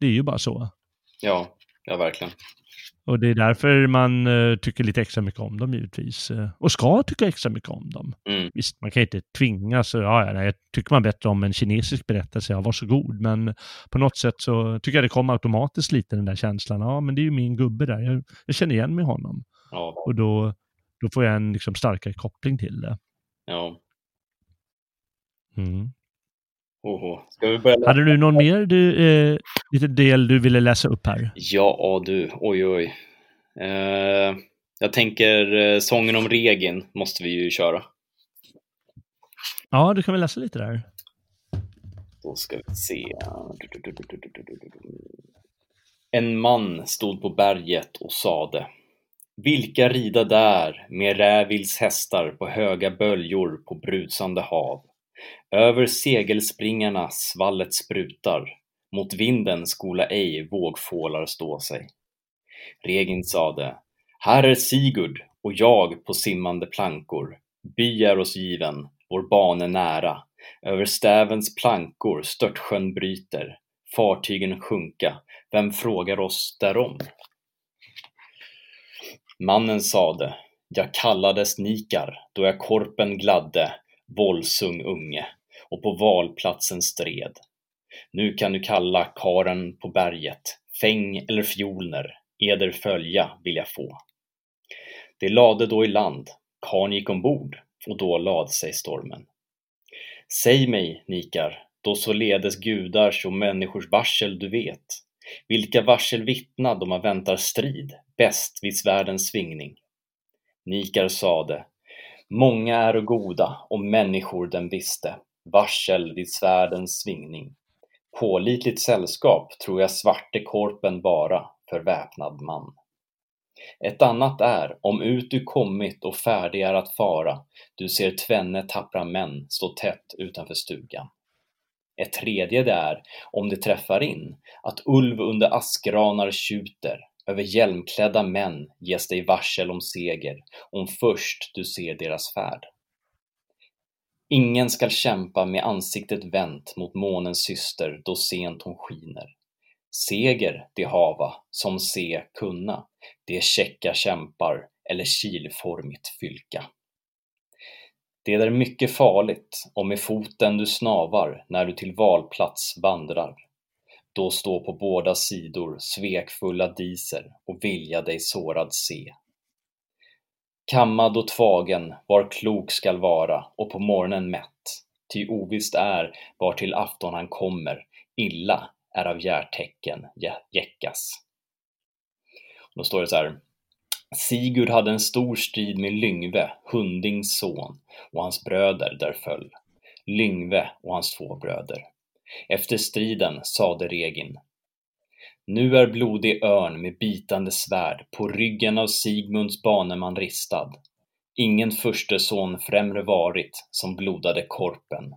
Det 0.00 0.06
är 0.06 0.10
ju 0.10 0.22
bara 0.22 0.38
så. 0.38 0.68
Ja, 1.22 1.48
ja 1.84 1.96
verkligen. 1.96 2.32
Och 3.06 3.18
det 3.20 3.28
är 3.28 3.34
därför 3.34 3.86
man 3.86 4.26
uh, 4.26 4.56
tycker 4.56 4.84
lite 4.84 5.00
extra 5.00 5.22
mycket 5.22 5.40
om 5.40 5.58
dem 5.58 5.74
givetvis. 5.74 6.30
Uh, 6.30 6.48
och 6.58 6.72
ska 6.72 7.02
tycka 7.02 7.28
extra 7.28 7.50
mycket 7.50 7.68
om 7.68 7.90
dem. 7.90 8.14
Mm. 8.28 8.50
Visst, 8.54 8.80
man 8.80 8.90
kan 8.90 9.02
inte 9.02 9.20
tvinga 9.38 9.84
så, 9.84 9.98
ja, 9.98 10.26
ja, 10.26 10.32
nej, 10.32 10.52
tycker 10.74 10.94
man 10.94 11.02
bättre 11.02 11.28
om 11.28 11.42
en 11.42 11.52
kinesisk 11.52 12.06
berättelse, 12.06 12.52
ja 12.52 12.60
varsågod. 12.60 13.20
Men 13.20 13.54
på 13.90 13.98
något 13.98 14.16
sätt 14.16 14.34
så 14.38 14.78
tycker 14.78 14.98
jag 14.98 15.04
det 15.04 15.08
kommer 15.08 15.32
automatiskt 15.32 15.92
lite 15.92 16.16
den 16.16 16.24
där 16.24 16.34
känslan, 16.34 16.80
ja 16.80 17.00
men 17.00 17.14
det 17.14 17.20
är 17.20 17.24
ju 17.24 17.30
min 17.30 17.56
gubbe 17.56 17.86
där, 17.86 18.00
jag, 18.00 18.24
jag 18.46 18.54
känner 18.54 18.74
igen 18.74 18.94
mig 18.94 19.04
honom. 19.04 19.44
Ja. 19.70 20.02
Och 20.06 20.14
då, 20.14 20.54
då 21.00 21.08
får 21.14 21.24
jag 21.24 21.36
en 21.36 21.52
liksom, 21.52 21.74
starkare 21.74 22.14
koppling 22.14 22.58
till 22.58 22.80
det. 22.80 22.98
Ja. 23.46 23.80
Mm. 25.56 25.92
Oho. 26.86 27.20
Ska 27.30 27.48
vi 27.48 27.58
börja 27.58 27.86
Hade 27.86 28.04
du 28.04 28.16
någon 28.16 28.36
mer 28.36 28.66
du, 28.66 29.08
eh, 29.08 29.38
lite 29.72 29.86
del 29.86 30.28
du 30.28 30.38
ville 30.38 30.60
läsa 30.60 30.88
upp 30.88 31.06
här? 31.06 31.30
Ja 31.34 32.02
du, 32.06 32.30
oj 32.40 32.66
oj. 32.66 32.94
Eh, 33.60 34.36
jag 34.80 34.92
tänker 34.92 35.54
eh, 35.54 35.78
sången 35.78 36.16
om 36.16 36.28
Regin 36.28 36.86
måste 36.94 37.22
vi 37.22 37.30
ju 37.30 37.50
köra. 37.50 37.82
Ja, 39.70 39.94
du 39.94 40.02
kan 40.02 40.14
väl 40.14 40.20
läsa 40.20 40.40
lite 40.40 40.58
där. 40.58 40.82
Då 42.22 42.34
ska 42.34 42.56
vi 42.56 42.74
se. 42.74 43.04
En 46.10 46.38
man 46.38 46.86
stod 46.86 47.22
på 47.22 47.30
berget 47.30 47.96
och 47.96 48.12
sade 48.12 48.66
Vilka 49.36 49.88
rida 49.88 50.24
där 50.24 50.86
med 50.90 51.16
rävils 51.16 51.78
hästar 51.78 52.30
på 52.30 52.48
höga 52.48 52.90
böljor 52.90 53.56
på 53.66 53.74
brusande 53.74 54.40
hav? 54.40 54.82
Över 55.50 55.86
segelspringarna 55.86 57.08
svallet 57.10 57.74
sprutar, 57.74 58.48
mot 58.92 59.14
vinden 59.14 59.66
skola 59.66 60.06
ej 60.06 60.48
vågfålar 60.48 61.26
stå 61.26 61.60
sig. 61.60 61.86
Regin 62.84 63.24
sade, 63.24 63.76
här 64.18 64.42
är 64.42 64.54
Sigurd 64.54 65.22
och 65.42 65.52
jag 65.52 66.04
på 66.04 66.14
simmande 66.14 66.66
plankor. 66.66 67.38
By 67.76 68.04
är 68.04 68.18
oss 68.18 68.36
given, 68.36 68.88
vår 69.10 69.28
bane 69.28 69.68
nära. 69.68 70.22
Över 70.62 70.84
stävens 70.84 71.54
plankor 71.54 72.22
störtsjön 72.22 72.94
bryter, 72.94 73.58
fartygen 73.96 74.60
sjunka, 74.60 75.20
vem 75.50 75.72
frågar 75.72 76.20
oss 76.20 76.56
därom? 76.60 76.98
Mannen 79.38 79.80
sade, 79.80 80.34
jag 80.68 80.94
kallades 80.94 81.58
Nikar 81.58 82.18
då 82.32 82.42
jag 82.42 82.58
korpen 82.58 83.18
gladde, 83.18 83.72
våldsung 84.16 84.82
unge 84.82 85.26
och 85.70 85.82
på 85.82 85.92
valplatsen 85.92 86.82
stred. 86.82 87.32
Nu 88.12 88.34
kan 88.34 88.52
du 88.52 88.60
kalla 88.60 89.04
karen 89.04 89.76
på 89.76 89.88
berget, 89.88 90.58
fäng 90.80 91.16
eller 91.16 91.42
fjolner, 91.42 92.18
eder 92.38 92.70
följa 92.70 93.30
vill 93.44 93.56
jag 93.56 93.68
få. 93.68 93.98
Det 95.18 95.28
lade 95.28 95.66
då 95.66 95.84
i 95.84 95.88
land, 95.88 96.28
karn 96.70 96.92
gick 96.92 97.10
ombord 97.10 97.58
och 97.86 97.96
då 97.96 98.18
lade 98.18 98.50
sig 98.50 98.72
stormen. 98.72 99.26
Säg 100.42 100.66
mig, 100.66 101.04
Nikar, 101.06 101.62
då 101.80 101.94
således 101.94 102.56
gudars 102.56 103.26
och 103.26 103.32
människors 103.32 103.90
varsel 103.90 104.38
du 104.38 104.48
vet, 104.48 104.86
vilka 105.48 105.82
varsel 105.82 106.22
vittna 106.24 106.74
då 106.74 106.86
man 106.86 107.00
väntar 107.00 107.36
strid, 107.36 107.94
bäst 108.16 108.58
vid 108.62 108.78
svärdens 108.78 109.28
svingning. 109.28 109.76
Nikar 110.64 111.08
sade, 111.08 111.64
Många 112.30 112.76
är 112.76 113.00
goda, 113.00 113.66
och 113.70 113.80
människor 113.80 114.46
den 114.46 114.68
visste, 114.68 115.16
varsel 115.44 116.14
vid 116.14 116.32
svärdens 116.32 117.00
svingning. 117.00 117.54
Pålitligt 118.20 118.82
sällskap 118.82 119.58
tror 119.58 119.80
jag 119.80 119.90
svarte 119.90 120.42
korpen 120.44 121.00
bara 121.00 121.50
för 121.70 121.80
väpnad 121.80 122.40
man. 122.40 122.74
Ett 123.80 124.02
annat 124.02 124.40
är, 124.40 124.78
om 124.80 125.02
ut 125.02 125.30
du 125.30 125.44
kommit 125.44 126.04
och 126.04 126.16
färdig 126.16 126.62
är 126.62 126.74
att 126.74 126.96
fara, 126.96 127.38
du 127.74 127.88
ser 127.88 128.10
tvenne 128.10 128.62
tappra 128.62 129.04
män 129.04 129.46
stå 129.48 129.68
tätt 129.68 130.14
utanför 130.18 130.54
stugan. 130.54 131.08
Ett 131.96 132.12
tredje 132.12 132.62
det 132.62 132.72
är, 132.72 133.02
om 133.32 133.48
det 133.48 133.56
träffar 133.56 134.02
in, 134.02 134.36
att 134.62 134.82
ulv 134.84 135.20
under 135.20 135.54
askgranar 135.54 136.30
tjuter, 136.30 137.00
över 137.26 137.42
hjälmklädda 137.42 138.22
män 138.22 138.68
ges 138.80 139.08
dig 139.08 139.24
varsel 139.24 139.70
om 139.70 139.80
seger, 139.80 140.36
om 140.70 140.86
först 140.86 141.50
du 141.54 141.64
ser 141.64 141.94
deras 141.94 142.34
färd. 142.34 142.66
Ingen 144.28 144.70
skall 144.70 144.90
kämpa 144.90 145.46
med 145.46 145.64
ansiktet 145.64 146.24
vänt 146.24 146.74
mot 146.76 146.94
månens 146.94 147.44
syster 147.44 148.00
då 148.04 148.16
sent 148.16 148.62
hon 148.62 148.76
skiner. 148.76 149.26
Seger 149.90 150.68
de 150.74 150.84
hava, 150.84 151.34
som 151.50 151.78
se 151.78 152.22
kunna, 152.34 152.86
de 153.24 153.40
käcka 153.40 153.94
kämpar 153.94 154.68
eller 154.90 155.04
kilformigt 155.04 156.08
fylka. 156.20 156.64
Det 158.22 158.34
är 158.34 158.50
mycket 158.50 158.90
farligt 158.90 159.64
om 159.74 159.88
med 159.88 160.00
foten 160.00 160.58
du 160.58 160.66
snavar 160.66 161.44
när 161.48 161.66
du 161.66 161.72
till 161.72 161.94
valplats 161.94 162.78
vandrar. 162.82 163.34
Då 164.16 164.30
stå 164.30 164.60
på 164.60 164.72
båda 164.72 165.14
sidor 165.14 165.76
svekfulla 165.78 166.72
diser 166.72 167.32
och 167.46 167.64
vilja 167.64 168.02
dig 168.02 168.20
sårad 168.20 168.74
se. 168.74 169.12
Kammad 170.64 171.16
och 171.16 171.28
tvagen 171.28 171.94
var 172.06 172.30
klok 172.30 172.70
skall 172.70 173.00
vara 173.00 173.46
och 173.56 173.70
på 173.70 173.78
morgonen 173.78 174.30
mätt, 174.30 174.82
ty 175.12 175.28
ovisst 175.28 175.74
är 175.74 176.12
var 176.38 176.52
till 176.52 176.74
afton 176.74 177.14
han 177.14 177.28
kommer, 177.28 177.86
illa 178.16 178.70
är 178.94 179.04
av 179.04 179.24
hjärtecken 179.24 180.06
jäckas. 180.52 181.10
Då 182.74 182.84
står 182.84 183.00
det 183.00 183.06
så 183.06 183.16
här. 183.16 183.40
Sigurd 184.16 184.70
hade 184.70 184.90
en 184.90 185.00
stor 185.00 185.36
strid 185.36 185.78
med 185.78 185.92
Lyngve, 185.92 186.50
Hundings 186.72 187.38
son, 187.38 187.80
och 188.12 188.22
hans 188.22 188.44
bröder 188.44 188.96
där 189.00 189.12
föll. 189.12 189.50
Lyngve 190.06 190.70
och 190.82 190.94
hans 190.94 191.16
två 191.16 191.36
bröder. 191.36 191.95
Efter 192.48 192.76
striden 192.76 193.40
sade 193.42 193.88
Regin. 193.88 194.36
Nu 195.46 195.76
är 195.76 195.86
blodig 195.86 196.44
örn 196.44 196.82
med 196.82 196.98
bitande 196.98 197.50
svärd 197.50 198.06
på 198.16 198.28
ryggen 198.28 198.78
av 198.78 198.86
Sigmunds 198.86 199.62
baneman 199.62 200.16
ristad. 200.16 200.72
Ingen 201.34 201.70
fursteson 201.70 202.58
främre 202.58 203.02
varit 203.02 203.68
som 203.70 203.96
blodade 203.96 204.46
korpen, 204.48 205.14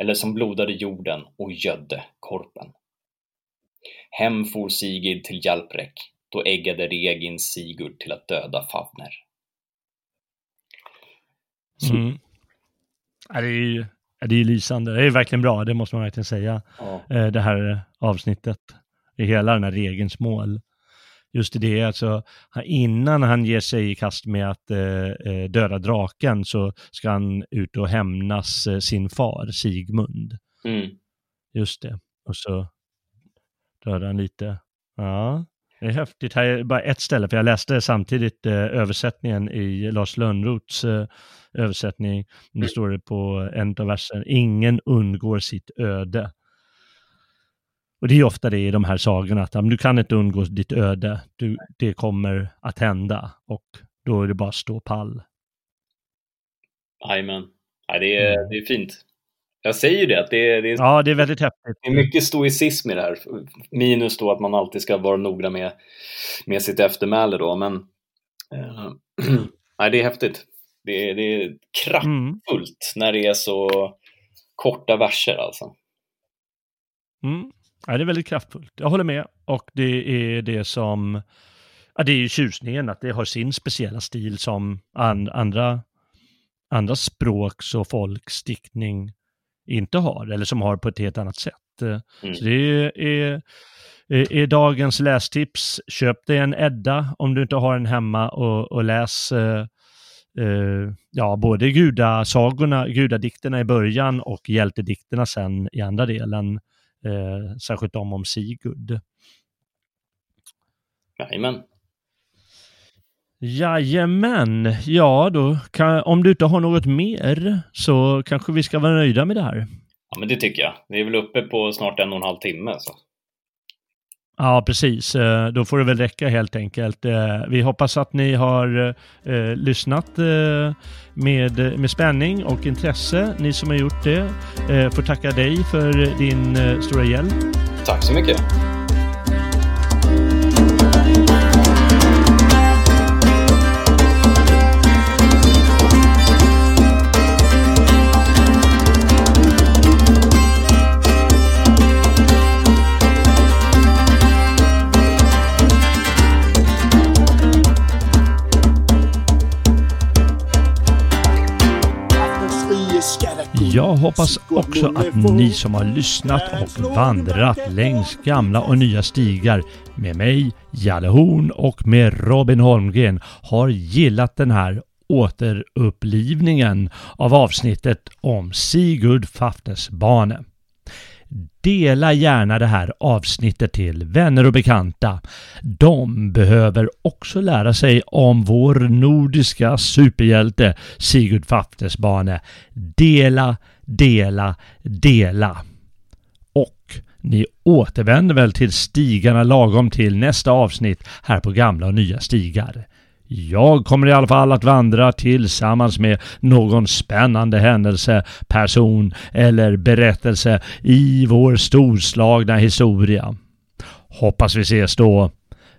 eller 0.00 0.14
som 0.14 0.34
blodade 0.34 0.72
jorden 0.72 1.24
och 1.36 1.52
gödde 1.52 2.04
korpen. 2.20 2.72
Hem 4.10 4.44
for 4.44 4.68
Sigrid 4.68 5.24
till 5.24 5.40
Hjalprek, 5.44 5.92
då 6.28 6.42
äggade 6.44 6.88
Regin 6.88 7.38
Sigurd 7.38 8.00
till 8.00 8.12
att 8.12 8.28
döda 8.28 8.68
Favner. 8.72 9.14
Mm. 11.92 12.18
Det 13.28 13.38
är 13.38 13.42
ju 13.42 13.86
det 14.26 14.34
är 14.34 14.44
lysande. 14.44 14.94
Det 14.94 15.06
är 15.06 15.10
verkligen 15.10 15.42
bra, 15.42 15.64
det 15.64 15.74
måste 15.74 15.96
man 15.96 16.02
verkligen 16.02 16.24
säga. 16.24 16.62
Ja. 16.78 17.02
Eh, 17.10 17.26
det 17.26 17.40
här 17.40 17.80
avsnittet, 17.98 18.58
i 19.16 19.24
hela 19.24 19.52
den 19.54 19.64
här 19.64 19.70
regens 19.70 20.20
mål. 20.20 20.60
Just 21.32 21.60
det, 21.60 21.82
alltså 21.82 22.22
innan 22.64 23.22
han 23.22 23.44
ger 23.44 23.60
sig 23.60 23.90
i 23.90 23.94
kast 23.94 24.26
med 24.26 24.50
att 24.50 24.70
eh, 24.70 25.10
eh, 25.32 25.50
döda 25.50 25.78
draken 25.78 26.44
så 26.44 26.72
ska 26.90 27.10
han 27.10 27.44
ut 27.50 27.76
och 27.76 27.88
hämnas 27.88 28.68
sin 28.80 29.10
far 29.10 29.46
Sigmund. 29.46 30.38
Mm. 30.64 30.90
Just 31.54 31.82
det. 31.82 32.00
Och 32.24 32.36
så 32.36 32.66
dödar 33.84 34.06
han 34.06 34.16
lite. 34.16 34.58
Ja, 34.96 35.46
det 35.80 35.86
är 35.86 35.90
häftigt. 35.90 36.34
Här 36.34 36.44
är 36.44 36.62
bara 36.62 36.80
ett 36.80 37.00
ställe, 37.00 37.28
för 37.28 37.36
jag 37.36 37.44
läste 37.44 37.80
samtidigt 37.80 38.46
eh, 38.46 38.52
översättningen 38.52 39.48
i 39.48 39.92
Lars 39.92 40.16
Lönnroths 40.16 40.84
eh, 40.84 41.06
översättning. 41.54 42.24
Nu 42.52 42.68
står 42.68 42.88
det 42.88 42.98
på 42.98 43.50
en 43.54 43.74
av 43.78 43.86
versen, 43.86 44.24
ingen 44.26 44.80
undgår 44.84 45.38
sitt 45.38 45.70
öde. 45.78 46.30
Och 48.00 48.08
det 48.08 48.14
är 48.14 48.24
ofta 48.24 48.50
det 48.50 48.58
i 48.58 48.70
de 48.70 48.84
här 48.84 48.96
sagorna, 48.96 49.42
att 49.42 49.52
du 49.52 49.76
kan 49.76 49.98
inte 49.98 50.14
undgå 50.14 50.44
ditt 50.44 50.72
öde, 50.72 51.20
du, 51.36 51.56
det 51.76 51.92
kommer 51.92 52.48
att 52.60 52.78
hända 52.78 53.30
och 53.46 53.64
då 54.04 54.22
är 54.22 54.28
det 54.28 54.34
bara 54.34 54.48
att 54.48 54.54
stå 54.54 54.80
pall. 54.80 55.22
Jajamän, 57.08 57.46
ja, 57.86 57.98
det, 57.98 58.16
är, 58.16 58.38
mm. 58.38 58.48
det 58.48 58.56
är 58.56 58.64
fint. 58.64 59.04
Jag 59.62 59.76
säger 59.76 60.00
ju 60.00 60.06
det, 60.06 60.20
att 60.20 60.30
det 60.30 60.50
är, 60.50 60.62
det 60.62 60.70
är, 60.70 60.76
ja, 60.78 61.02
det 61.02 61.10
är 61.10 61.14
väldigt 61.14 61.40
häftigt. 61.40 61.78
Det 61.82 61.88
är 61.88 61.94
mycket 61.94 62.24
stoicism 62.24 62.90
i 62.90 62.94
det 62.94 63.02
här. 63.02 63.18
Minus 63.70 64.16
då 64.16 64.30
att 64.30 64.40
man 64.40 64.54
alltid 64.54 64.82
ska 64.82 64.96
vara 64.96 65.16
noga 65.16 65.50
med, 65.50 65.72
med 66.46 66.62
sitt 66.62 66.80
eftermäle 66.80 67.38
då, 67.38 67.56
men 67.56 67.74
eh, 68.54 68.92
nej, 69.78 69.90
det 69.90 70.00
är 70.00 70.04
häftigt. 70.04 70.46
Det 70.84 71.10
är, 71.10 71.14
det 71.14 71.22
är 71.22 71.56
kraftfullt 71.84 72.94
mm. 72.96 73.06
när 73.06 73.12
det 73.12 73.26
är 73.26 73.34
så 73.34 73.68
korta 74.54 74.96
verser 74.96 75.36
alltså. 75.36 75.74
Mm. 77.24 77.52
Ja, 77.86 77.96
det 77.96 78.04
är 78.04 78.06
väldigt 78.06 78.26
kraftfullt. 78.26 78.72
Jag 78.76 78.90
håller 78.90 79.04
med. 79.04 79.26
Och 79.44 79.70
det 79.72 80.10
är 80.10 80.42
det 80.42 80.64
som, 80.64 81.22
ja, 81.94 82.04
det 82.04 82.12
är 82.12 82.16
ju 82.16 82.28
tjusningen 82.28 82.88
att 82.88 83.00
det 83.00 83.10
har 83.10 83.24
sin 83.24 83.52
speciella 83.52 84.00
stil 84.00 84.38
som 84.38 84.80
and, 84.94 85.28
andra, 85.28 85.82
andra 86.70 86.96
språks 86.96 87.74
och 87.74 87.88
folks 87.88 88.42
diktning 88.42 89.12
inte 89.70 89.98
har, 89.98 90.32
eller 90.32 90.44
som 90.44 90.62
har 90.62 90.76
på 90.76 90.88
ett 90.88 90.98
helt 90.98 91.18
annat 91.18 91.36
sätt. 91.36 91.54
Mm. 91.82 92.34
Så 92.34 92.44
det 92.44 92.50
är, 92.50 92.98
är, 92.98 93.42
är, 94.32 94.46
dagens 94.46 95.00
lästips. 95.00 95.80
Köp 95.88 96.26
dig 96.26 96.38
en 96.38 96.54
Edda 96.54 97.14
om 97.18 97.34
du 97.34 97.42
inte 97.42 97.56
har 97.56 97.76
en 97.76 97.86
hemma 97.86 98.28
och, 98.28 98.72
och 98.72 98.84
läs 98.84 99.32
eh, 99.32 99.66
eh, 100.38 100.92
ja, 101.10 101.36
både 101.36 101.70
gudasagorna, 101.70 102.88
gudadikterna 102.88 103.60
i 103.60 103.64
början 103.64 104.20
och 104.20 104.48
hjältedikterna 104.48 105.26
sen 105.26 105.68
i 105.72 105.80
andra 105.80 106.06
delen. 106.06 106.60
Eh, 107.04 107.56
särskilt 107.66 107.92
de 107.92 108.12
om 108.12 108.24
Sigurd. 108.24 109.00
Jajamän. 111.18 111.62
Jajamän, 113.42 114.74
ja 114.86 115.30
då 115.32 115.56
kan, 115.70 116.02
om 116.02 116.22
du 116.22 116.30
inte 116.30 116.44
har 116.44 116.60
något 116.60 116.86
mer 116.86 117.58
så 117.72 118.22
kanske 118.26 118.52
vi 118.52 118.62
ska 118.62 118.78
vara 118.78 118.92
nöjda 118.92 119.24
med 119.24 119.36
det 119.36 119.42
här. 119.42 119.66
Ja 120.10 120.18
men 120.18 120.28
det 120.28 120.36
tycker 120.36 120.62
jag. 120.62 120.72
Vi 120.88 121.00
är 121.00 121.04
väl 121.04 121.14
uppe 121.14 121.42
på 121.42 121.72
snart 121.72 122.00
en 122.00 122.10
och 122.10 122.16
en 122.16 122.22
halv 122.22 122.38
timme. 122.38 122.74
Så. 122.78 122.92
Ja, 124.38 124.62
precis. 124.66 125.14
Eh, 125.14 125.48
då 125.48 125.64
får 125.64 125.78
det 125.78 125.84
väl 125.84 125.96
räcka 125.96 126.28
helt 126.28 126.56
enkelt. 126.56 127.04
Eh, 127.04 127.12
vi 127.48 127.60
hoppas 127.60 127.96
att 127.96 128.12
ni 128.12 128.34
har 128.34 128.94
eh, 129.22 129.56
lyssnat 129.56 130.16
med, 131.14 131.78
med 131.78 131.90
spänning 131.90 132.44
och 132.44 132.66
intresse. 132.66 133.34
Ni 133.38 133.52
som 133.52 133.68
har 133.68 133.76
gjort 133.76 134.04
det 134.04 134.28
får 134.94 135.02
tacka 135.02 135.30
dig 135.30 135.64
för 135.64 136.18
din 136.18 136.82
stora 136.82 137.04
hjälp. 137.04 137.34
Tack 137.84 138.02
så 138.02 138.12
mycket. 138.14 138.69
Jag 163.72 163.96
hoppas 163.96 164.38
också 164.48 164.92
att 164.96 165.14
ni 165.14 165.50
som 165.50 165.74
har 165.74 165.84
lyssnat 165.84 166.42
och 166.62 166.94
vandrat 166.94 167.58
längs 167.68 168.18
gamla 168.24 168.60
och 168.60 168.78
nya 168.78 169.02
stigar 169.02 169.62
med 169.94 170.16
mig, 170.16 170.52
Jalle 170.70 171.08
Horn 171.08 171.50
och 171.50 171.86
med 171.86 172.20
Robin 172.20 172.60
Holmgren 172.60 173.20
har 173.42 173.68
gillat 173.68 174.36
den 174.36 174.50
här 174.50 174.82
återupplivningen 175.08 176.90
av 177.16 177.34
avsnittet 177.34 178.08
om 178.20 178.52
Sigurd 178.52 179.28
Fafnesbane. 179.28 180.44
Dela 181.60 182.12
gärna 182.12 182.58
det 182.58 182.66
här 182.66 182.92
avsnittet 183.00 183.72
till 183.72 184.04
vänner 184.04 184.46
och 184.46 184.52
bekanta. 184.52 185.20
De 185.62 186.32
behöver 186.32 186.90
också 187.02 187.40
lära 187.40 187.74
sig 187.74 188.02
om 188.06 188.44
vår 188.44 188.74
nordiska 188.74 189.78
superhjälte 189.78 190.74
Sigurd 190.98 191.46
Faftesbane. 191.46 192.40
Dela, 192.72 193.56
dela, 193.80 194.56
dela. 194.82 195.56
Och 196.52 197.00
ni 197.20 197.46
återvänder 197.62 198.34
väl 198.34 198.52
till 198.52 198.72
stigarna 198.72 199.42
lagom 199.42 199.90
till 199.90 200.16
nästa 200.16 200.50
avsnitt 200.50 201.08
här 201.22 201.40
på 201.40 201.50
gamla 201.50 201.86
och 201.86 201.94
nya 201.94 202.20
stigar. 202.20 202.86
Jag 203.32 203.84
kommer 203.84 204.06
i 204.06 204.12
alla 204.12 204.26
fall 204.26 204.52
att 204.52 204.64
vandra 204.64 205.12
tillsammans 205.12 205.98
med 205.98 206.20
någon 206.40 206.86
spännande 206.86 207.58
händelse, 207.58 208.24
person 208.48 209.14
eller 209.32 209.76
berättelse 209.76 210.60
i 210.82 211.26
vår 211.26 211.56
storslagna 211.56 212.56
historia. 212.56 213.34
Hoppas 214.08 214.56
vi 214.56 214.60
ses 214.60 214.96
då. 214.96 215.30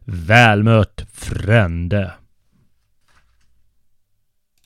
Väl 0.06 0.64
mött 0.64 1.06
Frände! 1.14 2.12